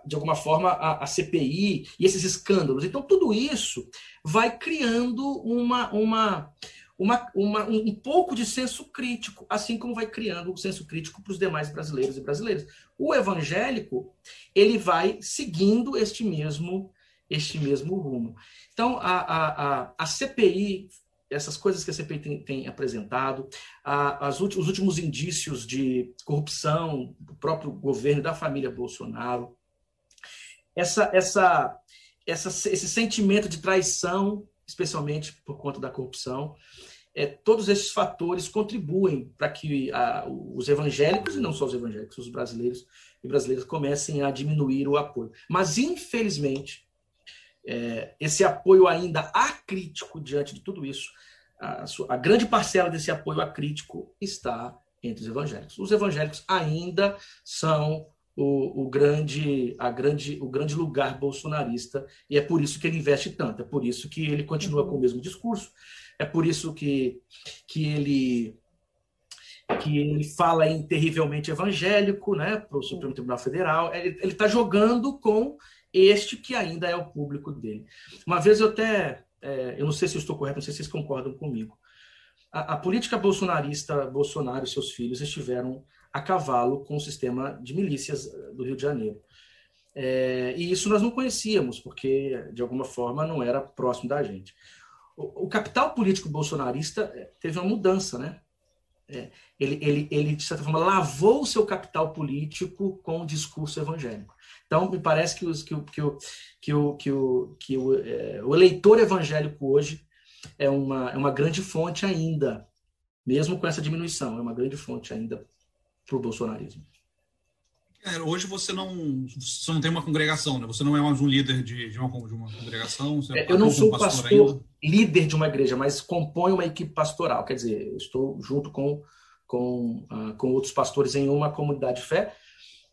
de 0.05 0.15
alguma 0.15 0.35
forma, 0.35 0.71
a, 0.73 1.07
CPI 1.07 1.87
e 1.97 2.05
esses 2.05 2.25
escândalos. 2.25 2.83
Então, 2.83 3.01
tudo 3.01 3.33
isso 3.33 3.89
vai 4.21 4.57
criando 4.57 5.25
uma, 5.43 5.89
uma, 5.93 6.53
uma, 6.97 7.29
uma, 7.35 7.63
um 7.65 7.93
pouco 7.93 8.35
de 8.35 8.45
senso 8.45 8.85
crítico, 8.85 9.45
assim 9.49 9.77
como 9.77 9.93
vai 9.93 10.07
criando 10.07 10.51
o 10.51 10.57
senso 10.57 10.85
crítico 10.87 11.21
para 11.21 11.31
os 11.31 11.37
demais 11.37 11.69
brasileiros 11.69 12.17
e 12.17 12.21
brasileiras. 12.21 12.65
O 12.97 13.13
evangélico 13.13 14.13
ele 14.55 14.77
vai 14.77 15.19
seguindo 15.21 15.95
este 15.95 16.23
mesmo 16.23 16.91
este 17.29 17.59
mesmo 17.59 17.97
rumo. 17.97 18.35
Então 18.71 18.97
a, 18.97 19.19
a, 19.19 19.47
a, 19.81 19.93
a 19.97 20.05
CPI 20.05 20.87
essas 21.29 21.57
coisas 21.57 21.83
que 21.83 21.91
a 21.91 21.93
CPI 21.93 22.19
tem, 22.19 22.43
tem 22.43 22.67
apresentado, 22.67 23.49
as 23.83 24.39
últimos, 24.39 24.63
os 24.63 24.69
últimos 24.69 24.97
indícios 24.97 25.67
de 25.67 26.13
corrupção 26.23 27.13
do 27.19 27.35
próprio 27.35 27.71
governo 27.71 28.21
da 28.21 28.33
família 28.33 28.71
Bolsonaro, 28.71 29.57
essa, 30.75 31.09
essa, 31.13 31.77
essa, 32.25 32.49
esse 32.69 32.87
sentimento 32.87 33.49
de 33.49 33.57
traição 33.57 34.47
especialmente 34.67 35.33
por 35.45 35.57
conta 35.57 35.79
da 35.79 35.89
corrupção. 35.89 36.55
É, 37.15 37.25
todos 37.25 37.67
esses 37.67 37.91
fatores 37.91 38.47
contribuem 38.47 39.33
para 39.37 39.49
que 39.49 39.91
a, 39.91 40.27
os 40.27 40.67
evangélicos, 40.67 41.35
e 41.35 41.39
não 41.39 41.51
só 41.53 41.65
os 41.65 41.73
evangélicos, 41.73 42.17
os 42.17 42.29
brasileiros 42.29 42.85
e 43.23 43.27
brasileiras 43.27 43.65
comecem 43.65 44.21
a 44.21 44.29
diminuir 44.29 44.87
o 44.87 44.97
apoio. 44.97 45.31
Mas, 45.49 45.77
infelizmente, 45.77 46.87
é, 47.65 48.13
esse 48.19 48.43
apoio 48.43 48.87
ainda 48.87 49.21
acrítico 49.33 50.21
diante 50.21 50.53
de 50.53 50.61
tudo 50.61 50.85
isso, 50.85 51.11
a, 51.59 51.85
a 52.09 52.17
grande 52.17 52.45
parcela 52.45 52.89
desse 52.89 53.09
apoio 53.09 53.41
acrítico 53.41 54.15
está 54.21 54.77
entre 55.01 55.23
os 55.23 55.29
evangélicos. 55.29 55.77
Os 55.79 55.91
evangélicos 55.91 56.43
ainda 56.47 57.17
são 57.43 58.07
o, 58.37 58.83
o, 58.83 58.89
grande, 58.89 59.75
a 59.79 59.89
grande, 59.89 60.37
o 60.39 60.47
grande 60.47 60.75
lugar 60.75 61.19
bolsonarista, 61.19 62.05
e 62.29 62.37
é 62.37 62.41
por 62.41 62.61
isso 62.61 62.79
que 62.79 62.85
ele 62.85 62.99
investe 62.99 63.31
tanto, 63.31 63.63
é 63.63 63.65
por 63.65 63.83
isso 63.83 64.07
que 64.07 64.27
ele 64.27 64.43
continua 64.43 64.83
uhum. 64.83 64.89
com 64.91 64.95
o 64.97 64.99
mesmo 64.99 65.19
discurso, 65.19 65.71
é 66.19 66.23
por 66.23 66.45
isso 66.45 66.71
que, 66.73 67.19
que 67.67 67.85
ele 67.85 68.55
que 69.81 69.97
ele 69.97 70.23
fala 70.23 70.65
em 70.65 70.87
terrivelmente 70.87 71.51
evangélico, 71.51 72.35
né, 72.35 72.55
para 72.55 72.77
o 72.77 72.81
Supremo 72.81 73.13
Tribunal 73.13 73.37
Federal. 73.37 73.93
Ele 73.93 74.15
está 74.23 74.47
jogando 74.47 75.19
com 75.19 75.57
este 75.91 76.37
que 76.37 76.55
ainda 76.55 76.87
é 76.87 76.95
o 76.95 77.11
público 77.11 77.51
dele. 77.51 77.85
Uma 78.25 78.39
vez 78.39 78.61
eu 78.61 78.69
até, 78.69 79.25
é, 79.41 79.75
eu 79.77 79.83
não 79.83 79.91
sei 79.91 80.07
se 80.07 80.15
eu 80.15 80.19
estou 80.19 80.37
correto, 80.37 80.55
não 80.55 80.61
sei 80.61 80.71
se 80.71 80.77
vocês 80.77 80.87
concordam 80.87 81.33
comigo. 81.33 81.77
A, 82.49 82.75
a 82.75 82.77
política 82.77 83.17
bolsonarista, 83.17 84.05
Bolsonaro 84.05 84.63
e 84.63 84.69
seus 84.69 84.91
filhos 84.91 85.19
estiveram 85.19 85.83
a 86.17 86.21
cavalo 86.21 86.83
com 86.83 86.95
o 86.95 86.99
sistema 86.99 87.59
de 87.61 87.75
milícias 87.75 88.27
eh, 88.27 88.51
do 88.53 88.63
Rio 88.63 88.75
de 88.75 88.81
Janeiro. 88.81 89.21
É, 89.93 90.53
e 90.57 90.71
isso 90.71 90.89
nós 90.89 91.01
não 91.01 91.11
conhecíamos, 91.11 91.79
porque, 91.79 92.43
de 92.53 92.61
alguma 92.61 92.85
forma, 92.85 93.25
não 93.25 93.41
era 93.41 93.61
próximo 93.61 94.09
da 94.09 94.21
gente. 94.23 94.53
O, 95.15 95.45
o 95.45 95.47
capital 95.47 95.93
político 95.93 96.29
bolsonarista 96.29 97.11
eh, 97.15 97.31
teve 97.39 97.59
uma 97.59 97.67
mudança, 97.69 98.17
né? 98.17 98.41
É, 99.09 99.29
ele, 99.59 99.79
ele, 99.81 100.07
ele, 100.11 100.35
de 100.35 100.43
certa 100.43 100.63
forma, 100.63 100.79
lavou 100.79 101.41
o 101.41 101.45
seu 101.45 101.65
capital 101.65 102.11
político 102.11 102.97
com 103.03 103.21
o 103.21 103.25
discurso 103.25 103.79
evangélico. 103.79 104.35
Então, 104.65 104.89
me 104.89 104.99
parece 104.99 105.37
que, 105.37 105.45
os, 105.45 105.63
que, 105.63 105.73
o, 105.73 105.83
que, 105.83 106.01
o, 106.01 106.17
que, 106.59 106.73
o, 106.73 106.95
que, 106.95 107.11
o, 107.11 107.55
que 107.59 107.77
o, 107.77 107.93
é, 107.93 108.43
o 108.43 108.55
eleitor 108.55 108.99
evangélico 108.99 109.71
hoje 109.71 110.05
é 110.57 110.69
uma, 110.69 111.11
é 111.11 111.17
uma 111.17 111.31
grande 111.31 111.61
fonte 111.61 112.05
ainda, 112.05 112.67
mesmo 113.25 113.57
com 113.57 113.67
essa 113.67 113.81
diminuição, 113.81 114.37
é 114.37 114.41
uma 114.41 114.53
grande 114.53 114.75
fonte 114.75 115.13
ainda 115.13 115.45
para 116.07 116.15
o 116.15 116.19
bolsonarismo. 116.19 116.83
É, 118.03 118.19
hoje 118.21 118.47
você 118.47 118.71
não, 118.71 119.27
você 119.27 119.71
não 119.71 119.81
tem 119.81 119.91
uma 119.91 120.01
congregação, 120.01 120.57
né? 120.57 120.65
Você 120.65 120.83
não 120.83 120.95
é 120.95 121.01
mais 121.01 121.19
um 121.19 121.27
líder 121.27 121.61
de, 121.61 121.89
de, 121.89 121.99
uma, 121.99 122.09
de 122.25 122.33
uma 122.33 122.49
congregação. 122.49 123.19
É, 123.35 123.51
eu 123.51 123.59
não 123.59 123.69
sou 123.69 123.89
pastor, 123.91 124.23
pastor 124.23 124.63
líder 124.81 125.27
de 125.27 125.35
uma 125.35 125.47
igreja, 125.47 125.75
mas 125.75 125.99
compõe 125.99 126.53
uma 126.53 126.65
equipe 126.65 126.93
pastoral. 126.93 127.43
Quer 127.43 127.55
dizer, 127.55 127.87
eu 127.87 127.97
estou 127.97 128.41
junto 128.41 128.71
com, 128.71 129.03
com, 129.45 130.07
uh, 130.09 130.33
com 130.37 130.51
outros 130.53 130.71
pastores 130.71 131.15
em 131.15 131.27
uma 131.27 131.51
comunidade 131.51 132.01
de 132.01 132.07
fé 132.07 132.33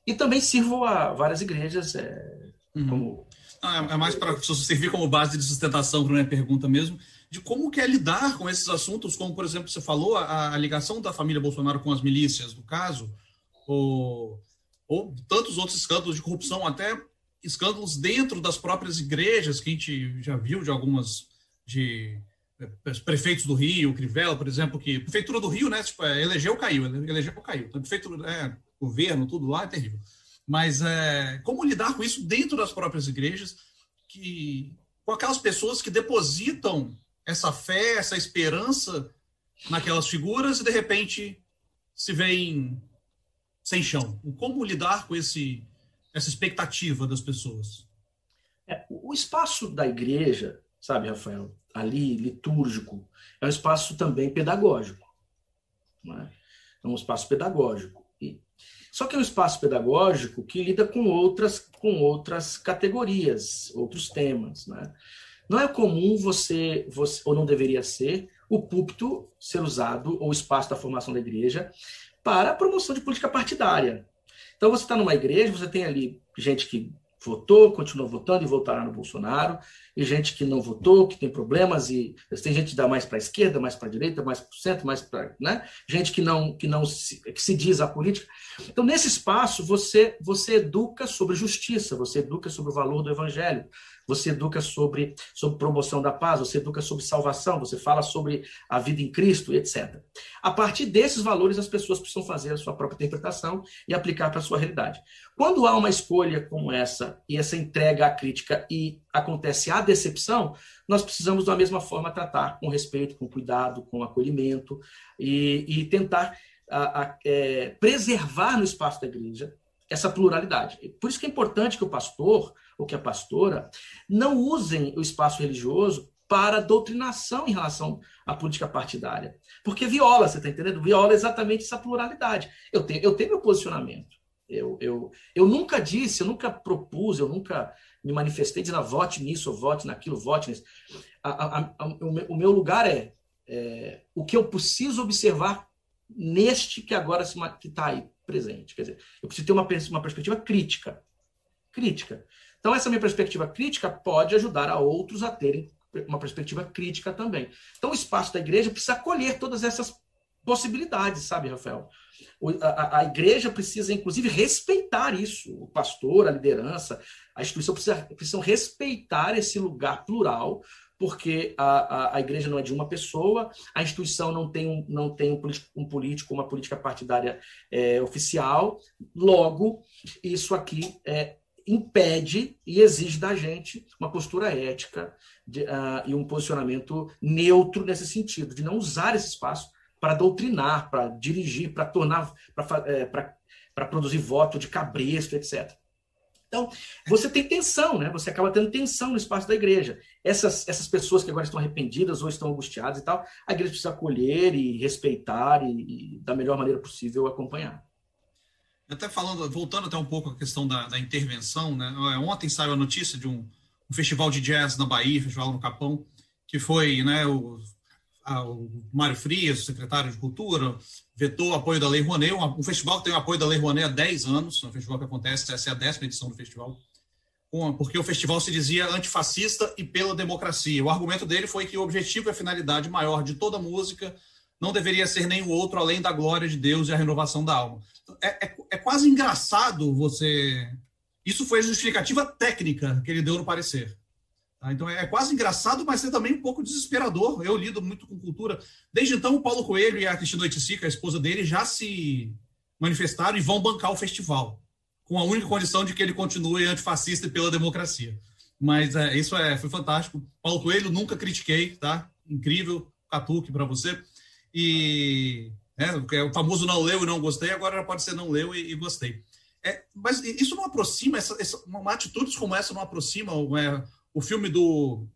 e 0.04 0.14
também 0.14 0.40
sirvo 0.40 0.84
a 0.84 1.12
várias 1.12 1.40
igrejas 1.40 1.94
é, 1.94 2.50
uhum. 2.74 2.88
como... 2.88 3.26
Ah, 3.62 3.86
é 3.90 3.96
mais 3.96 4.14
para 4.14 4.36
servir 4.42 4.90
como 4.90 5.08
base 5.08 5.38
de 5.38 5.44
sustentação 5.44 6.04
para 6.04 6.12
minha 6.12 6.26
pergunta 6.26 6.68
mesmo 6.68 6.98
de 7.34 7.40
como 7.40 7.68
quer 7.68 7.90
lidar 7.90 8.38
com 8.38 8.48
esses 8.48 8.68
assuntos, 8.68 9.16
como, 9.16 9.34
por 9.34 9.44
exemplo, 9.44 9.68
você 9.68 9.80
falou, 9.80 10.16
a, 10.16 10.54
a 10.54 10.56
ligação 10.56 11.00
da 11.00 11.12
família 11.12 11.42
Bolsonaro 11.42 11.80
com 11.80 11.90
as 11.90 12.00
milícias, 12.00 12.54
no 12.54 12.62
caso, 12.62 13.12
ou, 13.66 14.40
ou 14.86 15.12
tantos 15.26 15.58
outros 15.58 15.76
escândalos 15.76 16.14
de 16.14 16.22
corrupção, 16.22 16.64
até 16.64 16.96
escândalos 17.42 17.96
dentro 17.96 18.40
das 18.40 18.56
próprias 18.56 19.00
igrejas, 19.00 19.58
que 19.58 19.70
a 19.70 19.72
gente 19.72 20.22
já 20.22 20.36
viu 20.36 20.62
de 20.62 20.70
algumas 20.70 21.26
de 21.66 22.20
é, 22.60 22.66
prefeitos 23.04 23.46
do 23.46 23.54
Rio, 23.54 23.94
Crivella, 23.94 24.36
por 24.36 24.46
exemplo, 24.46 24.78
que 24.78 25.00
prefeitura 25.00 25.40
do 25.40 25.48
Rio, 25.48 25.68
né, 25.68 25.82
tipo, 25.82 26.04
é, 26.04 26.22
elegeu, 26.22 26.56
caiu, 26.56 26.86
elegeu, 26.86 27.32
caiu. 27.42 27.66
Então, 27.66 27.80
prefeitura, 27.80 28.30
é, 28.30 28.56
governo, 28.80 29.26
tudo 29.26 29.48
lá 29.48 29.64
é 29.64 29.66
terrível. 29.66 29.98
Mas 30.46 30.82
é, 30.82 31.40
como 31.42 31.64
lidar 31.64 31.96
com 31.96 32.04
isso 32.04 32.24
dentro 32.24 32.56
das 32.56 32.72
próprias 32.72 33.08
igrejas, 33.08 33.56
que 34.08 34.72
com 35.04 35.10
aquelas 35.10 35.38
pessoas 35.38 35.82
que 35.82 35.90
depositam 35.90 36.96
essa 37.26 37.52
fé, 37.52 37.96
essa 37.96 38.16
esperança 38.16 39.10
naquelas 39.70 40.08
figuras 40.08 40.60
e 40.60 40.64
de 40.64 40.70
repente 40.70 41.42
se 41.94 42.12
veem 42.12 42.80
sem 43.62 43.82
chão. 43.82 44.20
Como 44.36 44.64
lidar 44.64 45.06
com 45.06 45.16
esse 45.16 45.62
essa 46.14 46.28
expectativa 46.28 47.06
das 47.06 47.20
pessoas? 47.20 47.88
É, 48.68 48.86
o 48.88 49.12
espaço 49.12 49.68
da 49.68 49.86
igreja, 49.86 50.62
sabe, 50.80 51.08
Rafael, 51.08 51.52
ali 51.74 52.16
litúrgico, 52.16 53.06
é 53.40 53.46
um 53.46 53.48
espaço 53.48 53.96
também 53.96 54.30
pedagógico. 54.30 55.12
É? 56.06 56.28
é 56.84 56.88
um 56.88 56.94
espaço 56.94 57.28
pedagógico. 57.28 58.06
E, 58.20 58.40
só 58.92 59.06
que 59.06 59.16
é 59.16 59.18
um 59.18 59.22
espaço 59.22 59.58
pedagógico 59.58 60.44
que 60.44 60.62
lida 60.62 60.86
com 60.86 61.06
outras, 61.06 61.58
com 61.58 62.00
outras 62.00 62.56
categorias, 62.56 63.72
outros 63.74 64.08
temas. 64.08 64.68
Né? 64.68 64.94
Não 65.48 65.60
é 65.60 65.68
comum 65.68 66.16
você, 66.16 66.86
você, 66.90 67.22
ou 67.24 67.34
não 67.34 67.44
deveria 67.44 67.82
ser, 67.82 68.28
o 68.48 68.62
púlpito 68.62 69.28
ser 69.38 69.60
usado, 69.60 70.18
ou 70.20 70.28
o 70.28 70.32
espaço 70.32 70.70
da 70.70 70.76
formação 70.76 71.12
da 71.12 71.20
igreja, 71.20 71.70
para 72.22 72.50
a 72.50 72.54
promoção 72.54 72.94
de 72.94 73.00
política 73.00 73.28
partidária. 73.28 74.06
Então, 74.56 74.70
você 74.70 74.84
está 74.84 74.96
numa 74.96 75.14
igreja, 75.14 75.52
você 75.52 75.68
tem 75.68 75.84
ali 75.84 76.20
gente 76.38 76.68
que 76.68 76.92
votou, 77.24 77.72
continua 77.72 78.06
votando 78.06 78.44
e 78.44 78.46
votará 78.46 78.84
no 78.84 78.92
Bolsonaro, 78.92 79.58
e 79.96 80.04
gente 80.04 80.34
que 80.34 80.44
não 80.44 80.60
votou, 80.60 81.08
que 81.08 81.16
tem 81.16 81.30
problemas, 81.30 81.88
e 81.88 82.14
tem 82.42 82.52
gente 82.52 82.70
que 82.70 82.76
dá 82.76 82.86
mais 82.86 83.04
para 83.04 83.16
a 83.16 83.18
esquerda, 83.18 83.58
mais 83.58 83.74
para 83.74 83.88
a 83.88 83.90
direita, 83.90 84.22
mais 84.22 84.40
para 84.40 84.50
o 84.50 84.56
centro, 84.56 84.86
mais 84.86 85.00
para. 85.00 85.34
Né? 85.40 85.66
Gente 85.88 86.12
que 86.12 86.20
não, 86.20 86.56
que 86.56 86.66
não 86.66 86.84
se, 86.84 87.20
que 87.20 87.40
se 87.40 87.56
diz 87.56 87.80
a 87.80 87.86
política. 87.86 88.26
Então, 88.68 88.84
nesse 88.84 89.08
espaço, 89.08 89.64
você, 89.64 90.16
você 90.20 90.56
educa 90.56 91.06
sobre 91.06 91.34
justiça, 91.34 91.96
você 91.96 92.18
educa 92.18 92.50
sobre 92.50 92.70
o 92.70 92.74
valor 92.74 93.02
do 93.02 93.10
evangelho, 93.10 93.64
você 94.06 94.30
educa 94.30 94.60
sobre, 94.60 95.14
sobre 95.34 95.58
promoção 95.58 96.02
da 96.02 96.12
paz, 96.12 96.40
você 96.40 96.58
educa 96.58 96.80
sobre 96.80 97.04
salvação, 97.04 97.58
você 97.58 97.78
fala 97.78 98.02
sobre 98.02 98.44
a 98.68 98.78
vida 98.78 99.02
em 99.02 99.10
Cristo, 99.10 99.54
etc. 99.54 100.00
A 100.42 100.50
partir 100.50 100.86
desses 100.86 101.22
valores, 101.22 101.58
as 101.58 101.68
pessoas 101.68 101.98
precisam 101.98 102.24
fazer 102.24 102.52
a 102.52 102.56
sua 102.56 102.76
própria 102.76 102.96
interpretação 102.96 103.62
e 103.88 103.94
aplicar 103.94 104.30
para 104.30 104.40
a 104.40 104.42
sua 104.42 104.58
realidade. 104.58 105.00
Quando 105.36 105.66
há 105.66 105.76
uma 105.76 105.88
escolha 105.88 106.44
como 106.46 106.70
essa, 106.70 107.20
e 107.28 107.36
essa 107.36 107.56
entrega 107.56 108.06
à 108.06 108.10
crítica, 108.10 108.66
e 108.70 109.00
acontece 109.12 109.70
a 109.70 109.80
decepção, 109.80 110.54
nós 110.88 111.02
precisamos, 111.02 111.46
da 111.46 111.56
mesma 111.56 111.80
forma, 111.80 112.10
tratar 112.10 112.58
com 112.60 112.68
respeito, 112.68 113.16
com 113.16 113.28
cuidado, 113.28 113.82
com 113.82 114.02
acolhimento, 114.02 114.80
e, 115.18 115.64
e 115.68 115.84
tentar 115.84 116.36
a, 116.70 117.02
a, 117.02 117.18
é, 117.24 117.70
preservar 117.80 118.56
no 118.56 118.64
espaço 118.64 119.00
da 119.00 119.06
igreja 119.06 119.54
essa 119.88 120.10
pluralidade. 120.10 120.78
Por 121.00 121.08
isso 121.08 121.20
que 121.20 121.26
é 121.26 121.28
importante 121.28 121.76
que 121.76 121.84
o 121.84 121.88
pastor 121.88 122.54
ou 122.78 122.86
que 122.86 122.94
a 122.94 122.98
pastora 122.98 123.70
não 124.08 124.36
usem 124.36 124.94
o 124.96 125.00
espaço 125.00 125.40
religioso 125.40 126.10
para 126.26 126.60
doutrinação 126.60 127.46
em 127.46 127.52
relação 127.52 128.00
à 128.26 128.34
política 128.34 128.66
partidária. 128.66 129.36
Porque 129.62 129.86
viola, 129.86 130.26
você 130.26 130.38
está 130.38 130.48
entendendo? 130.48 130.82
Viola 130.82 131.12
exatamente 131.12 131.64
essa 131.64 131.78
pluralidade. 131.78 132.50
Eu 132.72 132.82
tenho, 132.82 133.02
eu 133.02 133.14
tenho 133.14 133.30
meu 133.30 133.40
posicionamento. 133.40 134.16
Eu, 134.48 134.78
eu, 134.80 135.10
eu 135.34 135.46
nunca 135.46 135.78
disse, 135.80 136.22
eu 136.22 136.26
nunca 136.26 136.50
propus, 136.50 137.18
eu 137.18 137.28
nunca 137.28 137.72
me 138.02 138.12
manifestei 138.12 138.62
dizendo 138.62 138.78
ah, 138.78 138.82
vote 138.82 139.22
nisso, 139.22 139.52
vote 139.52 139.86
naquilo, 139.86 140.18
vote 140.18 140.50
nisso. 140.50 140.64
A, 141.22 141.30
a, 141.30 141.74
a, 141.78 141.86
o, 141.86 142.12
meu, 142.12 142.26
o 142.28 142.36
meu 142.36 142.52
lugar 142.52 142.88
é 142.88 143.14
é, 143.46 144.02
o 144.14 144.24
que 144.24 144.36
eu 144.36 144.48
preciso 144.48 145.02
observar 145.02 145.68
neste 146.08 146.82
que 146.82 146.94
agora 146.94 147.22
está 147.22 147.86
aí 147.86 148.08
presente. 148.26 148.74
Quer 148.74 148.82
dizer, 148.82 148.98
eu 149.22 149.28
preciso 149.28 149.46
ter 149.46 149.52
uma, 149.52 149.66
uma 149.90 150.02
perspectiva 150.02 150.36
crítica. 150.36 151.02
Crítica. 151.72 152.24
Então, 152.64 152.74
essa 152.74 152.88
minha 152.88 153.00
perspectiva 153.00 153.46
crítica 153.46 153.90
pode 153.90 154.34
ajudar 154.34 154.70
a 154.70 154.78
outros 154.78 155.22
a 155.22 155.30
terem 155.30 155.70
uma 156.08 156.18
perspectiva 156.18 156.64
crítica 156.64 157.12
também. 157.12 157.50
Então, 157.76 157.90
o 157.90 157.94
espaço 157.94 158.32
da 158.32 158.40
igreja 158.40 158.70
precisa 158.70 158.94
acolher 158.94 159.38
todas 159.38 159.62
essas 159.62 159.92
possibilidades, 160.42 161.24
sabe, 161.24 161.50
Rafael? 161.50 161.90
A, 162.62 163.00
a, 163.00 163.04
igreja 163.04 163.50
precisa, 163.50 163.92
inclusive, 163.92 164.30
respeitar 164.30 165.12
isso. 165.12 165.54
O 165.62 165.68
pastor, 165.68 166.26
a 166.26 166.30
liderança, 166.30 166.98
a 167.36 167.42
instituição 167.42 167.74
precisa, 167.74 167.96
precisam 168.16 168.40
respeitar 168.40 169.36
esse 169.36 169.58
lugar 169.58 170.06
plural, 170.06 170.62
porque 170.98 171.54
a, 171.58 171.64
a, 171.64 172.16
a, 172.16 172.20
igreja 172.20 172.48
não 172.48 172.58
é 172.58 172.62
de 172.62 172.72
uma 172.72 172.88
pessoa, 172.88 173.50
a 173.74 173.82
instituição 173.82 174.32
não 174.32 174.50
tem 174.50 174.66
um, 174.66 174.86
não 174.88 175.14
tem 175.14 175.32
um, 175.32 175.40
político, 175.40 175.68
um 175.76 175.86
político 175.86 176.32
uma 176.32 176.48
política 176.48 176.76
partidária 176.76 177.38
é, 177.70 178.00
oficial, 178.00 178.78
logo, 179.14 179.82
isso 180.22 180.54
aqui 180.54 180.96
é, 181.06 181.36
impede 181.66 182.58
e 182.66 182.80
exige 182.80 183.18
da 183.18 183.34
gente 183.34 183.86
uma 183.98 184.10
postura 184.10 184.52
ética 184.52 185.14
de, 185.46 185.62
uh, 185.62 186.02
e 186.06 186.14
um 186.14 186.24
posicionamento 186.24 187.10
neutro 187.20 187.84
nesse 187.84 188.06
sentido, 188.06 188.54
de 188.54 188.62
não 188.62 188.76
usar 188.76 189.14
esse 189.14 189.28
espaço 189.28 189.70
para 190.00 190.14
doutrinar, 190.14 190.90
para 190.90 191.08
dirigir, 191.08 191.72
para 191.72 191.86
tornar, 191.86 192.32
para 192.54 192.84
é, 192.86 193.84
produzir 193.86 194.18
voto 194.18 194.58
de 194.58 194.68
cabresto, 194.68 195.34
etc. 195.34 195.72
Então, 196.46 196.70
você 197.08 197.28
tem 197.28 197.48
tensão, 197.48 197.98
né? 197.98 198.08
Você 198.10 198.30
acaba 198.30 198.50
tendo 198.50 198.70
tensão 198.70 199.10
no 199.10 199.16
espaço 199.16 199.48
da 199.48 199.54
igreja. 199.54 199.98
Essas, 200.22 200.68
essas 200.68 200.86
pessoas 200.86 201.24
que 201.24 201.30
agora 201.30 201.44
estão 201.44 201.58
arrependidas 201.58 202.22
ou 202.22 202.28
estão 202.28 202.50
angustiadas 202.50 203.00
e 203.00 203.04
tal, 203.04 203.24
a 203.46 203.52
igreja 203.52 203.70
precisa 203.70 203.90
acolher 203.90 204.54
e 204.54 204.78
respeitar 204.78 205.64
e, 205.64 206.16
e 206.16 206.20
da 206.20 206.36
melhor 206.36 206.56
maneira 206.56 206.78
possível 206.78 207.26
acompanhar. 207.26 207.84
Até 208.88 209.08
falando, 209.08 209.50
voltando 209.50 209.86
até 209.86 209.96
um 209.96 210.04
pouco 210.04 210.30
à 210.30 210.36
questão 210.36 210.66
da, 210.66 210.86
da 210.88 210.98
intervenção, 210.98 211.74
né? 211.74 211.88
Ontem 212.18 212.48
saiu 212.48 212.74
a 212.74 212.76
notícia 212.76 213.18
de 213.18 213.26
um, 213.26 213.38
um, 213.90 213.94
festival 213.94 214.30
de 214.30 214.40
jazz 214.40 214.76
na 214.76 214.84
Bahia, 214.84 215.22
festival 215.22 215.52
no 215.52 215.58
Capão, 215.58 216.04
que 216.46 216.58
foi, 216.58 217.02
né, 217.02 217.26
o, 217.26 217.58
a, 218.22 218.44
o 218.44 218.70
Mário 218.92 219.16
Frias, 219.16 219.64
secretário 219.64 220.10
de 220.10 220.18
Cultura, 220.18 220.76
vetou 221.16 221.50
o 221.50 221.54
apoio 221.54 221.80
da 221.80 221.88
Lei 221.88 222.02
Rouanet, 222.02 222.34
um, 222.34 222.44
um, 222.58 222.62
festival 222.62 222.98
que 222.98 223.04
tem 223.04 223.12
o 223.14 223.16
apoio 223.16 223.38
da 223.38 223.46
Lei 223.46 223.58
Rouanet 223.58 223.86
há 223.86 223.88
10 223.88 224.26
anos, 224.26 224.62
é 224.62 224.66
um 224.66 224.72
festival 224.72 224.98
que 224.98 225.04
acontece, 225.04 225.52
essa 225.52 225.70
é 225.70 225.72
a 225.72 225.74
décima 225.74 226.04
edição 226.04 226.28
do 226.28 226.36
festival, 226.36 226.78
porque 227.78 227.98
o 227.98 228.02
festival 228.02 228.40
se 228.40 228.50
dizia 228.50 228.88
antifascista 228.88 229.72
e 229.78 229.84
pela 229.84 230.14
democracia. 230.14 230.84
O 230.84 230.90
argumento 230.90 231.24
dele 231.24 231.46
foi 231.46 231.66
que 231.66 231.78
o 231.78 231.82
objetivo 231.82 232.28
e 232.28 232.30
a 232.30 232.34
finalidade 232.34 232.90
maior 232.90 233.22
de 233.22 233.34
toda 233.34 233.58
música 233.58 234.14
não 234.60 234.72
deveria 234.72 235.06
ser 235.06 235.26
nenhum 235.26 235.50
outro 235.50 235.78
além 235.78 236.00
da 236.00 236.12
glória 236.12 236.48
de 236.48 236.56
Deus 236.56 236.88
e 236.88 236.92
a 236.92 236.96
renovação 236.96 237.44
da 237.44 237.54
alma. 237.54 237.80
É, 238.22 238.46
é, 238.46 238.56
é 238.72 238.76
quase 238.76 239.08
engraçado 239.08 239.94
você. 239.94 240.70
Isso 241.24 241.46
foi 241.46 241.60
a 241.60 241.62
justificativa 241.62 242.26
técnica 242.26 243.02
que 243.04 243.10
ele 243.10 243.22
deu 243.22 243.38
no 243.38 243.44
parecer. 243.44 243.96
Tá? 244.60 244.72
Então 244.72 244.88
é, 244.88 245.02
é 245.02 245.06
quase 245.06 245.34
engraçado, 245.34 245.84
mas 245.84 246.04
é 246.04 246.10
também 246.10 246.34
um 246.34 246.42
pouco 246.42 246.62
desesperador. 246.62 247.42
Eu 247.44 247.56
lido 247.56 247.82
muito 247.82 248.06
com 248.06 248.18
cultura. 248.18 248.58
Desde 248.92 249.14
então, 249.14 249.34
o 249.34 249.42
Paulo 249.42 249.64
Coelho 249.64 249.98
e 249.98 250.06
a 250.06 250.16
Cristina 250.16 250.42
Oiticica, 250.42 250.86
a 250.86 250.88
esposa 250.88 251.20
dele, 251.20 251.44
já 251.44 251.64
se 251.64 252.34
manifestaram 252.80 253.36
e 253.36 253.42
vão 253.42 253.60
bancar 253.60 253.92
o 253.92 253.96
festival, 253.96 254.60
com 255.04 255.18
a 255.18 255.24
única 255.24 255.46
condição 255.46 255.84
de 255.84 255.94
que 255.94 256.02
ele 256.02 256.12
continue 256.12 256.66
antifascista 256.66 257.26
e 257.26 257.30
pela 257.30 257.50
democracia. 257.50 258.18
Mas 258.58 258.96
é, 258.96 259.16
isso 259.16 259.36
é, 259.36 259.56
foi 259.58 259.68
fantástico. 259.68 260.22
Paulo 260.42 260.62
Coelho, 260.62 260.90
nunca 260.90 261.16
critiquei, 261.16 261.76
tá? 261.76 262.10
Incrível, 262.26 262.90
catuque 263.10 263.52
para 263.52 263.64
você. 263.64 264.02
E 264.54 265.50
é, 265.76 266.16
é, 266.16 266.22
o 266.22 266.32
famoso 266.32 266.64
não 266.64 266.80
leu 266.80 267.02
e 267.02 267.06
não 267.06 267.20
gostei, 267.20 267.50
agora 267.50 267.84
pode 267.84 268.02
ser 268.02 268.14
não 268.14 268.30
leu 268.30 268.54
e, 268.54 268.70
e 268.70 268.74
gostei. 268.76 269.22
É, 269.64 269.84
mas 269.94 270.22
isso 270.22 270.54
não 270.54 270.64
aproxima, 270.64 271.18
essa, 271.18 271.36
essa, 271.40 271.56
uma 271.66 271.92
atitude 271.92 272.36
como 272.36 272.54
essa 272.54 272.72
não 272.72 272.82
aproxima 272.82 273.32
é, 273.58 273.82
o 274.12 274.20
filme 274.20 274.48
do, 274.48 275.06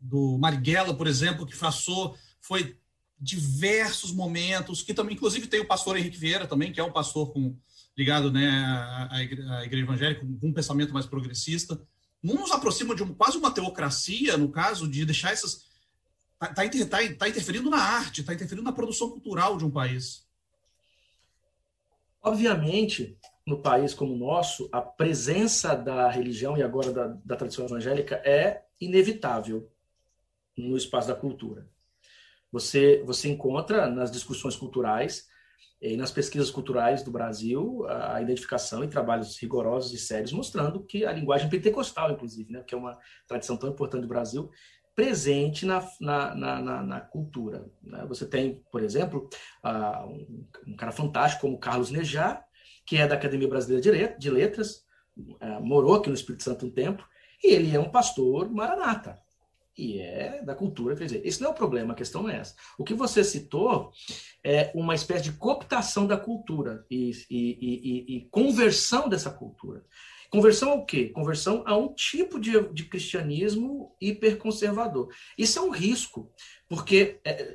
do 0.00 0.38
Marighella, 0.38 0.94
por 0.94 1.06
exemplo, 1.06 1.46
que 1.46 1.56
passou, 1.56 2.16
foi 2.40 2.76
diversos 3.20 4.10
momentos, 4.10 4.82
que 4.82 4.92
também, 4.92 5.14
inclusive, 5.14 5.46
tem 5.46 5.60
o 5.60 5.68
pastor 5.68 5.96
Henrique 5.96 6.18
Vieira 6.18 6.46
também, 6.46 6.72
que 6.72 6.80
é 6.80 6.84
um 6.84 6.90
pastor 6.90 7.32
com, 7.32 7.56
ligado 7.96 8.32
né, 8.32 8.48
à, 8.48 9.16
à 9.16 9.22
igreja 9.64 9.84
evangélica, 9.84 10.26
com 10.26 10.48
um 10.48 10.52
pensamento 10.52 10.92
mais 10.92 11.06
progressista. 11.06 11.80
Não 12.20 12.34
nos 12.34 12.50
aproxima 12.50 12.96
de 12.96 13.02
um, 13.04 13.14
quase 13.14 13.36
uma 13.36 13.52
teocracia, 13.52 14.36
no 14.36 14.48
caso, 14.48 14.88
de 14.88 15.04
deixar 15.04 15.32
essas 15.32 15.66
Está 16.42 16.54
tá, 16.54 16.68
tá, 16.68 17.14
tá 17.18 17.28
interferindo 17.28 17.70
na 17.70 17.78
arte, 17.78 18.20
está 18.20 18.34
interferindo 18.34 18.64
na 18.64 18.72
produção 18.72 19.08
cultural 19.10 19.56
de 19.56 19.64
um 19.64 19.70
país. 19.70 20.26
Obviamente, 22.20 23.16
no 23.46 23.62
país 23.62 23.94
como 23.94 24.14
o 24.14 24.18
nosso, 24.18 24.68
a 24.72 24.80
presença 24.80 25.74
da 25.74 26.10
religião 26.10 26.56
e 26.56 26.62
agora 26.62 26.92
da, 26.92 27.06
da 27.24 27.36
tradição 27.36 27.64
evangélica 27.64 28.16
é 28.24 28.64
inevitável 28.80 29.70
no 30.56 30.76
espaço 30.76 31.08
da 31.08 31.14
cultura. 31.14 31.68
Você, 32.50 33.02
você 33.04 33.28
encontra 33.28 33.88
nas 33.88 34.10
discussões 34.10 34.56
culturais 34.56 35.28
e 35.80 35.96
nas 35.96 36.12
pesquisas 36.12 36.50
culturais 36.50 37.02
do 37.02 37.10
Brasil 37.10 37.86
a 37.88 38.20
identificação 38.20 38.84
e 38.84 38.88
trabalhos 38.88 39.38
rigorosos 39.38 39.92
e 39.92 39.98
sérios 39.98 40.32
mostrando 40.32 40.82
que 40.84 41.04
a 41.04 41.12
linguagem 41.12 41.48
pentecostal, 41.48 42.12
inclusive, 42.12 42.52
né, 42.52 42.62
que 42.62 42.74
é 42.74 42.78
uma 42.78 42.98
tradição 43.26 43.56
tão 43.56 43.70
importante 43.70 44.02
do 44.02 44.08
Brasil, 44.08 44.50
presente 44.94 45.64
na, 45.64 45.86
na, 46.00 46.34
na, 46.34 46.82
na 46.82 47.00
cultura. 47.00 47.66
Né? 47.82 48.04
Você 48.08 48.26
tem, 48.26 48.62
por 48.70 48.82
exemplo, 48.82 49.28
uh, 49.64 50.06
um, 50.06 50.46
um, 50.68 50.76
cara 50.76 50.92
fantástico 50.92 51.42
como 51.42 51.58
Carlos 51.58 51.90
Nejar, 51.90 52.44
que 52.84 52.96
é 52.96 53.06
da 53.06 53.14
Academia 53.14 53.48
Brasileira 53.48 54.16
de 54.18 54.30
Letras, 54.30 54.84
uh, 55.16 55.60
morou 55.60 55.94
aqui 55.94 56.08
no 56.08 56.14
Espírito 56.14 56.44
Santo 56.44 56.66
um 56.66 56.70
tempo, 56.70 57.06
e 57.42 57.52
ele 57.54 57.74
é 57.74 57.80
um 57.80 57.90
pastor 57.90 58.50
maranata. 58.50 59.18
E 59.76 60.00
é 60.00 60.42
da 60.42 60.54
cultura, 60.54 60.94
quer 60.94 61.06
dizer, 61.06 61.26
esse 61.26 61.40
não 61.40 61.48
é 61.48 61.52
o 61.52 61.56
problema, 61.56 61.94
a 61.94 61.96
questão 61.96 62.28
é 62.28 62.36
essa. 62.36 62.54
O 62.76 62.84
que 62.84 62.92
você 62.92 63.24
citou 63.24 63.90
é 64.44 64.70
uma 64.74 64.94
espécie 64.94 65.24
de 65.24 65.32
cooptação 65.32 66.06
da 66.06 66.18
cultura 66.18 66.84
e, 66.90 67.10
e, 67.30 67.36
e, 68.10 68.16
e 68.16 68.28
conversão 68.30 69.08
dessa 69.08 69.30
cultura. 69.30 69.82
Conversão 70.32 70.70
ao 70.70 70.86
quê? 70.86 71.10
Conversão 71.10 71.62
a 71.66 71.76
um 71.76 71.92
tipo 71.92 72.40
de, 72.40 72.58
de 72.72 72.84
cristianismo 72.84 73.94
hiperconservador. 74.00 75.08
Isso 75.36 75.58
é 75.58 75.62
um 75.62 75.68
risco, 75.68 76.32
porque 76.70 77.20
é, 77.22 77.54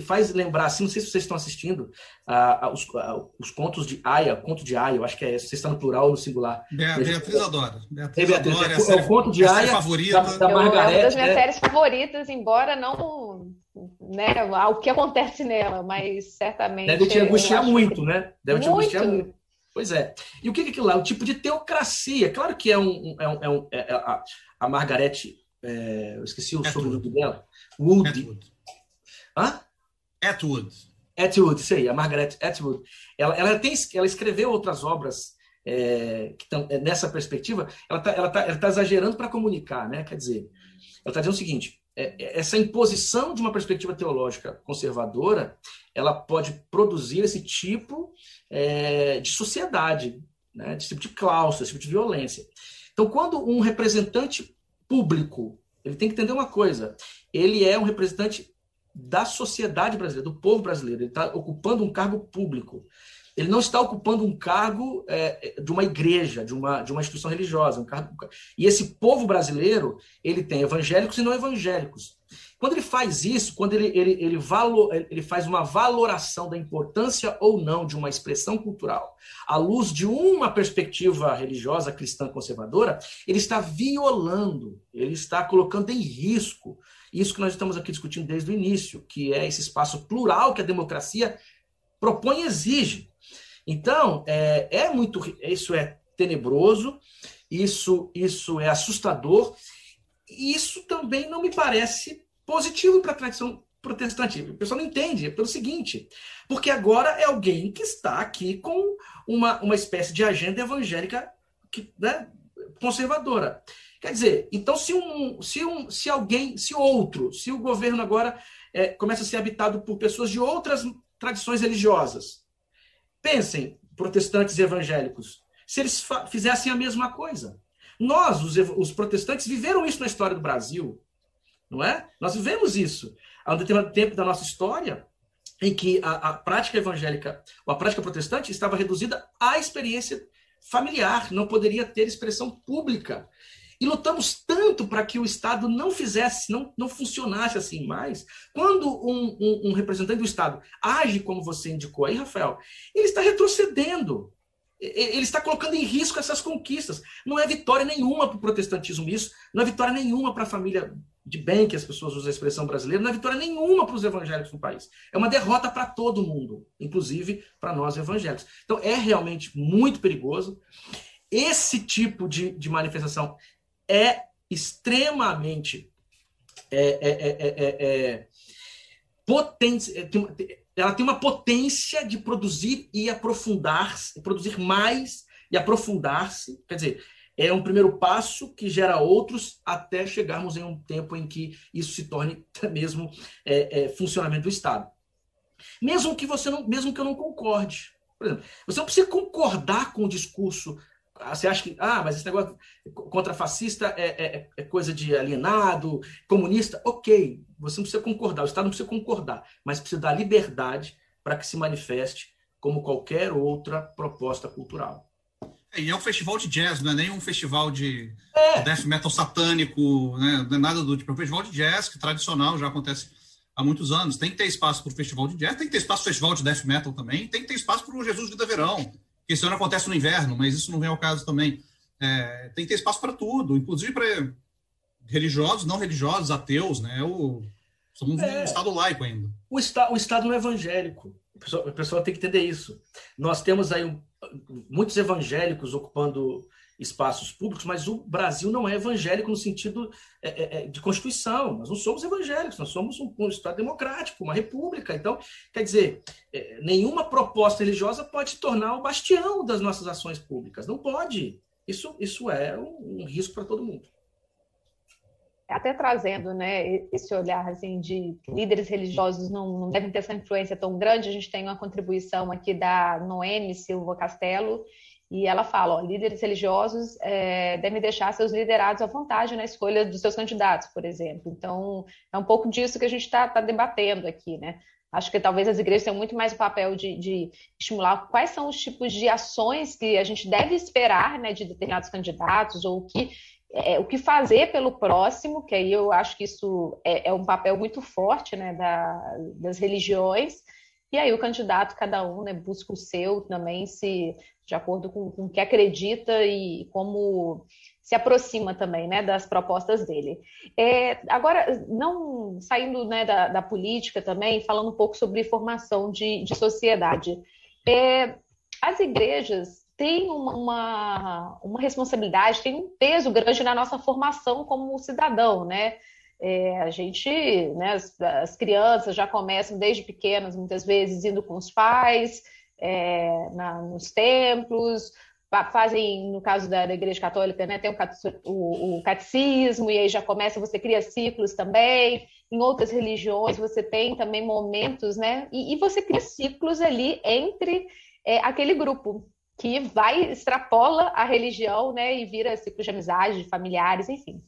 faz 0.00 0.32
lembrar, 0.32 0.64
assim, 0.64 0.84
não 0.84 0.90
sei 0.90 1.02
se 1.02 1.10
vocês 1.10 1.24
estão 1.24 1.36
assistindo, 1.36 1.90
a, 2.26 2.64
a, 2.64 2.72
os, 2.72 2.86
a, 2.96 3.22
os, 3.38 3.50
contos 3.50 3.86
de 3.86 4.00
Aya, 4.02 4.34
conto 4.34 4.64
de 4.64 4.74
Aya, 4.74 4.96
eu 4.96 5.04
acho 5.04 5.18
que 5.18 5.24
é, 5.26 5.38
você 5.38 5.54
está 5.54 5.68
no 5.68 5.78
plural 5.78 6.06
ou 6.06 6.12
no 6.12 6.16
singular. 6.16 6.64
Beatriz 6.72 7.36
adora. 7.36 7.82
Beatriz, 7.90 8.24
é, 8.26 8.32
Beatriz 8.32 8.56
adora, 8.56 8.72
é, 8.72 8.76
é, 8.76 9.02
o 9.02 9.06
conto 9.06 9.30
de 9.30 9.44
Aya 9.44 9.68
favorita. 9.68 10.22
da, 10.22 10.36
da 10.38 10.48
Margareth. 10.48 10.92
É 10.92 10.96
uma 10.96 11.02
das 11.02 11.14
minhas 11.14 11.28
né? 11.28 11.34
séries 11.34 11.58
favoritas, 11.58 12.28
embora 12.30 12.74
não 12.74 13.52
né, 14.00 14.44
o 14.70 14.76
que 14.76 14.88
acontece 14.88 15.44
nela, 15.44 15.82
mas 15.82 16.38
certamente... 16.38 16.86
Deve 16.86 17.06
te 17.06 17.18
angustiar 17.18 17.62
muito, 17.62 18.02
né? 18.02 18.32
Deve 18.42 18.60
muito. 18.66 18.88
te 18.88 18.96
angustiar 18.96 19.06
muito. 19.06 19.43
Pois 19.74 19.90
é. 19.90 20.14
E 20.40 20.48
o 20.48 20.52
que 20.52 20.60
é 20.60 20.68
aquilo 20.68 20.86
lá? 20.86 20.96
O 20.96 21.02
tipo 21.02 21.24
de 21.24 21.34
teocracia. 21.34 22.32
Claro 22.32 22.56
que 22.56 22.70
é 22.70 22.78
um. 22.78 23.16
É 23.18 23.28
um, 23.28 23.44
é 23.44 23.48
um 23.48 23.68
é, 23.72 23.78
é 23.78 23.92
a, 23.92 24.22
a 24.60 24.68
Margaret. 24.68 25.36
É, 25.62 26.16
eu 26.16 26.24
esqueci 26.24 26.56
o 26.56 26.64
sobrenome 26.64 27.10
dela. 27.10 27.44
Wood. 27.78 28.08
Atwood. 28.08 28.52
Hã? 29.36 29.60
Atwood. 30.22 30.68
Atwood, 31.16 31.60
isso 31.60 31.74
aí, 31.74 31.88
a 31.88 31.94
Margaret 31.94 32.36
Atwood. 32.40 32.82
Ela, 33.18 33.34
ela, 33.36 33.58
tem, 33.58 33.74
ela 33.94 34.06
escreveu 34.06 34.50
outras 34.50 34.84
obras 34.84 35.34
é, 35.66 36.34
que 36.38 36.44
estão 36.44 36.68
é, 36.70 36.78
nessa 36.78 37.08
perspectiva. 37.08 37.68
Ela 37.90 37.98
está 37.98 38.12
ela 38.12 38.30
tá, 38.30 38.40
ela 38.42 38.58
tá 38.58 38.68
exagerando 38.68 39.16
para 39.16 39.28
comunicar, 39.28 39.88
né? 39.88 40.04
Quer 40.04 40.16
dizer, 40.16 40.48
ela 41.04 41.10
está 41.10 41.20
dizendo 41.20 41.34
o 41.34 41.38
seguinte: 41.38 41.80
é, 41.80 41.80
é, 41.80 41.83
essa 41.96 42.58
imposição 42.58 43.34
de 43.34 43.40
uma 43.40 43.52
perspectiva 43.52 43.94
teológica 43.94 44.60
conservadora, 44.64 45.56
ela 45.94 46.12
pode 46.12 46.60
produzir 46.70 47.20
esse 47.20 47.40
tipo 47.40 48.12
é, 48.50 49.20
de 49.20 49.30
sociedade, 49.30 50.20
né, 50.54 50.76
esse 50.76 50.88
tipo 50.88 51.00
de 51.00 51.08
claustro, 51.10 51.62
esse 51.62 51.72
tipo 51.72 51.84
de 51.84 51.90
violência. 51.90 52.44
Então, 52.92 53.08
quando 53.08 53.38
um 53.38 53.60
representante 53.60 54.56
público, 54.88 55.58
ele 55.84 55.96
tem 55.96 56.08
que 56.08 56.14
entender 56.14 56.32
uma 56.32 56.46
coisa, 56.46 56.96
ele 57.32 57.64
é 57.64 57.78
um 57.78 57.84
representante 57.84 58.52
da 58.94 59.24
sociedade 59.24 59.96
brasileira, 59.96 60.30
do 60.30 60.40
povo 60.40 60.62
brasileiro, 60.62 61.02
ele 61.02 61.08
está 61.08 61.26
ocupando 61.34 61.82
um 61.82 61.92
cargo 61.92 62.20
público. 62.20 62.86
Ele 63.36 63.48
não 63.48 63.58
está 63.58 63.80
ocupando 63.80 64.24
um 64.24 64.36
cargo 64.36 65.04
é, 65.08 65.60
de 65.60 65.72
uma 65.72 65.82
igreja, 65.82 66.44
de 66.44 66.54
uma, 66.54 66.82
de 66.82 66.92
uma 66.92 67.00
instituição 67.00 67.30
religiosa. 67.30 67.80
Um 67.80 67.84
cargo, 67.84 68.14
e 68.56 68.66
esse 68.66 68.94
povo 68.94 69.26
brasileiro, 69.26 69.98
ele 70.22 70.42
tem 70.42 70.62
evangélicos 70.62 71.18
e 71.18 71.22
não 71.22 71.32
evangélicos. 71.32 72.16
Quando 72.58 72.72
ele 72.72 72.82
faz 72.82 73.24
isso, 73.24 73.54
quando 73.54 73.74
ele, 73.74 73.86
ele, 73.88 74.12
ele, 74.12 74.38
ele 75.10 75.22
faz 75.22 75.46
uma 75.46 75.62
valoração 75.64 76.48
da 76.48 76.56
importância 76.56 77.36
ou 77.40 77.60
não 77.60 77.84
de 77.84 77.96
uma 77.96 78.08
expressão 78.08 78.56
cultural 78.56 79.16
à 79.46 79.56
luz 79.56 79.92
de 79.92 80.06
uma 80.06 80.50
perspectiva 80.50 81.34
religiosa 81.34 81.92
cristã 81.92 82.28
conservadora, 82.28 82.98
ele 83.26 83.38
está 83.38 83.60
violando, 83.60 84.80
ele 84.92 85.12
está 85.12 85.44
colocando 85.44 85.90
em 85.90 86.00
risco 86.00 86.78
isso 87.12 87.34
que 87.34 87.40
nós 87.40 87.52
estamos 87.52 87.76
aqui 87.76 87.92
discutindo 87.92 88.26
desde 88.26 88.50
o 88.50 88.54
início, 88.54 89.04
que 89.08 89.32
é 89.32 89.46
esse 89.46 89.60
espaço 89.60 90.06
plural 90.06 90.54
que 90.54 90.62
a 90.62 90.64
democracia 90.64 91.38
propõe 92.00 92.40
e 92.40 92.46
exige. 92.46 93.10
Então, 93.66 94.24
é, 94.26 94.68
é 94.70 94.90
muito. 94.90 95.20
Isso 95.42 95.74
é 95.74 95.98
tenebroso, 96.16 96.98
isso, 97.50 98.10
isso 98.14 98.60
é 98.60 98.68
assustador, 98.68 99.56
e 100.28 100.54
isso 100.54 100.82
também 100.86 101.28
não 101.28 101.42
me 101.42 101.52
parece 101.52 102.24
positivo 102.46 103.00
para 103.00 103.12
a 103.12 103.16
tradição 103.16 103.64
protestante. 103.82 104.40
O 104.42 104.54
pessoal 104.54 104.80
não 104.80 104.86
entende, 104.86 105.26
é 105.26 105.30
pelo 105.30 105.46
seguinte, 105.46 106.08
porque 106.48 106.70
agora 106.70 107.10
é 107.20 107.24
alguém 107.24 107.70
que 107.70 107.82
está 107.82 108.18
aqui 108.18 108.58
com 108.58 108.96
uma, 109.28 109.60
uma 109.62 109.74
espécie 109.74 110.12
de 110.12 110.24
agenda 110.24 110.62
evangélica 110.62 111.30
que, 111.70 111.92
né, 111.98 112.28
conservadora. 112.80 113.62
Quer 114.00 114.12
dizer, 114.12 114.48
então 114.52 114.76
se 114.76 114.92
um, 114.92 115.40
se 115.40 115.64
um, 115.64 115.90
se 115.90 116.10
alguém, 116.10 116.56
se 116.56 116.74
outro, 116.74 117.32
se 117.32 117.50
o 117.50 117.58
governo 117.58 118.02
agora 118.02 118.38
é, 118.72 118.88
começa 118.88 119.22
a 119.22 119.26
ser 119.26 119.36
habitado 119.36 119.80
por 119.82 119.96
pessoas 119.96 120.30
de 120.30 120.38
outras 120.38 120.84
tradições 121.18 121.60
religiosas, 121.60 122.43
pensem, 123.24 123.80
protestantes 123.96 124.58
evangélicos, 124.58 125.42
se 125.66 125.80
eles 125.80 126.06
fizessem 126.30 126.70
a 126.70 126.76
mesma 126.76 127.10
coisa. 127.10 127.58
Nós, 127.98 128.42
os, 128.42 128.56
os 128.76 128.92
protestantes, 128.92 129.46
viveram 129.46 129.86
isso 129.86 129.98
na 130.00 130.06
história 130.06 130.36
do 130.36 130.42
Brasil, 130.42 131.02
não 131.70 131.82
é? 131.82 132.06
Nós 132.20 132.34
vivemos 132.34 132.76
isso 132.76 133.16
há 133.42 133.54
um 133.54 133.56
determinado 133.56 133.94
tempo 133.94 134.14
da 134.14 134.26
nossa 134.26 134.44
história 134.44 135.06
em 135.62 135.74
que 135.74 136.00
a, 136.02 136.10
a 136.12 136.32
prática 136.34 136.76
evangélica, 136.76 137.42
ou 137.64 137.72
a 137.72 137.78
prática 137.78 138.02
protestante, 138.02 138.52
estava 138.52 138.76
reduzida 138.76 139.26
à 139.40 139.58
experiência 139.58 140.22
familiar, 140.60 141.32
não 141.32 141.46
poderia 141.46 141.86
ter 141.86 142.06
expressão 142.06 142.50
pública. 142.50 143.26
E 143.80 143.86
lutamos 143.86 144.44
tanto 144.46 144.86
para 144.86 145.04
que 145.04 145.18
o 145.18 145.24
Estado 145.24 145.68
não 145.68 145.90
fizesse, 145.90 146.52
não, 146.52 146.72
não 146.76 146.88
funcionasse 146.88 147.58
assim 147.58 147.86
mais. 147.86 148.24
Quando 148.54 148.88
um, 148.88 149.36
um, 149.40 149.70
um 149.70 149.72
representante 149.72 150.18
do 150.18 150.24
Estado 150.24 150.60
age 150.82 151.20
como 151.20 151.42
você 151.42 151.72
indicou 151.72 152.06
aí, 152.06 152.16
Rafael, 152.16 152.58
ele 152.94 153.06
está 153.06 153.20
retrocedendo 153.20 154.32
ele 154.80 155.22
está 155.22 155.40
colocando 155.40 155.74
em 155.74 155.84
risco 155.84 156.18
essas 156.18 156.42
conquistas. 156.42 157.00
Não 157.24 157.38
é 157.38 157.46
vitória 157.46 157.86
nenhuma 157.86 158.28
para 158.28 158.36
o 158.36 158.40
protestantismo 158.40 159.08
isso, 159.08 159.30
não 159.54 159.62
é 159.62 159.66
vitória 159.66 159.94
nenhuma 159.94 160.34
para 160.34 160.42
a 160.42 160.46
família 160.46 160.94
de 161.26 161.38
bem, 161.38 161.66
que 161.66 161.76
as 161.76 161.84
pessoas 161.84 162.14
usam 162.14 162.26
a 162.26 162.30
expressão 162.30 162.66
brasileira, 162.66 163.02
não 163.02 163.10
é 163.10 163.14
vitória 163.14 163.38
nenhuma 163.38 163.86
para 163.86 163.94
os 163.94 164.04
evangélicos 164.04 164.52
no 164.52 164.58
país. 164.58 164.90
É 165.12 165.16
uma 165.16 165.28
derrota 165.28 165.70
para 165.70 165.86
todo 165.86 166.26
mundo, 166.26 166.66
inclusive 166.78 167.42
para 167.58 167.74
nós 167.74 167.96
evangélicos. 167.96 168.46
Então 168.64 168.78
é 168.80 168.94
realmente 168.94 169.56
muito 169.56 170.00
perigoso. 170.00 170.60
Esse 171.30 171.80
tipo 171.80 172.28
de, 172.28 172.50
de 172.50 172.68
manifestação 172.68 173.36
é 173.88 174.22
extremamente 174.50 175.90
é, 176.70 176.80
é, 176.80 177.36
é, 177.40 177.86
é 177.86 178.28
potente, 179.26 179.92
ela 180.76 180.94
tem 180.94 181.04
uma 181.04 181.18
potência 181.18 182.06
de 182.06 182.18
produzir 182.18 182.90
e 182.92 183.08
aprofundar, 183.08 183.94
produzir 184.22 184.58
mais 184.58 185.24
e 185.50 185.56
aprofundar-se. 185.56 186.62
Quer 186.68 186.74
dizer, 186.74 187.04
é 187.36 187.52
um 187.52 187.62
primeiro 187.62 187.98
passo 187.98 188.54
que 188.54 188.68
gera 188.68 188.98
outros 188.98 189.60
até 189.64 190.06
chegarmos 190.06 190.56
em 190.56 190.62
um 190.62 190.78
tempo 190.78 191.16
em 191.16 191.26
que 191.26 191.58
isso 191.72 191.92
se 191.92 192.04
torne 192.04 192.44
mesmo 192.70 193.10
é, 193.44 193.84
é, 193.84 193.88
funcionamento 193.88 194.42
do 194.42 194.48
Estado. 194.48 194.90
Mesmo 195.80 196.14
que 196.14 196.26
você 196.26 196.50
não, 196.50 196.66
mesmo 196.66 196.92
que 196.92 197.00
eu 197.00 197.04
não 197.04 197.14
concorde. 197.14 197.92
Por 198.18 198.26
exemplo, 198.26 198.44
você 198.66 198.78
não 198.78 198.84
precisa 198.84 199.06
concordar 199.06 199.92
com 199.92 200.04
o 200.04 200.08
discurso. 200.08 200.78
Você 201.30 201.46
acha 201.46 201.62
que, 201.62 201.76
ah, 201.78 202.02
mas 202.02 202.16
esse 202.16 202.24
negócio 202.24 202.58
contra 202.92 203.32
fascista 203.32 203.94
é, 203.96 204.08
é, 204.08 204.50
é 204.56 204.62
coisa 204.64 204.92
de 204.92 205.16
alienado, 205.16 206.00
comunista. 206.28 206.82
Ok, 206.84 207.40
você 207.58 207.76
não 207.76 207.84
precisa 207.84 208.02
concordar, 208.02 208.42
o 208.42 208.46
Estado 208.46 208.64
não 208.64 208.70
precisa 208.70 208.88
concordar, 208.88 209.44
mas 209.64 209.78
precisa 209.78 210.00
dar 210.00 210.12
liberdade 210.12 210.96
para 211.22 211.36
que 211.36 211.46
se 211.46 211.56
manifeste 211.56 212.34
como 212.60 212.82
qualquer 212.82 213.32
outra 213.32 213.80
proposta 213.80 214.48
cultural. 214.48 215.08
É, 215.72 215.80
e 215.80 215.90
é 215.90 215.96
um 215.96 216.00
festival 216.00 216.38
de 216.38 216.48
jazz, 216.48 216.80
não 216.80 216.92
é 216.92 216.94
nem 216.94 217.10
um 217.10 217.20
festival 217.20 217.70
de 217.70 218.12
é. 218.34 218.62
death 218.62 218.84
metal 218.84 219.10
satânico, 219.10 220.16
né? 220.18 220.46
não 220.48 220.56
é 220.56 220.60
nada 220.60 220.82
do 220.82 220.96
tipo. 220.96 221.10
É 221.10 221.14
um 221.14 221.16
festival 221.16 221.42
de 221.42 221.50
jazz 221.50 221.88
que 221.88 221.98
tradicional 221.98 222.58
já 222.58 222.68
acontece 222.68 223.08
há 223.56 223.62
muitos 223.62 223.92
anos. 223.92 224.16
Tem 224.16 224.30
que 224.30 224.36
ter 224.36 224.46
espaço 224.46 224.82
para 224.82 224.92
o 224.92 224.96
festival 224.96 225.28
de 225.28 225.36
jazz, 225.36 225.56
tem 225.56 225.66
que 225.66 225.72
ter 225.72 225.78
espaço 225.78 226.02
para 226.02 226.10
o 226.10 226.12
festival 226.12 226.34
de 226.34 226.42
death 226.42 226.64
metal 226.64 226.92
também, 226.92 227.28
tem 227.28 227.42
que 227.42 227.48
ter 227.48 227.54
espaço 227.54 227.84
para 227.84 227.96
o 227.96 228.04
Jesus 228.04 228.30
Vida 228.30 228.46
Verão, 228.46 228.92
que 229.26 229.34
esse 229.34 229.44
ano 229.44 229.56
acontece 229.56 229.88
no 229.88 229.94
inverno, 229.94 230.36
mas 230.36 230.54
isso 230.54 230.70
não 230.70 230.80
vem 230.80 230.88
ao 230.88 230.98
caso 230.98 231.24
também. 231.24 231.62
É, 232.00 232.50
tem 232.54 232.64
que 232.64 232.70
ter 232.70 232.74
espaço 232.74 233.00
para 233.00 233.12
tudo, 233.12 233.56
inclusive 233.56 233.92
para 233.92 234.32
religiosos, 235.06 235.64
não 235.64 235.78
religiosos, 235.78 236.30
ateus, 236.30 236.80
né? 236.80 237.02
O, 237.02 237.42
somos 237.92 238.20
é. 238.20 238.40
um 238.40 238.44
Estado 238.44 238.70
laico 238.70 239.04
ainda. 239.04 239.30
O, 239.48 239.58
esta, 239.58 239.92
o 239.92 239.96
Estado 239.96 240.26
não 240.26 240.34
é 240.34 240.36
evangélico. 240.36 241.14
O 241.34 241.38
pessoal, 241.38 241.68
o 241.68 241.72
pessoal 241.72 242.02
tem 242.02 242.14
que 242.14 242.18
entender 242.18 242.44
isso. 242.44 242.80
Nós 243.18 243.42
temos 243.42 243.72
aí 243.72 243.96
muitos 244.68 244.96
evangélicos 244.96 245.74
ocupando 245.74 246.46
espaços 246.78 247.32
públicos, 247.32 247.64
mas 247.64 247.86
o 247.86 247.98
Brasil 247.98 248.50
não 248.50 248.68
é 248.68 248.74
evangélico 248.74 249.30
no 249.30 249.36
sentido 249.36 249.90
é, 250.22 250.28
é, 250.28 250.64
é, 250.64 250.66
de 250.66 250.80
Constituição. 250.80 251.58
Nós 251.58 251.68
não 251.68 251.76
somos 251.76 252.02
evangélicos, 252.02 252.58
nós 252.58 252.70
somos 252.70 252.98
um, 253.00 253.28
Estado 253.28 253.56
democrático, 253.56 254.24
uma 254.24 254.34
república. 254.34 254.94
Então, 254.94 255.18
quer 255.52 255.62
dizer, 255.62 256.02
nenhuma 256.62 257.04
proposta 257.08 257.64
religiosa 257.64 258.04
pode 258.04 258.30
se 258.30 258.40
tornar 258.40 258.76
o 258.76 258.82
bastião 258.82 259.44
das 259.44 259.60
nossas 259.60 259.86
ações 259.86 260.18
públicas. 260.18 260.66
Não 260.66 260.78
pode. 260.78 261.40
Isso, 261.66 261.96
isso 261.98 262.30
é 262.30 262.58
um, 262.58 263.00
um 263.00 263.04
risco 263.06 263.34
para 263.34 263.44
todo 263.44 263.64
mundo 263.64 263.88
até 265.48 265.72
trazendo 265.74 266.32
né, 266.32 266.84
esse 266.92 267.14
olhar 267.14 267.48
assim, 267.48 267.78
de 267.78 268.18
líderes 268.28 268.68
religiosos 268.68 269.30
não, 269.30 269.60
não, 269.60 269.70
devem 269.70 269.90
ter 269.90 269.98
essa 269.98 270.14
influência 270.14 270.56
tão 270.56 270.78
grande, 270.78 271.08
a 271.08 271.12
gente 271.12 271.30
tem 271.30 271.44
uma 271.44 271.56
contribuição 271.56 272.32
aqui 272.32 272.54
da 272.54 272.98
Noemi 272.98 273.54
Silva 273.54 273.94
Castelo, 273.94 274.64
e 275.10 275.26
ela 275.26 275.44
fala, 275.44 275.76
ó, 275.76 275.80
líderes 275.80 276.20
religiosos 276.20 276.98
é, 277.00 277.58
devem 277.58 277.80
deixar 277.80 278.12
seus 278.12 278.32
liderados 278.32 278.82
à 278.82 278.86
vontade 278.86 279.36
na 279.36 279.44
escolha 279.44 279.84
dos 279.84 280.00
seus 280.00 280.16
candidatos, 280.16 280.68
por 280.68 280.84
exemplo. 280.84 281.30
Então, 281.30 281.84
é 282.12 282.18
um 282.18 282.24
pouco 282.24 282.48
disso 282.48 282.78
que 282.78 282.84
a 282.84 282.88
gente 282.90 283.04
está 283.04 283.28
tá 283.28 283.40
debatendo 283.40 284.06
aqui, 284.06 284.38
né? 284.38 284.58
Acho 284.94 285.10
que 285.10 285.18
talvez 285.18 285.48
as 285.48 285.58
igrejas 285.58 285.82
tenham 285.82 285.96
muito 285.96 286.14
mais 286.14 286.32
o 286.32 286.36
papel 286.36 286.76
de, 286.76 286.96
de, 286.96 287.30
estimular 287.58 288.08
quais 288.08 288.30
são 288.30 288.48
os 288.48 288.56
tipos 288.56 288.92
de 288.92 289.08
ações 289.08 289.76
que 289.76 289.98
a 289.98 290.04
gente 290.04 290.30
deve 290.30 290.54
esperar 290.54 291.18
né, 291.18 291.32
de 291.32 291.44
determinados 291.44 291.88
candidatos, 291.88 292.64
ou 292.64 292.86
que 292.86 293.10
é, 293.52 293.78
o 293.78 293.84
que 293.84 293.98
fazer 293.98 294.52
pelo 294.52 294.78
próximo, 294.78 295.44
que 295.44 295.54
aí 295.54 295.72
eu 295.72 295.92
acho 295.92 296.16
que 296.16 296.24
isso 296.24 296.80
é, 296.84 297.08
é 297.08 297.12
um 297.12 297.24
papel 297.24 297.56
muito 297.56 297.80
forte 297.80 298.36
né, 298.36 298.52
da, 298.54 299.16
das 299.36 299.58
religiões, 299.58 300.42
e 300.94 300.98
aí 300.98 301.12
o 301.12 301.18
candidato, 301.18 301.76
cada 301.76 302.06
um, 302.06 302.22
né, 302.22 302.32
busca 302.32 302.72
o 302.72 302.76
seu 302.76 303.22
também, 303.22 303.66
se 303.66 304.14
de 304.46 304.54
acordo 304.54 304.88
com, 304.88 305.12
o 305.16 305.28
que 305.28 305.40
acredita 305.40 306.24
e 306.24 306.68
como 306.70 307.46
se 307.82 307.96
aproxima 307.96 308.54
também 308.54 308.86
né, 308.86 309.02
das 309.02 309.26
propostas 309.26 309.84
dele. 309.86 310.20
É, 310.56 311.00
agora, 311.08 311.66
não 311.68 312.40
saindo 312.40 312.84
né, 312.84 313.04
da, 313.04 313.26
da, 313.26 313.42
política 313.42 314.00
também, 314.00 314.40
falando 314.42 314.70
um 314.70 314.76
pouco 314.76 314.96
sobre 314.96 315.24
formação 315.24 315.90
de, 315.90 316.22
de 316.22 316.34
sociedade. 316.36 317.18
É, 317.66 318.14
as 318.62 318.78
igrejas 318.78 319.64
tem 319.76 320.08
uma, 320.08 321.40
uma 321.42 321.60
responsabilidade, 321.60 322.42
tem 322.42 322.54
um 322.54 322.68
peso 322.78 323.10
grande 323.10 323.42
na 323.42 323.54
nossa 323.54 323.80
formação 323.80 324.44
como 324.44 324.78
cidadão, 324.78 325.44
né? 325.44 325.76
É, 326.26 326.62
a 326.62 326.70
gente, 326.70 327.10
né, 327.50 327.74
as, 327.74 328.00
as, 328.00 328.34
crianças 328.34 328.96
já 328.96 329.06
começam 329.06 329.58
desde 329.58 329.82
pequenas, 329.82 330.34
muitas 330.34 330.64
vezes, 330.64 331.04
indo 331.04 331.22
com 331.22 331.36
os 331.36 331.50
pais, 331.50 332.22
é, 332.58 333.28
na, 333.34 333.60
nos 333.60 333.90
templos, 333.92 334.90
fazem, 335.52 336.10
no 336.10 336.22
caso 336.22 336.48
da, 336.48 336.64
Igreja 336.72 336.98
Católica, 336.98 337.46
né, 337.46 337.58
tem 337.58 337.70
o, 337.70 337.76
o, 338.24 338.78
o, 338.78 338.82
catecismo, 338.82 339.70
e 339.70 339.76
aí 339.76 339.86
já 339.86 340.00
começa, 340.00 340.40
você 340.40 340.58
cria 340.58 340.80
ciclos 340.80 341.34
também. 341.34 342.08
Em 342.32 342.40
outras 342.40 342.70
religiões, 342.70 343.36
você 343.36 343.62
tem 343.62 343.94
também 343.94 344.24
momentos, 344.24 344.96
né? 344.96 345.28
E, 345.30 345.52
e 345.52 345.56
você 345.56 345.82
cria 345.82 346.00
ciclos 346.00 346.62
ali 346.62 347.02
entre 347.04 347.66
é, 348.02 348.18
aquele 348.20 348.54
grupo 348.54 349.06
que 349.38 349.60
vai, 349.60 350.10
extrapola 350.10 350.84
a 350.94 351.04
religião, 351.04 351.70
né, 351.74 351.94
e 352.00 352.06
vira 352.06 352.34
ciclo 352.34 352.64
de 352.64 352.70
amizade, 352.70 353.22
de 353.22 353.28
familiares, 353.28 353.90
enfim. 353.90 354.22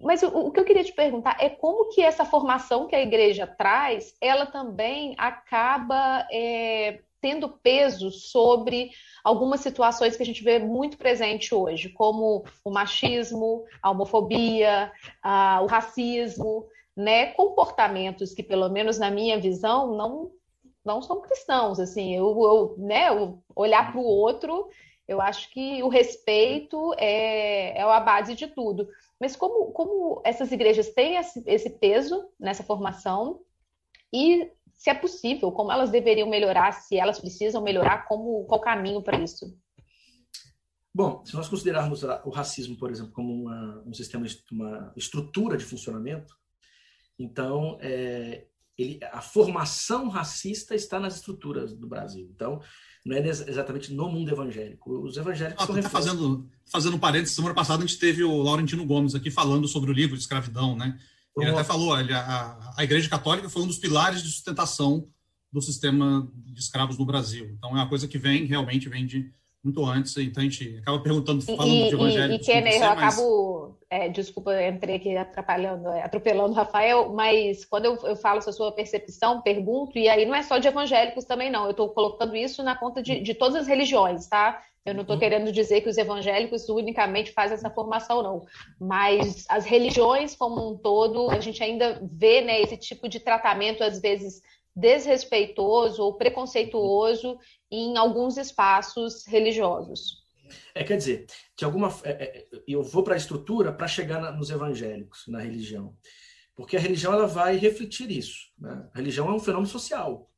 Mas 0.00 0.22
o, 0.22 0.28
o, 0.28 0.50
que 0.50 0.60
eu 0.60 0.64
queria 0.64 0.84
te 0.84 0.92
perguntar 0.92 1.36
é 1.40 1.48
como 1.48 1.88
que 1.90 2.02
essa 2.02 2.24
formação 2.24 2.86
que 2.86 2.96
a 2.96 3.02
igreja 3.02 3.46
traz, 3.46 4.14
ela 4.20 4.46
também 4.46 5.14
acaba 5.16 6.26
é, 6.32 7.00
tendo 7.20 7.48
peso 7.48 8.10
sobre 8.10 8.90
algumas 9.22 9.60
situações 9.60 10.16
que 10.16 10.22
a 10.22 10.26
gente 10.26 10.44
vê 10.44 10.58
muito 10.58 10.98
presente 10.98 11.54
hoje, 11.54 11.88
como 11.88 12.44
o 12.62 12.70
machismo, 12.70 13.64
a 13.82 13.90
homofobia, 13.90 14.92
a, 15.22 15.62
o 15.62 15.66
racismo, 15.66 16.66
né, 16.94 17.26
comportamentos 17.32 18.34
que, 18.34 18.42
pelo 18.42 18.68
menos 18.68 18.98
na 18.98 19.10
minha 19.10 19.38
visão, 19.38 19.96
não 19.96 20.30
não 20.84 21.00
são 21.00 21.22
cristãos, 21.22 21.80
assim, 21.80 22.14
eu, 22.14 22.26
eu 22.26 22.74
né, 22.76 23.08
eu 23.08 23.42
olhar 23.56 23.90
para 23.90 23.98
o 23.98 24.04
outro 24.04 24.68
Eu 25.08 25.20
acho 25.20 25.50
que 25.50 25.82
o 25.82 25.88
respeito 25.88 26.94
é, 26.98 27.78
é 27.78 27.82
a 27.82 28.00
base 28.00 28.34
de 28.34 28.46
tudo. 28.46 28.88
Mas 29.20 29.36
como, 29.36 29.72
como 29.72 30.20
essas 30.24 30.50
igrejas 30.52 30.90
têm 30.90 31.16
esse, 31.16 31.70
peso 31.78 32.28
nessa 32.38 32.62
formação 32.62 33.40
e 34.12 34.50
se 34.72 34.90
é 34.90 34.94
possível, 34.94 35.52
como 35.52 35.72
elas 35.72 35.90
deveriam 35.90 36.28
melhorar, 36.28 36.72
se 36.72 36.96
elas 36.96 37.20
precisam 37.20 37.62
melhorar, 37.62 38.06
como 38.06 38.44
qual 38.44 38.60
caminho 38.60 39.02
para 39.02 39.18
isso? 39.20 39.56
Bom, 40.92 41.24
se 41.24 41.34
nós 41.34 41.48
considerarmos 41.48 42.02
o 42.02 42.30
racismo, 42.30 42.76
por 42.76 42.90
exemplo, 42.90 43.12
como 43.12 43.32
uma, 43.32 43.82
um 43.86 43.92
sistema, 43.92 44.26
uma 44.52 44.92
estrutura 44.96 45.56
de 45.56 45.64
funcionamento, 45.64 46.36
então 47.18 47.78
é, 47.80 48.46
ele, 48.76 48.98
a 49.12 49.20
formação 49.20 50.08
racista 50.08 50.74
está 50.74 50.98
nas 50.98 51.16
estruturas 51.16 51.72
do 51.72 51.86
Brasil. 51.86 52.28
Então, 52.32 52.60
não 53.04 53.16
é 53.16 53.28
exatamente 53.28 53.92
no 53.92 54.08
mundo 54.08 54.30
evangélico. 54.30 55.00
Os 55.00 55.16
evangélicos 55.16 55.62
ah, 55.68 55.90
fazendo 55.90 56.48
fazendo 56.64 56.96
um 56.96 56.98
parênteses, 56.98 57.36
semana 57.36 57.54
passada 57.54 57.84
a 57.84 57.86
gente 57.86 57.98
teve 57.98 58.24
o 58.24 58.42
Laurentino 58.42 58.86
Gomes 58.86 59.14
aqui 59.14 59.30
falando 59.30 59.68
sobre 59.68 59.90
o 59.90 59.94
livro 59.94 60.16
de 60.16 60.22
escravidão, 60.22 60.74
né? 60.76 60.98
Ele 61.36 61.50
até 61.50 61.64
falou, 61.64 61.98
ele, 61.98 62.12
a, 62.12 62.74
a 62.76 62.84
Igreja 62.84 63.10
Católica 63.10 63.48
foi 63.48 63.62
um 63.62 63.66
dos 63.66 63.78
pilares 63.78 64.22
de 64.22 64.28
sustentação 64.28 65.08
do 65.52 65.60
sistema 65.60 66.28
de 66.34 66.60
escravos 66.60 66.96
no 66.96 67.04
Brasil. 67.04 67.50
Então 67.58 67.70
é 67.70 67.74
uma 67.74 67.88
coisa 67.88 68.08
que 68.08 68.18
vem, 68.18 68.44
realmente 68.44 68.88
vem 68.88 69.04
de 69.04 69.30
muito 69.62 69.84
antes, 69.84 70.16
então 70.18 70.42
a 70.42 70.44
gente 70.44 70.76
acaba 70.78 71.00
perguntando, 71.00 71.42
falando 71.42 71.68
e, 71.68 71.88
de 71.88 71.94
evangélico. 71.94 72.40
E, 72.40 72.42
e 72.42 72.44
Kenner, 72.44 72.74
eu 72.74 72.80
mas... 72.80 73.14
acabo, 73.14 73.78
é, 73.94 74.08
desculpa, 74.08 74.50
eu 74.50 74.74
entrei 74.74 74.96
aqui 74.96 75.16
atrapalhando, 75.16 75.88
é, 75.88 76.02
atropelando 76.02 76.50
o 76.50 76.56
Rafael, 76.56 77.10
mas 77.10 77.64
quando 77.64 77.84
eu, 77.84 77.96
eu 78.08 78.16
falo 78.16 78.38
essa 78.38 78.50
sua 78.50 78.72
percepção, 78.72 79.40
pergunto, 79.40 79.96
e 79.96 80.08
aí 80.08 80.26
não 80.26 80.34
é 80.34 80.42
só 80.42 80.58
de 80.58 80.66
evangélicos 80.66 81.24
também 81.24 81.48
não, 81.48 81.66
eu 81.66 81.70
estou 81.70 81.88
colocando 81.90 82.34
isso 82.34 82.60
na 82.64 82.76
conta 82.76 83.00
de, 83.00 83.20
de 83.20 83.34
todas 83.34 83.54
as 83.54 83.66
religiões, 83.68 84.26
tá? 84.26 84.60
Eu 84.84 84.94
não 84.94 85.02
estou 85.02 85.14
uhum. 85.14 85.20
querendo 85.20 85.52
dizer 85.52 85.80
que 85.80 85.88
os 85.88 85.96
evangélicos 85.96 86.68
unicamente 86.68 87.30
fazem 87.30 87.54
essa 87.54 87.70
formação, 87.70 88.20
não. 88.20 88.42
Mas 88.80 89.46
as 89.48 89.64
religiões 89.64 90.34
como 90.34 90.72
um 90.72 90.76
todo, 90.76 91.30
a 91.30 91.38
gente 91.38 91.62
ainda 91.62 92.00
vê 92.02 92.40
né, 92.40 92.60
esse 92.60 92.76
tipo 92.76 93.08
de 93.08 93.20
tratamento, 93.20 93.84
às 93.84 94.00
vezes, 94.00 94.42
desrespeitoso 94.74 96.02
ou 96.02 96.14
preconceituoso 96.14 97.38
em 97.70 97.96
alguns 97.96 98.36
espaços 98.36 99.24
religiosos. 99.26 100.23
É, 100.74 100.84
quer 100.84 100.96
dizer, 100.96 101.26
de 101.56 101.64
alguma 101.64 101.88
é, 102.04 102.10
é 102.10 102.48
eu 102.66 102.82
vou 102.82 103.02
para 103.02 103.14
a 103.14 103.16
estrutura 103.16 103.72
para 103.72 103.88
chegar 103.88 104.20
na, 104.20 104.32
nos 104.32 104.50
evangélicos, 104.50 105.24
na 105.28 105.40
religião. 105.40 105.96
Porque 106.56 106.76
a 106.76 106.80
religião 106.80 107.12
ela 107.12 107.26
vai 107.26 107.56
refletir 107.56 108.10
isso. 108.10 108.52
Né? 108.58 108.88
A 108.94 108.98
religião 108.98 109.28
é 109.28 109.32
um 109.32 109.40
fenômeno 109.40 109.66
social 109.66 110.30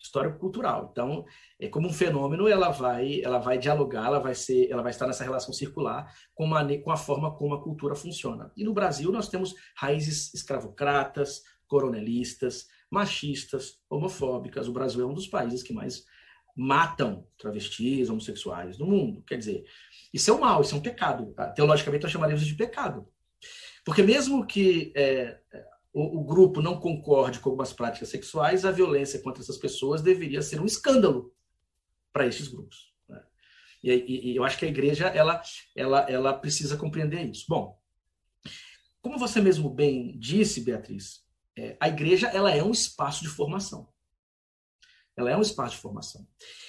histórico-cultural. 0.00 0.88
Então, 0.92 1.24
é 1.60 1.68
como 1.68 1.88
um 1.88 1.92
fenômeno, 1.92 2.48
ela 2.48 2.70
vai, 2.70 3.20
ela 3.22 3.38
vai 3.38 3.58
dialogar, 3.58 4.06
ela 4.06 4.20
vai 4.20 4.34
ser, 4.34 4.70
ela 4.70 4.82
vai 4.82 4.90
estar 4.90 5.06
nessa 5.06 5.24
relação 5.24 5.52
circular 5.52 6.12
com, 6.34 6.44
uma, 6.44 6.66
com 6.78 6.90
a 6.90 6.96
forma 6.96 7.34
como 7.36 7.54
a 7.54 7.62
cultura 7.62 7.94
funciona. 7.94 8.52
E 8.56 8.64
no 8.64 8.72
Brasil 8.72 9.10
nós 9.10 9.28
temos 9.28 9.54
raízes 9.76 10.32
escravocratas, 10.32 11.42
coronelistas, 11.66 12.66
machistas, 12.90 13.78
homofóbicas. 13.90 14.68
O 14.68 14.72
Brasil 14.72 15.02
é 15.02 15.06
um 15.06 15.14
dos 15.14 15.26
países 15.26 15.62
que 15.62 15.72
mais 15.72 16.04
matam 16.58 17.24
travestis, 17.38 18.10
homossexuais 18.10 18.78
no 18.78 18.86
mundo. 18.86 19.22
Quer 19.22 19.38
dizer, 19.38 19.64
isso 20.12 20.28
é 20.28 20.34
um 20.34 20.40
mal, 20.40 20.60
isso 20.60 20.74
é 20.74 20.78
um 20.78 20.82
pecado. 20.82 21.32
Teologicamente 21.54 22.02
nós 22.02 22.10
chamaríamos 22.10 22.44
de 22.44 22.54
pecado. 22.56 23.08
Porque 23.84 24.02
mesmo 24.02 24.44
que 24.44 24.92
é, 24.96 25.38
o, 25.92 26.18
o, 26.18 26.24
grupo 26.24 26.60
não 26.60 26.80
concorde 26.80 27.38
com 27.38 27.50
algumas 27.50 27.72
práticas 27.72 28.08
sexuais, 28.08 28.64
a 28.64 28.72
violência 28.72 29.22
contra 29.22 29.40
essas 29.40 29.56
pessoas 29.56 30.02
deveria 30.02 30.42
ser 30.42 30.60
um 30.60 30.66
escândalo 30.66 31.32
para 32.12 32.26
esses 32.26 32.48
grupos. 32.48 32.92
Né? 33.08 33.22
E, 33.84 33.92
e, 33.92 34.32
e, 34.32 34.36
eu 34.36 34.42
acho 34.42 34.58
que 34.58 34.64
a 34.64 34.68
igreja 34.68 35.06
ela, 35.06 35.40
ela, 35.76 36.00
ela 36.10 36.34
precisa 36.34 36.76
compreender 36.76 37.24
isso. 37.24 37.44
Bom, 37.48 37.78
como 39.00 39.16
você 39.16 39.40
mesmo 39.40 39.70
bem 39.70 40.18
disse, 40.18 40.60
Beatriz, 40.60 41.22
é, 41.56 41.76
a 41.78 41.88
igreja 41.88 42.26
ela 42.28 42.50
é 42.50 42.64
um 42.64 42.72
espaço 42.72 43.22
de 43.22 43.28
formação. 43.28 43.88
Ela 45.18 45.32
é 45.32 45.36
um 45.36 45.42
espaço 45.42 45.74
de 45.74 45.82
formação. 45.82 46.24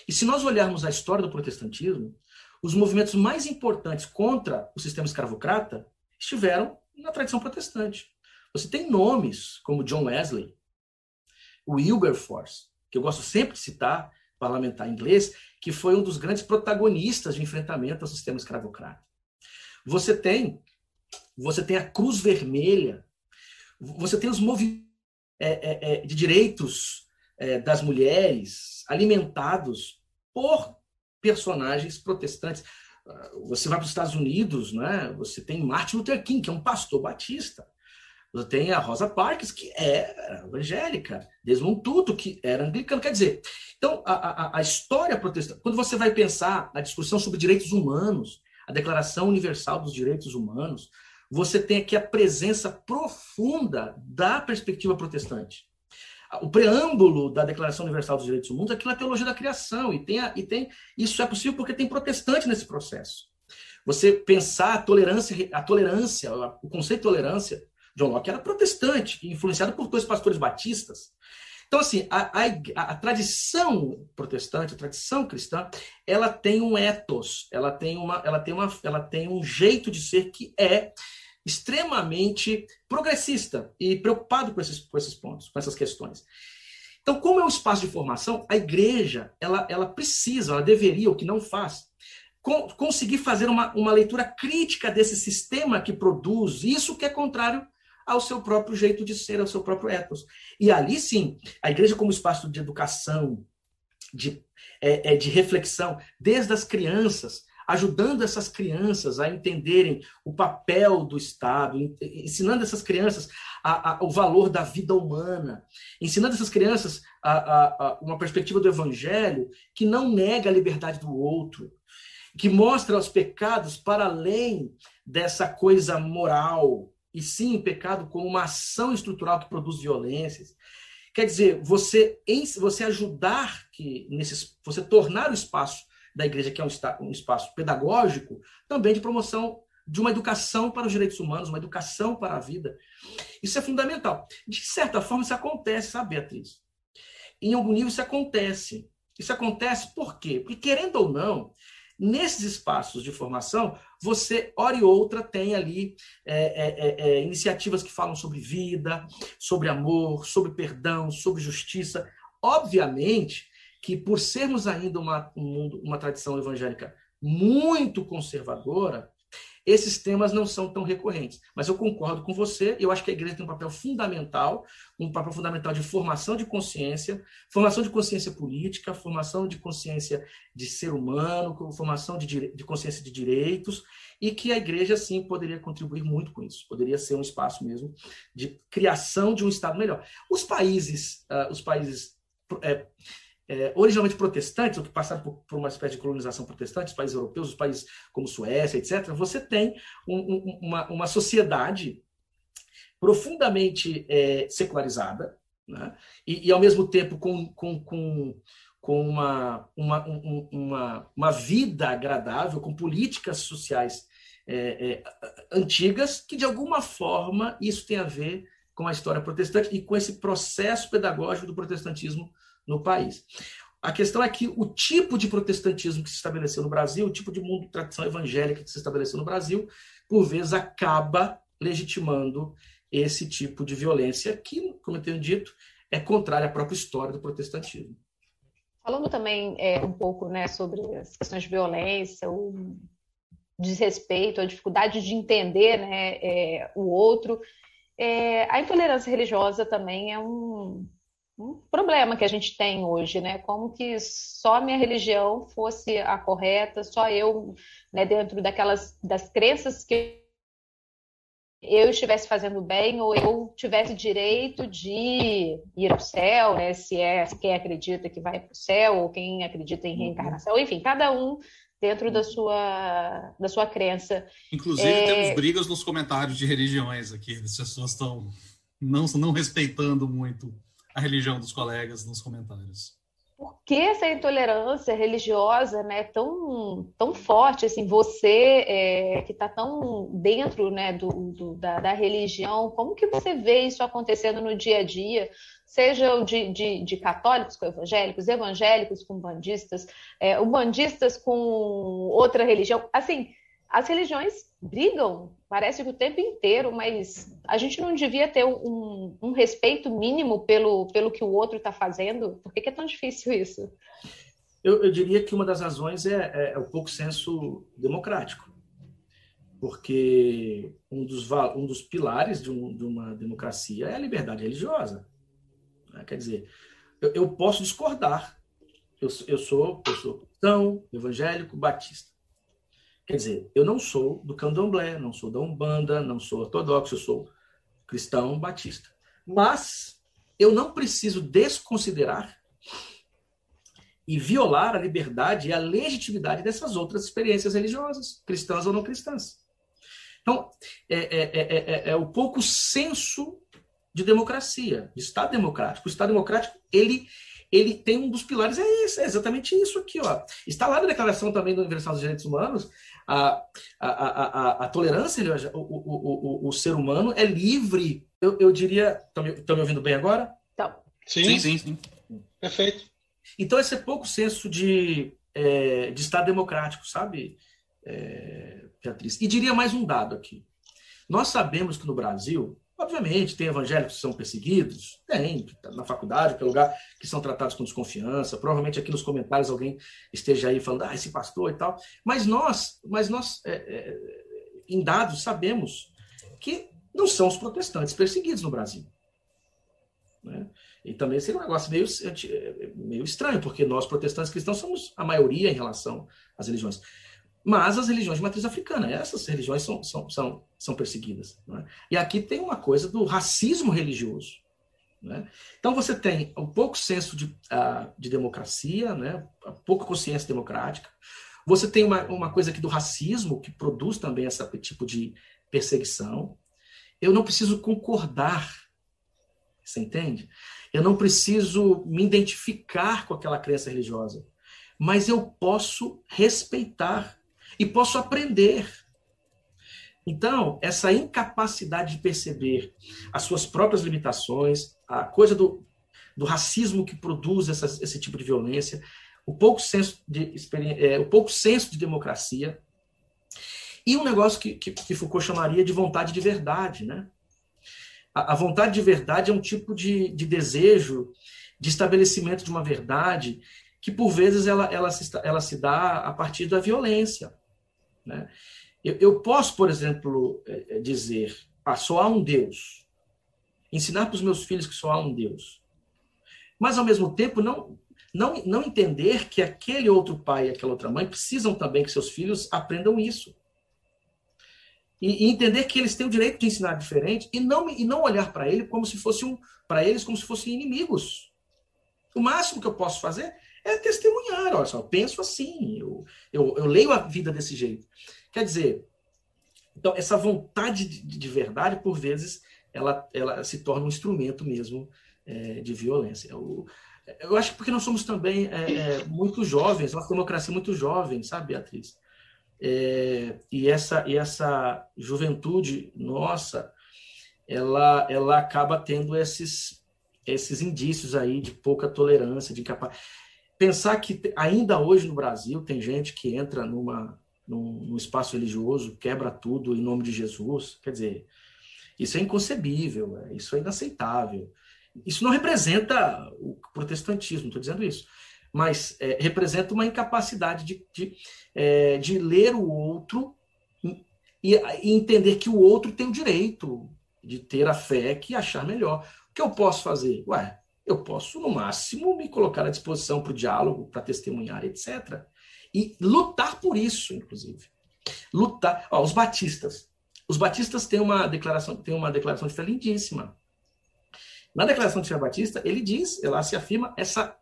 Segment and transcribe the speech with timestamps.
[0.07, 2.17] E se nós olharmos a história do protestantismo,
[2.63, 5.85] os movimentos mais importantes contra o sistema escravocrata
[6.19, 8.11] estiveram na tradição protestante.
[8.51, 10.57] Você tem nomes como John Wesley,
[11.67, 17.35] Wilberforce, que eu gosto sempre de citar, parlamentar inglês, que foi um dos grandes protagonistas
[17.35, 19.03] de enfrentamento ao sistema escravocrata.
[19.85, 20.59] Você tem,
[21.37, 23.05] você tem a Cruz Vermelha,
[23.79, 24.89] você tem os movimentos
[25.39, 27.08] é, é, é, de direitos
[27.39, 29.99] é, das mulheres alimentados
[30.33, 30.75] por
[31.21, 32.63] personagens protestantes.
[33.47, 35.13] Você vai para os Estados Unidos, né?
[35.17, 37.65] você tem Martin Luther King, que é um pastor batista.
[38.31, 43.01] Você tem a Rosa Parks, que é evangélica, Desmond Tutu, que era anglicano.
[43.01, 43.41] Quer dizer,
[43.75, 48.41] então, a, a, a história protestante, quando você vai pensar na discussão sobre direitos humanos,
[48.67, 50.91] a Declaração Universal dos Direitos Humanos,
[51.31, 55.68] você tem aqui a presença profunda da perspectiva protestante.
[56.41, 60.05] O preâmbulo da Declaração Universal dos Direitos Humanos aquilo é a teologia da criação, e
[60.05, 63.29] tem, a, e tem isso é possível porque tem protestante nesse processo.
[63.85, 67.63] Você pensar a tolerância, a tolerância, o conceito de tolerância
[67.95, 71.11] John Locke era protestante, influenciado por dois pastores batistas.
[71.67, 75.69] Então, assim, a, a, a, tradição protestante, a tradição cristã,
[76.07, 80.01] ela tem um ethos, ela tem, uma, ela, tem uma, ela tem um jeito de
[80.01, 80.93] ser que é
[81.45, 86.23] extremamente progressista e preocupado com esses, com esses pontos, com essas questões.
[87.01, 91.15] Então, como é um espaço de formação, a igreja, ela, ela precisa, ela deveria, o
[91.15, 91.85] que não faz,
[92.77, 97.65] conseguir fazer uma, uma leitura crítica desse sistema que produz isso que é contrário
[98.05, 100.25] ao seu próprio jeito de ser, ao seu próprio ethos.
[100.59, 103.45] E ali sim, a igreja como espaço de educação,
[104.13, 104.43] de,
[104.81, 111.15] é, é, de reflexão, desde as crianças, ajudando essas crianças a entenderem o papel do
[111.15, 113.29] Estado, ensinando essas crianças
[113.63, 115.63] a, a, o valor da vida humana,
[116.01, 121.71] ensinando essas crianças a, uma perspectiva do Evangelho que não nega a liberdade do outro,
[122.35, 124.73] que mostra os pecados para além
[125.05, 130.55] dessa coisa moral, e sim pecado como uma ação estrutural que produz violências.
[131.13, 132.19] Quer dizer, você,
[132.59, 135.88] você ajudar que nesses, você tornar o espaço
[136.19, 136.67] da igreja, que é um,
[136.99, 142.13] um espaço pedagógico, também de promoção de uma educação para os direitos humanos, uma educação
[142.13, 142.77] para a vida.
[143.41, 144.27] Isso é fundamental.
[144.45, 146.61] De certa forma, isso acontece, sabe, Beatriz?
[147.41, 148.89] Em algum nível, isso acontece.
[149.17, 150.41] Isso acontece por quê?
[150.41, 151.53] Porque, querendo ou não,
[152.01, 157.83] Nesses espaços de formação, você, hora e outra, tem ali é, é, é, é, iniciativas
[157.83, 159.05] que falam sobre vida,
[159.37, 162.09] sobre amor, sobre perdão, sobre justiça.
[162.41, 163.49] Obviamente
[163.81, 169.11] que, por sermos ainda uma, um uma tradição evangélica muito conservadora,
[169.65, 171.41] esses temas não são tão recorrentes.
[171.55, 174.65] Mas eu concordo com você, eu acho que a igreja tem um papel fundamental,
[174.99, 180.25] um papel fundamental de formação de consciência, formação de consciência política, formação de consciência
[180.55, 183.83] de ser humano, formação de, de consciência de direitos,
[184.19, 186.65] e que a igreja, sim, poderia contribuir muito com isso.
[186.67, 187.93] Poderia ser um espaço mesmo
[188.33, 190.05] de criação de um Estado melhor.
[190.31, 192.17] Os países, uh, os países
[192.63, 192.87] é,
[193.49, 197.15] é, originalmente protestantes, ou que passaram por, por, uma espécie de colonização protestante, os países
[197.15, 199.75] europeus, os países como Suécia, etc., você tem
[200.07, 202.03] um, um, uma, uma sociedade
[202.99, 205.35] profundamente é, secularizada,
[205.67, 205.95] né?
[206.27, 208.39] e, e, ao mesmo tempo com, com, com,
[208.79, 214.07] com uma, uma, um, uma, uma vida agradável, com políticas sociais
[214.45, 215.03] é, é,
[215.51, 219.95] antigas, que de alguma forma isso tem a ver com a história protestante e com
[219.95, 222.31] esse processo pedagógico do protestantismo
[222.69, 223.25] no país.
[223.81, 227.31] A questão é que o tipo de protestantismo que se estabeleceu no Brasil, o tipo
[227.31, 229.67] de mundo de tradição evangélica que se estabeleceu no Brasil,
[230.07, 232.53] por vezes acaba legitimando
[232.91, 235.53] esse tipo de violência que, como eu tenho dito,
[235.91, 237.95] é contrária à própria história do protestantismo.
[238.83, 242.75] Falando também é, um pouco né, sobre as questões de violência, o
[243.57, 247.39] desrespeito, a dificuldade de entender né, é, o outro,
[247.97, 250.87] é, a intolerância religiosa também é um,
[251.39, 253.37] um problema que a gente tem hoje, né?
[253.37, 257.55] Como que só minha religião fosse a correta, só eu,
[257.93, 260.19] né, dentro daquelas das crenças que
[261.61, 266.73] eu estivesse fazendo bem ou eu tivesse direito de ir ao céu, né?
[266.73, 270.81] Se é quem acredita que vai para o céu ou quem acredita em reencarnação, enfim,
[270.81, 271.37] cada um
[271.81, 274.25] dentro da sua da sua crença.
[274.51, 275.05] Inclusive é...
[275.05, 278.29] temos brigas nos comentários de religiões aqui, as pessoas estão
[278.81, 280.53] não não respeitando muito
[280.99, 282.99] a religião dos colegas nos comentários.
[283.37, 287.65] Por que essa intolerância religiosa né, tão, tão forte?
[287.65, 293.07] Assim, você é, que está tão dentro né, do, do da, da, religião, como que
[293.07, 295.29] você vê isso acontecendo no dia a dia?
[295.65, 299.87] Seja de, de, de católicos com evangélicos, evangélicos com bandistas,
[300.19, 301.31] é, bandistas com
[302.11, 302.89] outra religião.
[302.91, 303.29] Assim,
[303.69, 309.17] as religiões brigam, parece que o tempo inteiro, mas a gente não devia ter um,
[309.19, 312.39] um respeito mínimo pelo, pelo que o outro está fazendo?
[312.43, 313.73] Por que, que, é tão difícil isso?
[314.63, 318.47] Eu, eu diria que uma das razões é, é, é, o pouco senso democrático,
[319.59, 325.07] porque um dos, um dos pilares de, um, de uma democracia é a liberdade religiosa.
[325.91, 326.03] Né?
[326.05, 326.49] Quer dizer,
[327.01, 328.37] eu, eu posso discordar.
[329.01, 332.11] Eu, eu sou, eu sou cristão, evangélico, batista.
[333.09, 336.99] Quer dizer, eu não sou do candomblé, não sou da Umbanda, não sou ortodoxo, eu
[336.99, 337.31] sou
[337.87, 338.87] cristão batista.
[339.25, 339.99] Mas
[340.37, 342.39] eu não preciso desconsiderar
[344.07, 349.39] e violar a liberdade e a legitimidade dessas outras experiências religiosas, cristãs ou não cristãs.
[350.21, 350.51] Então,
[350.87, 353.41] é, é, é, é, o pouco senso
[353.91, 355.89] de democracia, de Estado democrático.
[355.89, 357.07] O Estado democrático, ele
[357.51, 359.99] ele tem um dos pilares, é, isso, é exatamente isso aqui.
[359.99, 360.21] Ó.
[360.45, 362.69] Está lá na Declaração também do Universal dos Direitos Humanos,
[363.07, 363.43] a,
[363.79, 365.23] a, a, a, tolerância,
[365.53, 368.07] o, o, o, o, ser humano é livre.
[368.21, 369.01] Eu, eu diria.
[369.07, 370.31] Estão me, me, ouvindo bem agora?
[370.55, 370.79] Tá.
[371.07, 371.77] Sim, sim, sim.
[372.39, 372.85] Perfeito.
[373.37, 377.37] Então, esse é pouco senso de, é, de Estado democrático, sabe,
[377.83, 379.19] é, Beatriz?
[379.19, 380.45] E diria mais um dado aqui.
[381.07, 386.43] Nós sabemos que no Brasil, Obviamente, tem evangélicos que são perseguidos, tem, na faculdade, que
[386.43, 388.37] é lugar que são tratados com desconfiança.
[388.37, 389.77] Provavelmente aqui nos comentários alguém
[390.13, 391.77] esteja aí falando, ah, esse pastor e tal.
[392.05, 393.97] Mas nós, mas nós é, é,
[394.69, 395.91] em dados, sabemos
[396.39, 398.87] que não são os protestantes perseguidos no Brasil.
[400.23, 400.49] Né?
[400.85, 401.85] E também seria um negócio meio,
[402.75, 406.07] meio estranho, porque nós, protestantes cristãos, somos a maioria em relação
[406.37, 406.81] às religiões
[407.43, 411.39] mas as religiões de matriz africana, essas religiões são, são, são, são perseguidas.
[411.51, 411.65] É?
[411.91, 414.37] E aqui tem uma coisa do racismo religioso.
[415.03, 415.25] É?
[415.59, 419.25] Então você tem um pouco senso de, uh, de democracia, né?
[419.65, 420.89] pouca consciência democrática.
[421.45, 425.13] Você tem uma, uma coisa aqui do racismo que produz também esse tipo de
[425.49, 426.37] perseguição.
[427.01, 428.53] Eu não preciso concordar,
[429.63, 430.29] você entende?
[430.73, 434.27] Eu não preciso me identificar com aquela crença religiosa,
[434.77, 437.18] mas eu posso respeitar
[437.59, 438.67] e posso aprender.
[440.07, 442.73] Então, essa incapacidade de perceber
[443.13, 445.63] as suas próprias limitações, a coisa do,
[446.15, 448.81] do racismo que produz esse tipo de violência,
[449.25, 450.33] o pouco senso de,
[450.79, 452.59] é, o pouco senso de democracia,
[453.85, 456.85] e um negócio que, que, que, Foucault chamaria de vontade de verdade.
[456.85, 457.07] Né?
[458.13, 461.11] A, a vontade de verdade é um tipo de, de desejo
[461.59, 463.41] de estabelecimento de uma verdade
[463.81, 467.33] que por vezes ela, ela, se, ela se dá a partir da violência.
[468.09, 468.27] Né?
[468.83, 472.87] Eu, eu posso, por exemplo, é, é, dizer, ah, só há um Deus,
[473.71, 475.61] ensinar para os meus filhos que só há um Deus,
[476.57, 477.77] mas ao mesmo tempo não,
[478.13, 482.09] não, não entender que aquele outro pai e aquela outra mãe precisam também que seus
[482.09, 483.35] filhos aprendam isso.
[485.01, 488.33] E entender que eles têm o direito de ensinar diferente e não, e não olhar
[488.33, 491.31] para ele como se fosse um, para eles como se fossem inimigos.
[492.13, 493.33] O máximo que eu posso fazer
[493.63, 494.55] é testemunhar.
[494.55, 497.87] Olha só, eu penso assim, eu, eu, eu leio a vida desse jeito.
[498.31, 498.85] Quer dizer,
[499.75, 502.43] então, essa vontade de, de verdade, por vezes,
[502.73, 504.89] ela, ela se torna um instrumento mesmo
[505.25, 506.29] é, de violência.
[506.29, 506.65] Eu,
[507.19, 511.23] eu acho que porque nós somos também é, é, muito jovens, uma democracia muito jovem,
[511.23, 511.97] sabe, Beatriz?
[512.61, 516.73] É, e, essa, e essa juventude nossa,
[517.47, 519.81] ela, ela acaba tendo esses,
[520.25, 522.97] esses indícios aí de pouca tolerância, de incapaz.
[523.59, 529.29] Pensar que ainda hoje no Brasil tem gente que entra numa, num, espaço religioso, quebra
[529.29, 531.27] tudo em nome de Jesus, quer dizer,
[531.99, 534.51] isso é inconcebível, é, isso é inaceitável.
[535.05, 538.07] Isso não representa o protestantismo, estou dizendo isso
[538.51, 541.15] mas é, representa uma incapacidade de, de,
[541.53, 543.35] é, de ler o outro
[543.83, 544.03] e,
[544.55, 546.89] e, entender que o outro tem o direito
[547.23, 549.07] de ter a fé que achar melhor.
[549.29, 550.23] O que eu posso fazer?
[550.27, 550.59] Ué,
[550.91, 555.23] eu posso, no máximo, me colocar à disposição para o diálogo, para testemunhar, etc.
[555.73, 557.67] E lutar por isso, inclusive.
[558.33, 558.87] Lutar.
[558.91, 559.89] Ó, os batistas.
[560.27, 563.37] Os batistas têm uma declaração, têm uma declaração de fé lindíssima.
[564.55, 567.35] Na declaração de fé batista, ele diz, ela se afirma essa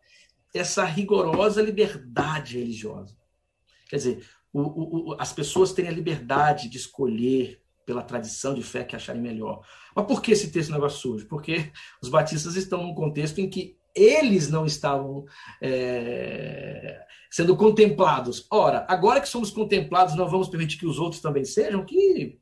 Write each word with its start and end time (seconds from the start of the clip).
essa 0.54 0.84
rigorosa 0.84 1.60
liberdade 1.62 2.58
religiosa. 2.58 3.16
Quer 3.88 3.96
dizer, 3.96 4.28
o, 4.52 5.12
o, 5.12 5.16
as 5.18 5.32
pessoas 5.32 5.72
têm 5.72 5.88
a 5.88 5.92
liberdade 5.92 6.68
de 6.68 6.78
escolher 6.78 7.62
pela 7.88 8.02
tradição 8.02 8.52
de 8.52 8.62
fé 8.62 8.84
que 8.84 8.94
acharem 8.94 9.22
melhor. 9.22 9.66
Mas 9.96 10.04
por 10.04 10.20
que 10.20 10.32
esse 10.32 10.50
texto 10.50 10.70
negócio 10.70 10.98
surge? 10.98 11.24
Porque 11.24 11.72
os 12.02 12.10
batistas 12.10 12.54
estão 12.54 12.82
num 12.82 12.94
contexto 12.94 13.38
em 13.38 13.48
que 13.48 13.78
eles 13.94 14.50
não 14.50 14.66
estavam 14.66 15.24
é, 15.58 17.00
sendo 17.30 17.56
contemplados. 17.56 18.46
Ora, 18.50 18.84
agora 18.90 19.22
que 19.22 19.28
somos 19.28 19.50
contemplados, 19.50 20.14
não 20.14 20.28
vamos 20.28 20.50
permitir 20.50 20.76
que 20.76 20.86
os 20.86 20.98
outros 20.98 21.22
também 21.22 21.46
sejam? 21.46 21.82
Que 21.82 22.38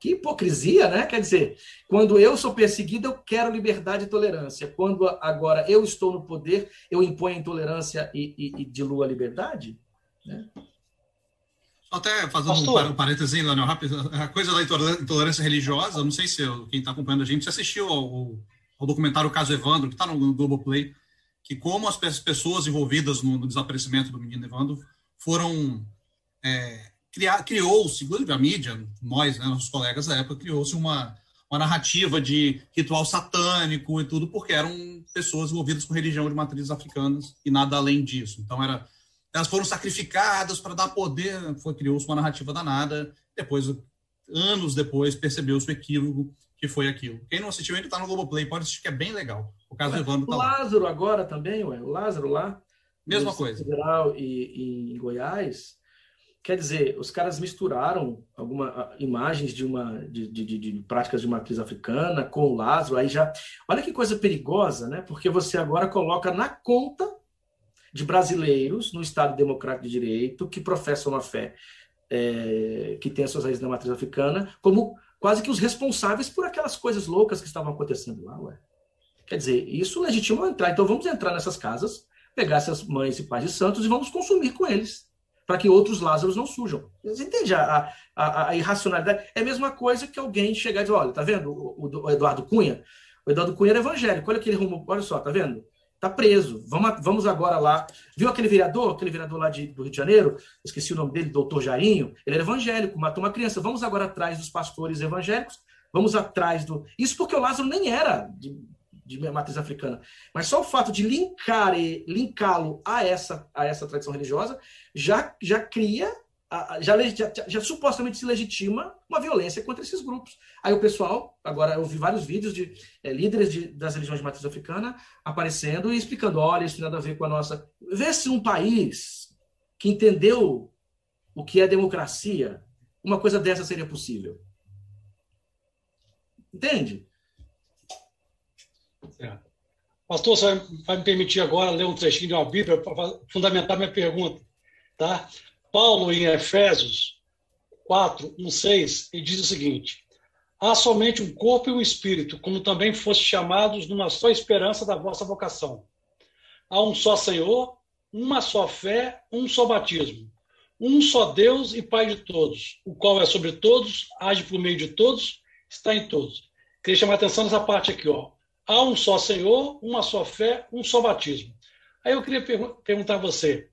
que 0.00 0.10
hipocrisia, 0.10 0.88
né? 0.88 1.06
Quer 1.06 1.20
dizer, 1.20 1.56
quando 1.88 2.20
eu 2.20 2.36
sou 2.36 2.54
perseguido, 2.54 3.08
eu 3.08 3.18
quero 3.18 3.52
liberdade 3.52 4.04
e 4.04 4.08
tolerância. 4.08 4.68
Quando 4.68 5.08
agora 5.20 5.68
eu 5.68 5.82
estou 5.82 6.12
no 6.12 6.24
poder, 6.24 6.70
eu 6.88 7.02
imponho 7.02 7.38
intolerância 7.38 8.08
e, 8.14 8.32
e, 8.38 8.62
e 8.62 8.64
diluo 8.64 9.02
a 9.02 9.08
liberdade? 9.08 9.76
Né? 10.24 10.48
Até 11.90 12.28
fazendo 12.28 12.54
Pastor. 12.54 12.90
um 12.90 12.94
parênteses, 12.94 13.32
Leonel, 13.32 13.64
rápido, 13.64 14.10
a 14.12 14.28
coisa 14.28 14.52
da 14.52 14.62
intolerância 14.62 15.42
religiosa, 15.42 16.04
não 16.04 16.10
sei 16.10 16.28
se 16.28 16.42
quem 16.70 16.80
está 16.80 16.90
acompanhando 16.90 17.22
a 17.22 17.26
gente, 17.26 17.44
você 17.44 17.50
assistiu 17.50 17.88
ao, 17.88 18.38
ao 18.78 18.86
documentário 18.86 19.30
Caso 19.30 19.52
Evandro, 19.52 19.88
que 19.88 19.94
está 19.94 20.06
no 20.06 20.34
Globoplay, 20.34 20.94
que 21.42 21.56
como 21.56 21.88
as 21.88 21.96
pessoas 21.96 22.66
envolvidas 22.66 23.22
no, 23.22 23.38
no 23.38 23.48
desaparecimento 23.48 24.12
do 24.12 24.18
menino 24.18 24.44
Evandro 24.44 24.78
foram 25.16 25.82
é, 26.44 26.92
criou-se, 27.44 28.04
inclusive 28.04 28.32
a 28.32 28.38
mídia, 28.38 28.86
nós, 29.02 29.38
né, 29.38 29.46
nossos 29.46 29.68
colegas 29.68 30.06
da 30.06 30.16
época, 30.16 30.36
criou-se 30.36 30.74
uma, 30.74 31.16
uma 31.50 31.58
narrativa 31.58 32.20
de 32.20 32.60
ritual 32.76 33.04
satânico 33.04 34.00
e 34.00 34.04
tudo, 34.04 34.28
porque 34.28 34.52
eram 34.52 35.02
pessoas 35.12 35.50
envolvidas 35.50 35.84
com 35.84 35.94
religião 35.94 36.28
de 36.28 36.34
matrizes 36.34 36.70
africanas 36.70 37.34
e 37.44 37.50
nada 37.50 37.76
além 37.76 38.04
disso. 38.04 38.40
Então, 38.40 38.62
era, 38.62 38.86
elas 39.34 39.48
foram 39.48 39.64
sacrificadas 39.64 40.60
para 40.60 40.74
dar 40.74 40.88
poder, 40.88 41.54
foi 41.60 41.74
criou-se 41.74 42.06
uma 42.06 42.16
narrativa 42.16 42.52
danada. 42.52 43.12
Depois, 43.36 43.66
anos 44.28 44.74
depois, 44.74 45.14
percebeu-se 45.14 45.68
o 45.68 45.72
equívoco 45.72 46.34
que 46.56 46.66
foi 46.66 46.88
aquilo. 46.88 47.20
Quem 47.30 47.40
não 47.40 47.48
assistiu 47.48 47.76
ainda 47.76 47.86
está 47.86 47.98
no 47.98 48.06
Globoplay, 48.06 48.46
pode 48.46 48.64
assistir, 48.64 48.82
que 48.82 48.88
é 48.88 48.92
bem 48.92 49.12
legal. 49.12 49.54
O 49.70 49.76
caso 49.76 49.92
ué, 49.92 49.98
do 49.98 50.02
Evandro 50.02 50.26
tá 50.26 50.34
O 50.34 50.38
Lázaro 50.38 50.84
lá. 50.84 50.90
agora 50.90 51.24
também, 51.24 51.64
ué, 51.64 51.80
o 51.80 51.88
Lázaro 51.88 52.28
lá. 52.28 52.60
Mesma 53.06 53.32
coisa. 53.32 53.64
Federal 53.64 54.14
e, 54.16 54.92
e 54.92 54.94
em 54.94 54.98
Goiás, 54.98 55.78
Quer 56.48 56.56
dizer, 56.56 56.98
os 56.98 57.10
caras 57.10 57.38
misturaram 57.38 58.24
algumas 58.34 58.72
imagens 58.98 59.52
de 59.52 59.66
uma 59.66 59.98
de, 60.08 60.26
de, 60.28 60.46
de, 60.46 60.58
de, 60.58 60.82
práticas 60.82 61.20
de 61.20 61.28
matriz 61.28 61.58
africana 61.58 62.24
com 62.24 62.40
o 62.40 62.56
Lázaro, 62.56 62.96
aí 62.96 63.06
já. 63.06 63.30
Olha 63.68 63.82
que 63.82 63.92
coisa 63.92 64.16
perigosa, 64.16 64.88
né? 64.88 65.02
Porque 65.02 65.28
você 65.28 65.58
agora 65.58 65.88
coloca 65.88 66.32
na 66.32 66.48
conta 66.48 67.17
de 67.92 68.04
brasileiros 68.04 68.92
no 68.92 69.00
Estado 69.00 69.36
Democrático 69.36 69.84
de 69.84 69.90
Direito 69.90 70.48
que 70.48 70.60
professam 70.60 71.12
uma 71.12 71.20
fé 71.20 71.54
é, 72.10 72.98
que 73.00 73.10
tem 73.10 73.24
as 73.24 73.30
suas 73.30 73.44
raízes 73.44 73.62
na 73.62 73.68
matriz 73.68 73.90
africana 73.90 74.54
como 74.60 74.96
quase 75.20 75.42
que 75.42 75.50
os 75.50 75.58
responsáveis 75.58 76.28
por 76.28 76.44
aquelas 76.46 76.76
coisas 76.76 77.06
loucas 77.06 77.40
que 77.40 77.46
estavam 77.46 77.72
acontecendo 77.72 78.24
lá, 78.24 78.38
ué. 78.40 78.58
Quer 79.26 79.36
dizer, 79.36 79.68
isso 79.68 80.00
legitima 80.00 80.48
entrar. 80.48 80.70
Então 80.70 80.86
vamos 80.86 81.04
entrar 81.04 81.32
nessas 81.34 81.56
casas, 81.56 82.06
pegar 82.34 82.56
essas 82.56 82.82
mães 82.82 83.18
e 83.18 83.24
pais 83.24 83.44
de 83.44 83.52
santos 83.52 83.84
e 83.84 83.88
vamos 83.88 84.08
consumir 84.08 84.52
com 84.52 84.66
eles 84.66 85.06
para 85.46 85.56
que 85.56 85.68
outros 85.68 86.00
Lázaros 86.02 86.36
não 86.36 86.46
surjam. 86.46 86.90
Entende 87.02 87.54
a, 87.54 87.90
a, 88.14 88.48
a, 88.48 88.56
irracionalidade? 88.56 89.26
É 89.34 89.40
a 89.40 89.44
mesma 89.44 89.70
coisa 89.70 90.06
que 90.06 90.18
alguém 90.18 90.54
chegar 90.54 90.80
e 90.80 90.84
dizer, 90.84 90.94
olha, 90.94 91.12
tá 91.12 91.22
vendo 91.22 91.50
o, 91.50 92.04
o 92.04 92.10
Eduardo 92.10 92.42
Cunha? 92.42 92.84
O 93.24 93.30
Eduardo 93.30 93.54
Cunha 93.54 93.70
era 93.70 93.78
evangélico, 93.78 94.30
olha 94.30 94.38
aquele 94.38 94.56
rumo, 94.56 94.84
olha 94.86 95.00
só, 95.00 95.18
tá 95.18 95.30
vendo? 95.30 95.64
Tá 96.00 96.08
preso. 96.08 96.64
Vamos, 96.68 97.02
vamos 97.02 97.26
agora 97.26 97.58
lá. 97.58 97.86
Viu 98.16 98.28
aquele 98.28 98.46
vereador, 98.46 98.94
aquele 98.94 99.10
vereador 99.10 99.38
lá 99.38 99.50
de, 99.50 99.66
do 99.68 99.82
Rio 99.82 99.90
de 99.90 99.96
Janeiro? 99.96 100.36
Esqueci 100.64 100.92
o 100.92 100.96
nome 100.96 101.12
dele, 101.12 101.30
doutor 101.30 101.60
Jairinho. 101.60 102.14
Ele 102.24 102.36
era 102.36 102.44
evangélico, 102.44 102.98
matou 102.98 103.24
uma 103.24 103.32
criança. 103.32 103.60
Vamos 103.60 103.82
agora 103.82 104.04
atrás 104.04 104.38
dos 104.38 104.48
pastores 104.48 105.00
evangélicos. 105.00 105.58
Vamos 105.92 106.14
atrás 106.14 106.64
do. 106.64 106.84
Isso 106.98 107.16
porque 107.16 107.34
o 107.34 107.40
Lázaro 107.40 107.68
nem 107.68 107.90
era 107.90 108.30
de, 108.36 108.56
de 109.04 109.18
matriz 109.30 109.56
africana. 109.58 110.00
Mas 110.34 110.46
só 110.46 110.60
o 110.60 110.64
fato 110.64 110.92
de 110.92 111.02
linkar 111.02 111.74
linká-lo 112.06 112.80
a 112.84 113.04
essa, 113.04 113.48
a 113.54 113.64
essa 113.64 113.86
tradição 113.86 114.12
religiosa 114.12 114.58
já, 114.94 115.34
já 115.42 115.60
cria, 115.60 116.14
já, 116.80 116.96
já, 117.08 117.32
já, 117.46 117.60
supostamente 117.60 118.16
se 118.16 118.24
legitima 118.24 118.94
uma 119.08 119.20
violência 119.20 119.62
contra 119.62 119.82
esses 119.82 120.00
grupos. 120.00 120.38
Aí 120.62 120.72
o 120.72 120.80
pessoal, 120.80 121.38
agora 121.44 121.74
eu 121.74 121.84
vi 121.84 121.98
vários 121.98 122.24
vídeos 122.24 122.54
de 122.54 122.72
é, 123.02 123.12
líderes 123.12 123.52
de, 123.52 123.68
das 123.68 123.94
religiões 123.94 124.20
de 124.20 124.24
matriz 124.24 124.44
africana 124.44 124.96
aparecendo 125.24 125.92
e 125.92 125.96
explicando: 125.96 126.38
olha, 126.38 126.64
isso 126.64 126.76
tem 126.76 126.84
nada 126.84 126.96
a 126.96 127.00
ver 127.00 127.18
com 127.18 127.24
a 127.24 127.28
nossa. 127.28 127.70
Vê 127.92 128.12
se 128.14 128.28
um 128.28 128.42
país 128.42 129.36
que 129.78 129.90
entendeu 129.90 130.72
o 131.34 131.44
que 131.44 131.60
é 131.60 131.68
democracia, 131.68 132.62
uma 133.04 133.20
coisa 133.20 133.38
dessa 133.38 133.64
seria 133.64 133.86
possível. 133.86 134.40
Entende? 136.52 137.06
Pastor, 140.08 140.36
você 140.36 140.54
vai 140.86 140.96
me 140.96 141.04
permitir 141.04 141.40
agora 141.40 141.70
ler 141.70 141.84
um 141.84 141.94
trechinho 141.94 142.28
de 142.28 142.34
uma 142.34 142.50
Bíblia 142.50 142.80
para 142.80 143.20
fundamentar 143.30 143.76
minha 143.76 143.92
pergunta. 143.92 144.42
Tá? 144.96 145.28
Paulo, 145.72 146.12
em 146.12 146.24
Efésios 146.24 147.18
4, 147.86 148.34
1, 148.38 148.50
6, 148.50 149.08
ele 149.12 149.22
diz 149.22 149.40
o 149.40 149.44
seguinte: 149.44 150.04
Há 150.60 150.74
somente 150.74 151.22
um 151.22 151.34
corpo 151.34 151.70
e 151.70 151.72
um 151.72 151.80
espírito, 151.80 152.38
como 152.40 152.60
também 152.60 152.92
foste 152.92 153.24
chamados 153.24 153.88
numa 153.88 154.10
só 154.10 154.28
esperança 154.28 154.84
da 154.84 154.96
vossa 154.96 155.24
vocação. 155.24 155.84
Há 156.68 156.82
um 156.82 156.94
só 156.94 157.16
Senhor, 157.16 157.76
uma 158.12 158.40
só 158.40 158.66
fé, 158.66 159.22
um 159.30 159.48
só 159.48 159.66
batismo. 159.66 160.30
Um 160.80 161.00
só 161.00 161.32
Deus 161.32 161.74
e 161.74 161.82
Pai 161.82 162.06
de 162.06 162.16
todos, 162.16 162.80
o 162.84 162.94
qual 162.94 163.20
é 163.20 163.26
sobre 163.26 163.52
todos, 163.52 164.08
age 164.20 164.44
por 164.44 164.60
meio 164.60 164.76
de 164.76 164.88
todos, 164.88 165.42
está 165.68 165.94
em 165.94 166.06
todos. 166.06 166.48
Queria 166.84 166.98
chamar 166.98 167.14
a 167.14 167.16
atenção 167.16 167.44
nessa 167.44 167.60
parte 167.60 167.90
aqui, 167.90 168.08
ó. 168.08 168.30
Há 168.66 168.82
um 168.82 168.94
só 168.94 169.18
Senhor, 169.18 169.78
uma 169.82 170.02
só 170.02 170.24
fé, 170.24 170.66
um 170.72 170.84
só 170.84 171.00
batismo. 171.00 171.54
Aí 172.04 172.12
eu 172.12 172.22
queria 172.22 172.44
per 172.44 172.58
perguntar 172.84 173.14
a 173.14 173.18
você: 173.18 173.70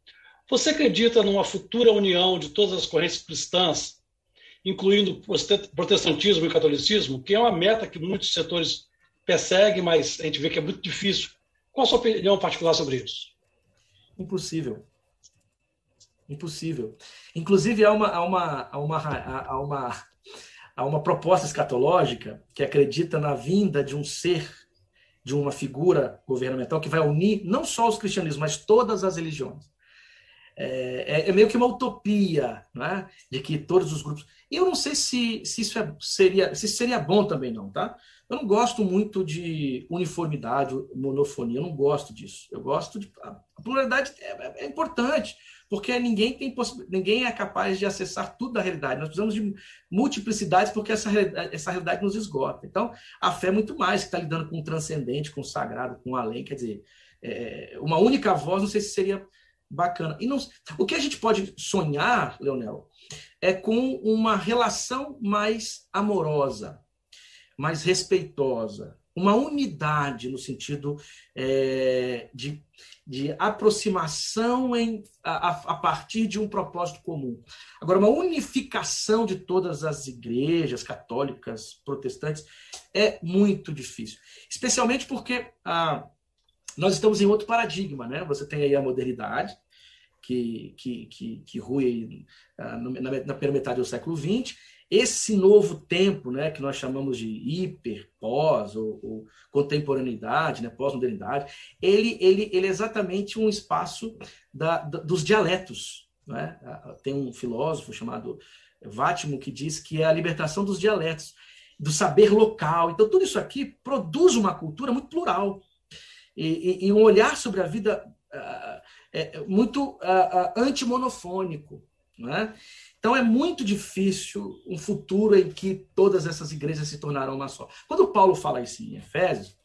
você 0.50 0.70
acredita 0.70 1.24
numa 1.24 1.44
futura 1.44 1.92
união 1.92 2.38
de 2.38 2.50
todas 2.50 2.78
as 2.78 2.86
correntes 2.86 3.24
cristãs, 3.24 4.02
incluindo 4.64 5.22
protestantismo 5.76 6.46
e 6.46 6.50
catolicismo, 6.50 7.22
que 7.22 7.34
é 7.34 7.40
uma 7.40 7.52
meta 7.52 7.88
que 7.88 8.00
muitos 8.00 8.34
setores 8.34 8.88
perseguem, 9.26 9.82
mas 9.82 10.20
a 10.20 10.24
gente 10.24 10.40
vê 10.40 10.50
que 10.50 10.60
é 10.60 10.62
muito 10.62 10.82
difícil? 10.82 11.32
Qual 11.72 11.86
a 11.86 11.88
sua 11.88 12.00
opinião 12.00 12.38
particular 12.38 12.74
sobre 12.74 12.98
isso? 12.98 13.34
Impossível. 14.18 14.86
Impossível. 16.30 16.98
Inclusive, 17.36 17.84
há 17.84 17.92
uma, 17.92 18.08
há 18.08 18.24
uma, 18.24 18.70
há 18.72 18.80
uma, 18.80 18.98
há 18.98 19.60
uma, 19.60 20.06
há 20.76 20.86
uma 20.86 21.04
proposta 21.04 21.46
escatológica 21.46 22.44
que 22.54 22.64
acredita 22.64 23.20
na 23.20 23.34
vinda 23.34 23.84
de 23.84 23.96
um 23.96 24.04
ser, 24.04 24.50
de 25.24 25.36
uma 25.36 25.52
figura 25.52 26.22
governamental 26.28 26.80
que 26.80 26.90
vai 26.90 27.00
unir 27.00 27.44
não 27.44 27.66
só 27.66 27.88
os 27.88 27.98
cristianismos, 27.98 28.40
mas 28.40 28.58
todas 28.58 29.04
as 29.04 29.18
religiões. 29.18 29.70
É, 30.58 31.06
é, 31.08 31.30
é 31.30 31.32
meio 31.34 31.48
que 31.48 31.58
uma 31.58 31.66
utopia, 31.66 32.64
né? 32.74 33.10
de 33.30 33.40
que 33.40 33.58
todos 33.58 33.92
os 33.92 34.02
grupos. 34.02 34.26
E 34.50 34.56
eu 34.56 34.66
não 34.66 34.76
sei 34.76 34.96
se, 34.96 35.44
se 35.46 35.62
isso 35.62 35.78
é, 35.78 35.96
seria, 36.00 36.56
se 36.56 36.68
seria 36.68 37.00
bom 37.00 37.26
também, 37.26 37.52
não, 37.52 37.70
tá? 37.70 37.98
Eu 38.30 38.38
não 38.38 38.48
gosto 38.48 38.84
muito 38.84 39.24
de 39.24 39.86
uniformidade, 39.90 40.76
monofonia, 40.96 41.60
eu 41.60 41.64
não 41.64 41.76
gosto 41.76 42.14
disso. 42.14 42.48
Eu 42.52 42.62
gosto 42.62 43.00
de. 43.00 43.12
A 43.22 43.62
pluralidade 43.62 44.14
é, 44.20 44.64
é 44.64 44.66
importante 44.66 45.36
porque 45.70 45.98
ninguém 46.00 46.34
tem 46.34 46.56
ninguém 46.90 47.26
é 47.26 47.32
capaz 47.32 47.80
de 47.80 47.86
acessar 47.86 48.38
tudo 48.38 48.54
da 48.54 48.62
realidade. 48.62 49.00
Nós 49.00 49.10
precisamos 49.10 49.34
de 49.34 49.54
multiplicidades 49.90 50.72
porque 50.72 50.92
essa 50.92 51.10
realidade, 51.10 51.56
essa 51.56 51.72
realidade 51.72 52.04
nos 52.04 52.16
esgota. 52.16 52.66
Então, 52.66 52.92
a 53.22 53.32
fé 53.32 53.48
é 53.48 53.52
muito 53.52 53.78
mais 53.78 54.02
que 54.02 54.08
está 54.08 54.20
lidando 54.20 54.50
com 54.50 54.60
o 54.60 54.64
transcendente, 54.64 55.32
com 55.32 55.42
o 55.42 55.46
sagrado, 55.46 56.00
com 56.04 56.12
o 56.12 56.16
além. 56.16 56.44
Quer 56.44 56.56
dizer, 56.56 56.84
é, 57.22 57.78
uma 57.80 57.98
única 57.98 58.34
voz, 58.34 58.62
não 58.62 58.70
sei 58.70 58.82
se 58.82 58.94
seria 58.94 59.26
bacana. 59.76 60.18
E 60.20 60.26
não, 60.26 60.38
o 60.78 60.86
que 60.86 60.96
a 60.96 61.00
gente 61.00 61.18
pode 61.18 61.54
sonhar, 61.58 62.38
Leonel, 62.40 62.90
é 63.42 63.54
com 63.54 63.96
uma 63.98 64.36
relação 64.36 65.20
mais 65.22 65.88
amorosa, 65.94 66.80
mais 67.58 67.84
respeitosa, 67.84 68.98
uma 69.16 69.34
unidade 69.34 70.30
no 70.30 70.38
sentido 70.38 70.98
é, 71.34 72.30
de, 72.34 72.62
de 73.08 73.34
aproximação 73.40 74.76
em, 74.76 75.04
a, 75.24 75.50
a, 75.50 75.76
partir 75.76 76.28
de 76.28 76.38
um 76.38 76.50
propósito 76.50 77.02
comum. 77.02 77.42
Agora, 77.82 78.00
uma 78.00 78.10
unificação 78.10 79.26
de 79.26 79.38
todas 79.38 79.86
as 79.86 80.08
igrejas 80.08 80.84
católicas, 80.84 81.76
protestantes, 81.86 82.46
é 82.94 83.18
muito 83.24 83.72
difícil. 83.72 84.20
Especialmente 84.50 85.06
porque 85.06 85.48
ah, 85.64 86.06
nós 86.78 86.94
estamos 86.94 87.22
em 87.22 87.26
outro 87.26 87.48
paradigma. 87.48 88.08
Né? 88.08 88.24
Você 88.26 88.46
tem 88.46 88.64
aí 88.64 88.76
a 88.76 88.82
modernidade, 88.82 89.56
que, 90.26 90.74
que, 90.78 91.06
que, 91.06 91.44
que 91.46 91.60
rui 91.60 92.26
ah, 92.58 92.78
na, 92.78 93.12
na 93.12 93.34
primeira 93.34 93.52
metade 93.52 93.80
do 93.80 93.86
século 93.86 94.18
XX, 94.18 94.56
esse 94.90 95.36
novo 95.36 95.80
tempo, 95.80 96.32
né, 96.32 96.52
que 96.52 96.62
nós 96.62 96.76
chamamos 96.76 97.18
de 97.18 97.28
hiper, 97.28 98.10
pós 98.20 98.76
ou, 98.76 99.00
ou 99.04 99.28
contemporaneidade, 99.52 100.62
né, 100.62 100.70
pós-modernidade, 100.70 101.52
ele, 101.82 102.18
ele, 102.22 102.50
ele 102.52 102.68
é 102.68 102.70
exatamente 102.70 103.40
um 103.40 103.50
espaço 103.50 104.18
da, 104.54 104.80
da, 104.80 105.00
dos 105.00 105.24
dialetos. 105.24 106.08
Né? 106.26 106.60
Tem 107.04 107.14
um 107.14 107.34
filósofo 107.34 107.94
chamado 107.94 108.40
Vátimo 108.84 109.40
que 109.40 109.52
diz 109.52 109.80
que 109.80 110.02
é 110.02 110.06
a 110.06 110.14
libertação 110.14 110.64
dos 110.64 110.80
dialetos, 110.80 111.34
do 111.80 111.92
saber 111.92 112.32
local. 112.32 112.92
Então, 112.92 113.10
tudo 113.10 113.26
isso 113.26 113.40
aqui 113.40 113.66
produz 113.84 114.36
uma 114.36 114.54
cultura 114.54 114.92
muito 114.92 115.08
plural 115.08 115.62
e, 116.38 116.48
e, 116.48 116.88
e 116.88 116.94
um 116.94 117.02
olhar 117.02 117.36
sobre 117.36 117.62
a 117.62 117.68
vida 117.68 118.06
uh, 118.34 118.75
é, 119.16 119.40
muito 119.48 119.92
uh, 119.92 119.96
uh, 119.96 120.52
antimonofônico. 120.58 121.82
Né? 122.20 122.54
Então 123.00 123.16
é 123.16 123.22
muito 123.22 123.64
difícil 123.64 124.62
um 124.68 124.78
futuro 124.78 125.38
em 125.38 125.50
que 125.50 125.88
todas 125.96 126.26
essas 126.28 126.52
igrejas 126.52 126.90
se 126.90 126.98
tornarão 126.98 127.36
uma 127.36 127.48
só. 127.48 127.70
Quando 127.88 128.08
Paulo 128.10 128.36
fala 128.36 128.62
isso 128.62 128.84
em 128.84 128.98
Efésios, 128.98 129.56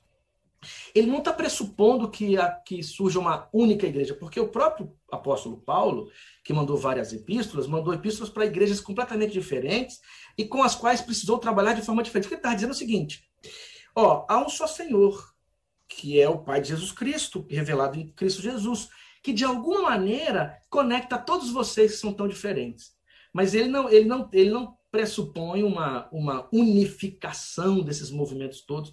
ele 0.94 1.08
não 1.08 1.18
está 1.18 1.32
pressupondo 1.32 2.10
que, 2.10 2.36
a, 2.36 2.50
que 2.50 2.82
surja 2.82 3.18
uma 3.18 3.48
única 3.52 3.86
igreja, 3.86 4.14
porque 4.14 4.38
o 4.38 4.48
próprio 4.48 4.94
apóstolo 5.10 5.56
Paulo, 5.56 6.10
que 6.44 6.52
mandou 6.52 6.76
várias 6.76 7.12
epístolas, 7.12 7.66
mandou 7.66 7.92
epístolas 7.94 8.30
para 8.30 8.46
igrejas 8.46 8.80
completamente 8.80 9.32
diferentes 9.32 10.00
e 10.36 10.44
com 10.44 10.62
as 10.62 10.76
quais 10.76 11.00
precisou 11.00 11.38
trabalhar 11.38 11.72
de 11.72 11.82
forma 11.82 12.02
diferente. 12.02 12.28
Ele 12.28 12.36
está 12.36 12.54
dizendo 12.54 12.72
o 12.72 12.74
seguinte: 12.74 13.24
ó, 13.96 14.26
há 14.28 14.38
um 14.38 14.48
só 14.48 14.66
Senhor, 14.66 15.34
que 15.88 16.20
é 16.20 16.28
o 16.28 16.38
Pai 16.38 16.60
de 16.60 16.68
Jesus 16.68 16.92
Cristo, 16.92 17.46
revelado 17.48 17.98
em 17.98 18.08
Cristo 18.12 18.42
Jesus, 18.42 18.88
que 19.22 19.32
de 19.32 19.44
alguma 19.44 19.82
maneira 19.82 20.56
conecta 20.68 21.18
todos 21.18 21.50
vocês 21.50 21.92
que 21.92 21.98
são 21.98 22.12
tão 22.12 22.26
diferentes. 22.26 22.92
Mas 23.32 23.54
ele 23.54 23.68
não, 23.68 23.88
ele 23.88 24.06
não, 24.06 24.28
ele 24.32 24.50
não 24.50 24.76
pressupõe 24.90 25.62
uma, 25.62 26.08
uma 26.10 26.48
unificação 26.52 27.80
desses 27.80 28.10
movimentos 28.10 28.62
todos, 28.62 28.92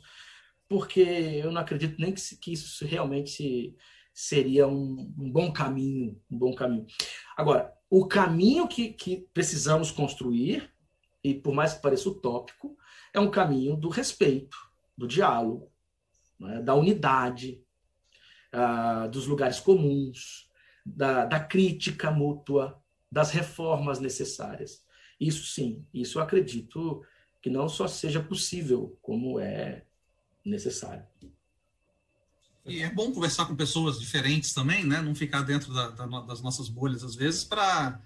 porque 0.68 1.02
eu 1.02 1.52
não 1.52 1.62
acredito 1.62 2.00
nem 2.00 2.14
que, 2.14 2.22
que 2.38 2.54
isso 2.54 2.86
realmente 2.86 3.76
seria 4.14 4.68
um, 4.68 5.14
um, 5.18 5.32
bom 5.32 5.52
caminho, 5.52 6.20
um 6.30 6.38
bom 6.38 6.54
caminho. 6.54 6.86
Agora, 7.36 7.74
o 7.90 8.06
caminho 8.06 8.68
que, 8.68 8.92
que 8.94 9.28
precisamos 9.34 9.92
construir, 9.92 10.72
e 11.24 11.34
por 11.34 11.54
mais 11.54 11.74
que 11.74 11.82
pareça 11.82 12.10
utópico, 12.10 12.78
é 13.14 13.20
um 13.20 13.32
caminho 13.32 13.76
do 13.76 13.90
respeito, 13.90 14.58
do 14.98 15.08
diálogo, 15.08 15.72
né, 16.40 16.62
da 16.62 16.76
unidade, 16.76 17.64
uh, 18.58 19.10
dos 19.10 19.28
lugares 19.28 19.60
comuns, 19.60 20.50
da, 20.86 21.26
da 21.26 21.40
crítica 21.40 22.10
mútua, 22.10 22.82
das 23.12 23.32
reformas 23.32 24.00
necessárias. 24.00 24.84
Isso 25.20 25.46
sim, 25.46 25.86
isso 25.94 26.18
eu 26.18 26.24
acredito 26.24 27.04
que 27.42 27.50
não 27.50 27.70
só 27.70 27.88
seja 27.88 28.22
possível, 28.22 28.98
como 29.02 29.40
é 29.40 29.84
necessário. 30.44 31.06
E 32.66 32.82
é 32.82 32.92
bom 32.92 33.12
conversar 33.14 33.46
com 33.46 33.56
pessoas 33.56 34.00
diferentes 34.00 34.54
também, 34.54 34.86
né? 34.86 35.02
Não 35.02 35.16
ficar 35.16 35.42
dentro 35.42 35.74
da, 35.74 35.90
da, 35.90 36.06
das 36.22 36.42
nossas 36.42 36.68
bolhas 36.68 37.04
às 37.04 37.16
vezes 37.16 37.44
para 37.46 38.02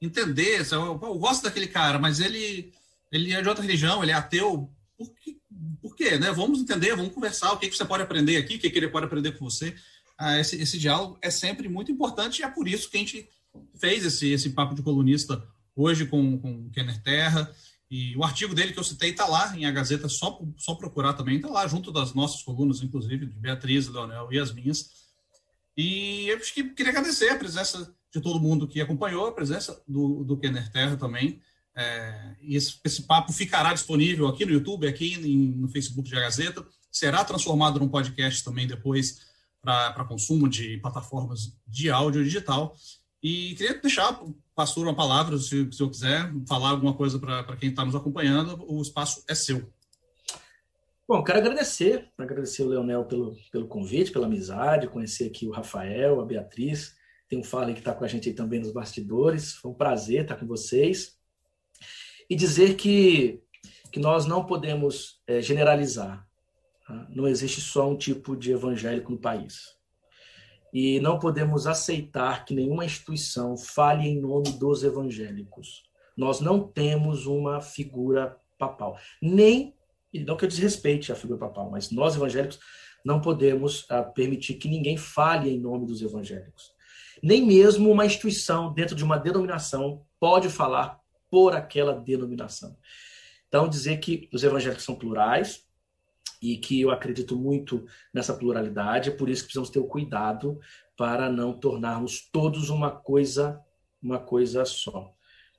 entender. 0.00 0.66
Eu, 0.72 0.98
eu, 1.00 1.18
gosto 1.18 1.44
daquele 1.44 1.68
cara, 1.68 1.98
mas 2.00 2.18
ele 2.18 2.72
ele 3.12 3.32
é 3.32 3.40
de 3.40 3.48
outra 3.48 3.62
religião, 3.62 4.02
ele 4.02 4.10
é 4.10 4.14
ateu. 4.14 4.68
Por, 4.96 5.14
que, 5.14 5.40
por 5.92 5.96
quê? 5.96 6.18
Né? 6.18 6.32
Vamos 6.32 6.60
entender, 6.60 6.96
vamos 6.96 7.12
conversar. 7.12 7.52
O 7.52 7.58
que, 7.58 7.68
que 7.68 7.76
você 7.76 7.84
pode 7.84 8.02
aprender 8.02 8.38
aqui? 8.38 8.56
O 8.56 8.58
que, 8.58 8.70
que 8.70 8.78
ele 8.78 8.88
pode 8.88 9.06
aprender 9.06 9.32
com 9.32 9.44
você? 9.44 9.74
Ah, 10.18 10.38
esse, 10.38 10.56
esse 10.56 10.78
diálogo 10.78 11.18
é 11.20 11.30
sempre 11.30 11.68
muito 11.68 11.92
importante 11.92 12.40
e 12.40 12.44
é 12.44 12.48
por 12.48 12.66
isso 12.66 12.90
que 12.90 12.96
a 12.96 13.00
gente 13.00 13.28
fez 13.78 14.04
esse, 14.04 14.28
esse 14.30 14.50
papo 14.50 14.74
de 14.74 14.82
colunista 14.82 15.46
hoje 15.76 16.06
com, 16.06 16.38
com 16.38 16.66
o 16.66 16.70
Kenner 16.70 17.00
Terra. 17.02 17.50
E 17.90 18.16
o 18.16 18.24
artigo 18.24 18.54
dele 18.54 18.72
que 18.72 18.78
eu 18.78 18.84
citei 18.84 19.10
está 19.10 19.26
lá 19.26 19.54
em 19.54 19.66
A 19.66 19.70
Gazeta, 19.70 20.08
só, 20.08 20.40
só 20.56 20.74
procurar 20.74 21.12
também, 21.12 21.36
está 21.36 21.48
lá 21.48 21.66
junto 21.66 21.92
das 21.92 22.14
nossas 22.14 22.42
colunas, 22.42 22.82
inclusive, 22.82 23.26
de 23.26 23.38
Beatriz, 23.38 23.86
Leonel 23.88 24.28
e 24.32 24.38
as 24.38 24.50
minhas. 24.50 24.90
E 25.76 26.28
eu 26.28 26.38
acho 26.38 26.54
que 26.54 26.64
queria 26.70 26.90
agradecer 26.90 27.28
a 27.28 27.38
presença 27.38 27.94
de 28.10 28.20
todo 28.20 28.40
mundo 28.40 28.66
que 28.66 28.80
acompanhou, 28.80 29.26
a 29.26 29.32
presença 29.32 29.82
do, 29.86 30.24
do 30.24 30.38
Kenner 30.38 30.70
Terra 30.72 30.96
também. 30.96 31.42
É, 31.74 32.34
esse, 32.42 32.78
esse, 32.84 33.02
papo 33.02 33.32
ficará 33.32 33.72
disponível 33.72 34.28
aqui 34.28 34.44
no 34.44 34.52
YouTube, 34.52 34.86
aqui 34.86 35.14
em, 35.14 35.52
no 35.52 35.68
Facebook 35.68 36.08
de 36.08 36.16
A 36.16 36.20
Gazeta. 36.20 36.64
Será 36.90 37.24
transformado 37.24 37.80
num 37.80 37.88
podcast 37.88 38.44
também 38.44 38.66
depois 38.66 39.20
para 39.62 40.04
consumo 40.04 40.48
de 40.48 40.78
plataformas 40.78 41.56
de 41.66 41.90
áudio 41.90 42.24
digital. 42.24 42.76
E 43.22 43.54
queria 43.54 43.80
deixar 43.80 44.22
o 44.22 44.36
pastor 44.54 44.84
uma 44.84 44.96
palavra, 44.96 45.38
se, 45.38 45.72
se 45.72 45.82
eu 45.82 45.88
quiser 45.88 46.30
falar 46.46 46.70
alguma 46.70 46.92
coisa 46.92 47.18
para 47.18 47.56
quem 47.56 47.70
está 47.70 47.84
nos 47.84 47.94
acompanhando, 47.94 48.64
o 48.68 48.82
espaço 48.82 49.24
é 49.28 49.34
seu. 49.34 49.72
Bom, 51.08 51.22
quero 51.22 51.38
agradecer, 51.38 52.08
agradecer 52.18 52.62
o 52.62 52.68
Leonel 52.68 53.04
pelo, 53.04 53.36
pelo 53.50 53.68
convite, 53.68 54.10
pela 54.10 54.26
amizade, 54.26 54.88
conhecer 54.88 55.26
aqui 55.26 55.46
o 55.46 55.52
Rafael, 55.52 56.20
a 56.20 56.24
Beatriz, 56.24 56.94
tem 57.28 57.38
um 57.38 57.44
Fala 57.44 57.72
que 57.72 57.78
está 57.78 57.94
com 57.94 58.04
a 58.04 58.08
gente 58.08 58.28
aí 58.28 58.34
também 58.34 58.60
nos 58.60 58.72
bastidores, 58.72 59.54
foi 59.54 59.70
um 59.70 59.74
prazer 59.74 60.22
estar 60.22 60.36
com 60.36 60.46
vocês. 60.46 61.16
E 62.32 62.34
dizer 62.34 62.76
que, 62.76 63.42
que 63.92 64.00
nós 64.00 64.24
não 64.24 64.42
podemos 64.42 65.20
é, 65.26 65.42
generalizar, 65.42 66.26
tá? 66.88 67.06
não 67.10 67.28
existe 67.28 67.60
só 67.60 67.90
um 67.90 67.94
tipo 67.94 68.34
de 68.34 68.52
evangélico 68.52 69.12
no 69.12 69.18
país. 69.18 69.76
E 70.72 70.98
não 71.00 71.18
podemos 71.18 71.66
aceitar 71.66 72.46
que 72.46 72.54
nenhuma 72.54 72.86
instituição 72.86 73.54
fale 73.54 74.08
em 74.08 74.18
nome 74.18 74.50
dos 74.52 74.82
evangélicos. 74.82 75.82
Nós 76.16 76.40
não 76.40 76.66
temos 76.66 77.26
uma 77.26 77.60
figura 77.60 78.34
papal. 78.58 78.96
Nem, 79.20 79.74
não 80.24 80.34
que 80.34 80.46
eu 80.46 80.48
desrespeite 80.48 81.12
a 81.12 81.14
figura 81.14 81.38
papal, 81.38 81.70
mas 81.70 81.90
nós 81.90 82.16
evangélicos 82.16 82.58
não 83.04 83.20
podemos 83.20 83.82
uh, 83.90 84.10
permitir 84.14 84.54
que 84.54 84.68
ninguém 84.68 84.96
fale 84.96 85.50
em 85.50 85.60
nome 85.60 85.84
dos 85.84 86.00
evangélicos. 86.00 86.72
Nem 87.22 87.44
mesmo 87.44 87.90
uma 87.90 88.06
instituição 88.06 88.72
dentro 88.72 88.96
de 88.96 89.04
uma 89.04 89.18
denominação 89.18 90.02
pode 90.18 90.48
falar 90.48 91.01
por 91.32 91.56
aquela 91.56 91.94
denominação. 91.94 92.76
Então, 93.48 93.66
dizer 93.66 94.00
que 94.00 94.28
os 94.30 94.44
evangélicos 94.44 94.84
são 94.84 94.94
plurais, 94.94 95.64
e 96.42 96.56
que 96.58 96.80
eu 96.80 96.90
acredito 96.90 97.36
muito 97.36 97.86
nessa 98.12 98.34
pluralidade, 98.34 99.08
é 99.08 99.12
por 99.12 99.30
isso 99.30 99.42
que 99.42 99.46
precisamos 99.46 99.70
ter 99.70 99.78
o 99.78 99.86
cuidado 99.86 100.60
para 100.96 101.30
não 101.30 101.52
tornarmos 101.52 102.28
todos 102.32 102.68
uma 102.68 102.90
coisa, 102.90 103.60
uma 104.02 104.18
coisa 104.18 104.64
só. 104.64 105.14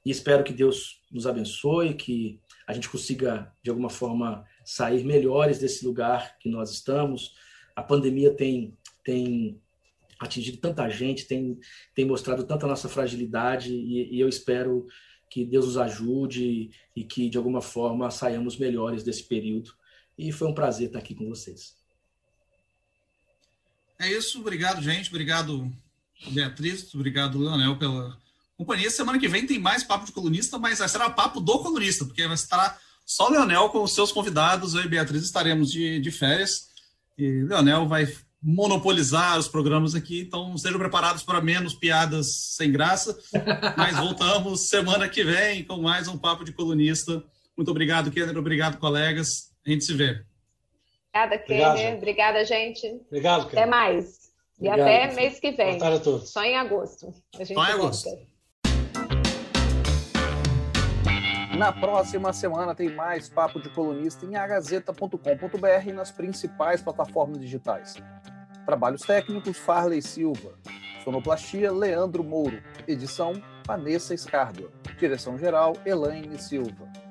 E 0.05 0.11
espero 0.11 0.43
que 0.43 0.51
Deus 0.51 1.01
nos 1.09 1.25
abençoe, 1.25 1.93
que 1.93 2.37
a 2.67 2.73
gente 2.73 2.89
consiga, 2.89 3.51
de 3.63 3.69
alguma 3.69 3.89
forma, 3.89 4.45
sair 4.65 5.05
melhores 5.05 5.57
desse 5.57 5.85
lugar 5.85 6.37
que 6.37 6.49
nós 6.49 6.69
estamos. 6.69 7.33
A 7.73 7.81
pandemia 7.81 8.33
tem, 8.35 8.77
tem 9.05 9.61
atingido 10.19 10.57
tanta 10.57 10.89
gente, 10.89 11.25
tem, 11.25 11.57
tem 11.95 12.05
mostrado 12.05 12.43
tanta 12.43 12.67
nossa 12.67 12.89
fragilidade, 12.89 13.73
e, 13.73 14.15
e 14.15 14.19
eu 14.19 14.27
espero 14.27 14.85
que 15.33 15.43
Deus 15.43 15.65
nos 15.65 15.77
ajude 15.77 16.69
e 16.95 17.03
que, 17.03 17.27
de 17.27 17.39
alguma 17.39 17.59
forma, 17.59 18.11
saiamos 18.11 18.55
melhores 18.55 19.03
desse 19.03 19.23
período. 19.23 19.73
E 20.15 20.31
foi 20.31 20.47
um 20.47 20.53
prazer 20.53 20.87
estar 20.87 20.99
aqui 20.99 21.15
com 21.15 21.27
vocês. 21.27 21.73
É 23.99 24.11
isso, 24.11 24.39
obrigado, 24.39 24.79
gente. 24.79 25.09
Obrigado, 25.09 25.73
Beatriz. 26.29 26.93
Obrigado, 26.93 27.39
Leonel, 27.39 27.79
pela 27.79 28.15
companhia. 28.55 28.91
Semana 28.91 29.17
que 29.17 29.27
vem 29.27 29.47
tem 29.47 29.57
mais 29.57 29.83
papo 29.83 30.05
de 30.05 30.11
colunista, 30.11 30.59
mas 30.59 30.77
será 30.77 31.09
papo 31.09 31.39
do 31.39 31.57
colunista, 31.57 32.05
porque 32.05 32.27
vai 32.27 32.35
estar 32.35 32.79
só 33.03 33.27
o 33.27 33.31
Leonel 33.31 33.69
com 33.69 33.81
os 33.81 33.93
seus 33.93 34.11
convidados. 34.11 34.75
Eu 34.75 34.83
e 34.83 34.87
Beatriz 34.87 35.23
estaremos 35.23 35.71
de, 35.71 35.99
de 35.99 36.11
férias. 36.11 36.69
E 37.17 37.41
Leonel 37.41 37.87
vai 37.87 38.05
monopolizar 38.43 39.39
os 39.39 39.47
programas 39.47 39.95
aqui, 39.95 40.21
então 40.21 40.57
sejam 40.57 40.77
preparados 40.77 41.23
para 41.23 41.39
menos 41.39 41.73
piadas 41.73 42.55
sem 42.55 42.71
graça. 42.71 43.17
Mas 43.77 43.97
voltamos 43.97 44.67
semana 44.67 45.07
que 45.07 45.23
vem 45.23 45.63
com 45.63 45.81
mais 45.81 46.07
um 46.09 46.17
papo 46.17 46.43
de 46.43 46.51
colunista. 46.51 47.23
Muito 47.55 47.71
obrigado, 47.71 48.11
Kenner. 48.11 48.37
Obrigado, 48.37 48.77
colegas. 48.77 49.51
A 49.65 49.69
gente 49.69 49.85
se 49.85 49.93
vê. 49.93 50.21
Obrigada, 51.13 51.37
Kenner. 51.37 51.95
Obrigada, 51.95 52.45
gente. 52.45 52.87
Obrigado, 53.07 53.47
Kenner. 53.47 53.63
Até 53.63 53.65
mais. 53.65 54.23
E 54.59 54.67
Obrigado, 54.67 54.81
até 54.81 55.15
mês 55.15 55.39
que 55.39 55.51
vem. 55.51 55.77
Boa 55.77 55.79
tarde 55.79 55.97
a 55.97 55.99
todos. 55.99 56.29
Só 56.29 56.43
em 56.43 56.57
agosto. 56.57 57.13
A 57.35 57.43
gente 57.43 57.53
Só 57.53 57.65
em 57.65 57.71
agosto. 57.71 58.09
Na 61.57 61.71
próxima 61.71 62.33
semana 62.33 62.73
tem 62.73 62.89
mais 62.89 63.29
Papo 63.29 63.61
de 63.61 63.69
Colunista 63.69 64.25
em 64.25 64.35
agazeta.com.br 64.35 65.87
e 65.87 65.93
nas 65.93 66.11
principais 66.11 66.81
plataformas 66.81 67.39
digitais. 67.39 67.95
Trabalhos 68.65 69.01
técnicos 69.01 69.57
Farley 69.57 70.01
Silva. 70.01 70.53
Sonoplastia 71.03 71.71
Leandro 71.71 72.23
Mouro. 72.23 72.61
Edição 72.87 73.33
Vanessa 73.67 74.13
Escárdua. 74.13 74.71
Direção 74.97 75.37
geral 75.37 75.73
Elaine 75.85 76.39
Silva. 76.39 77.02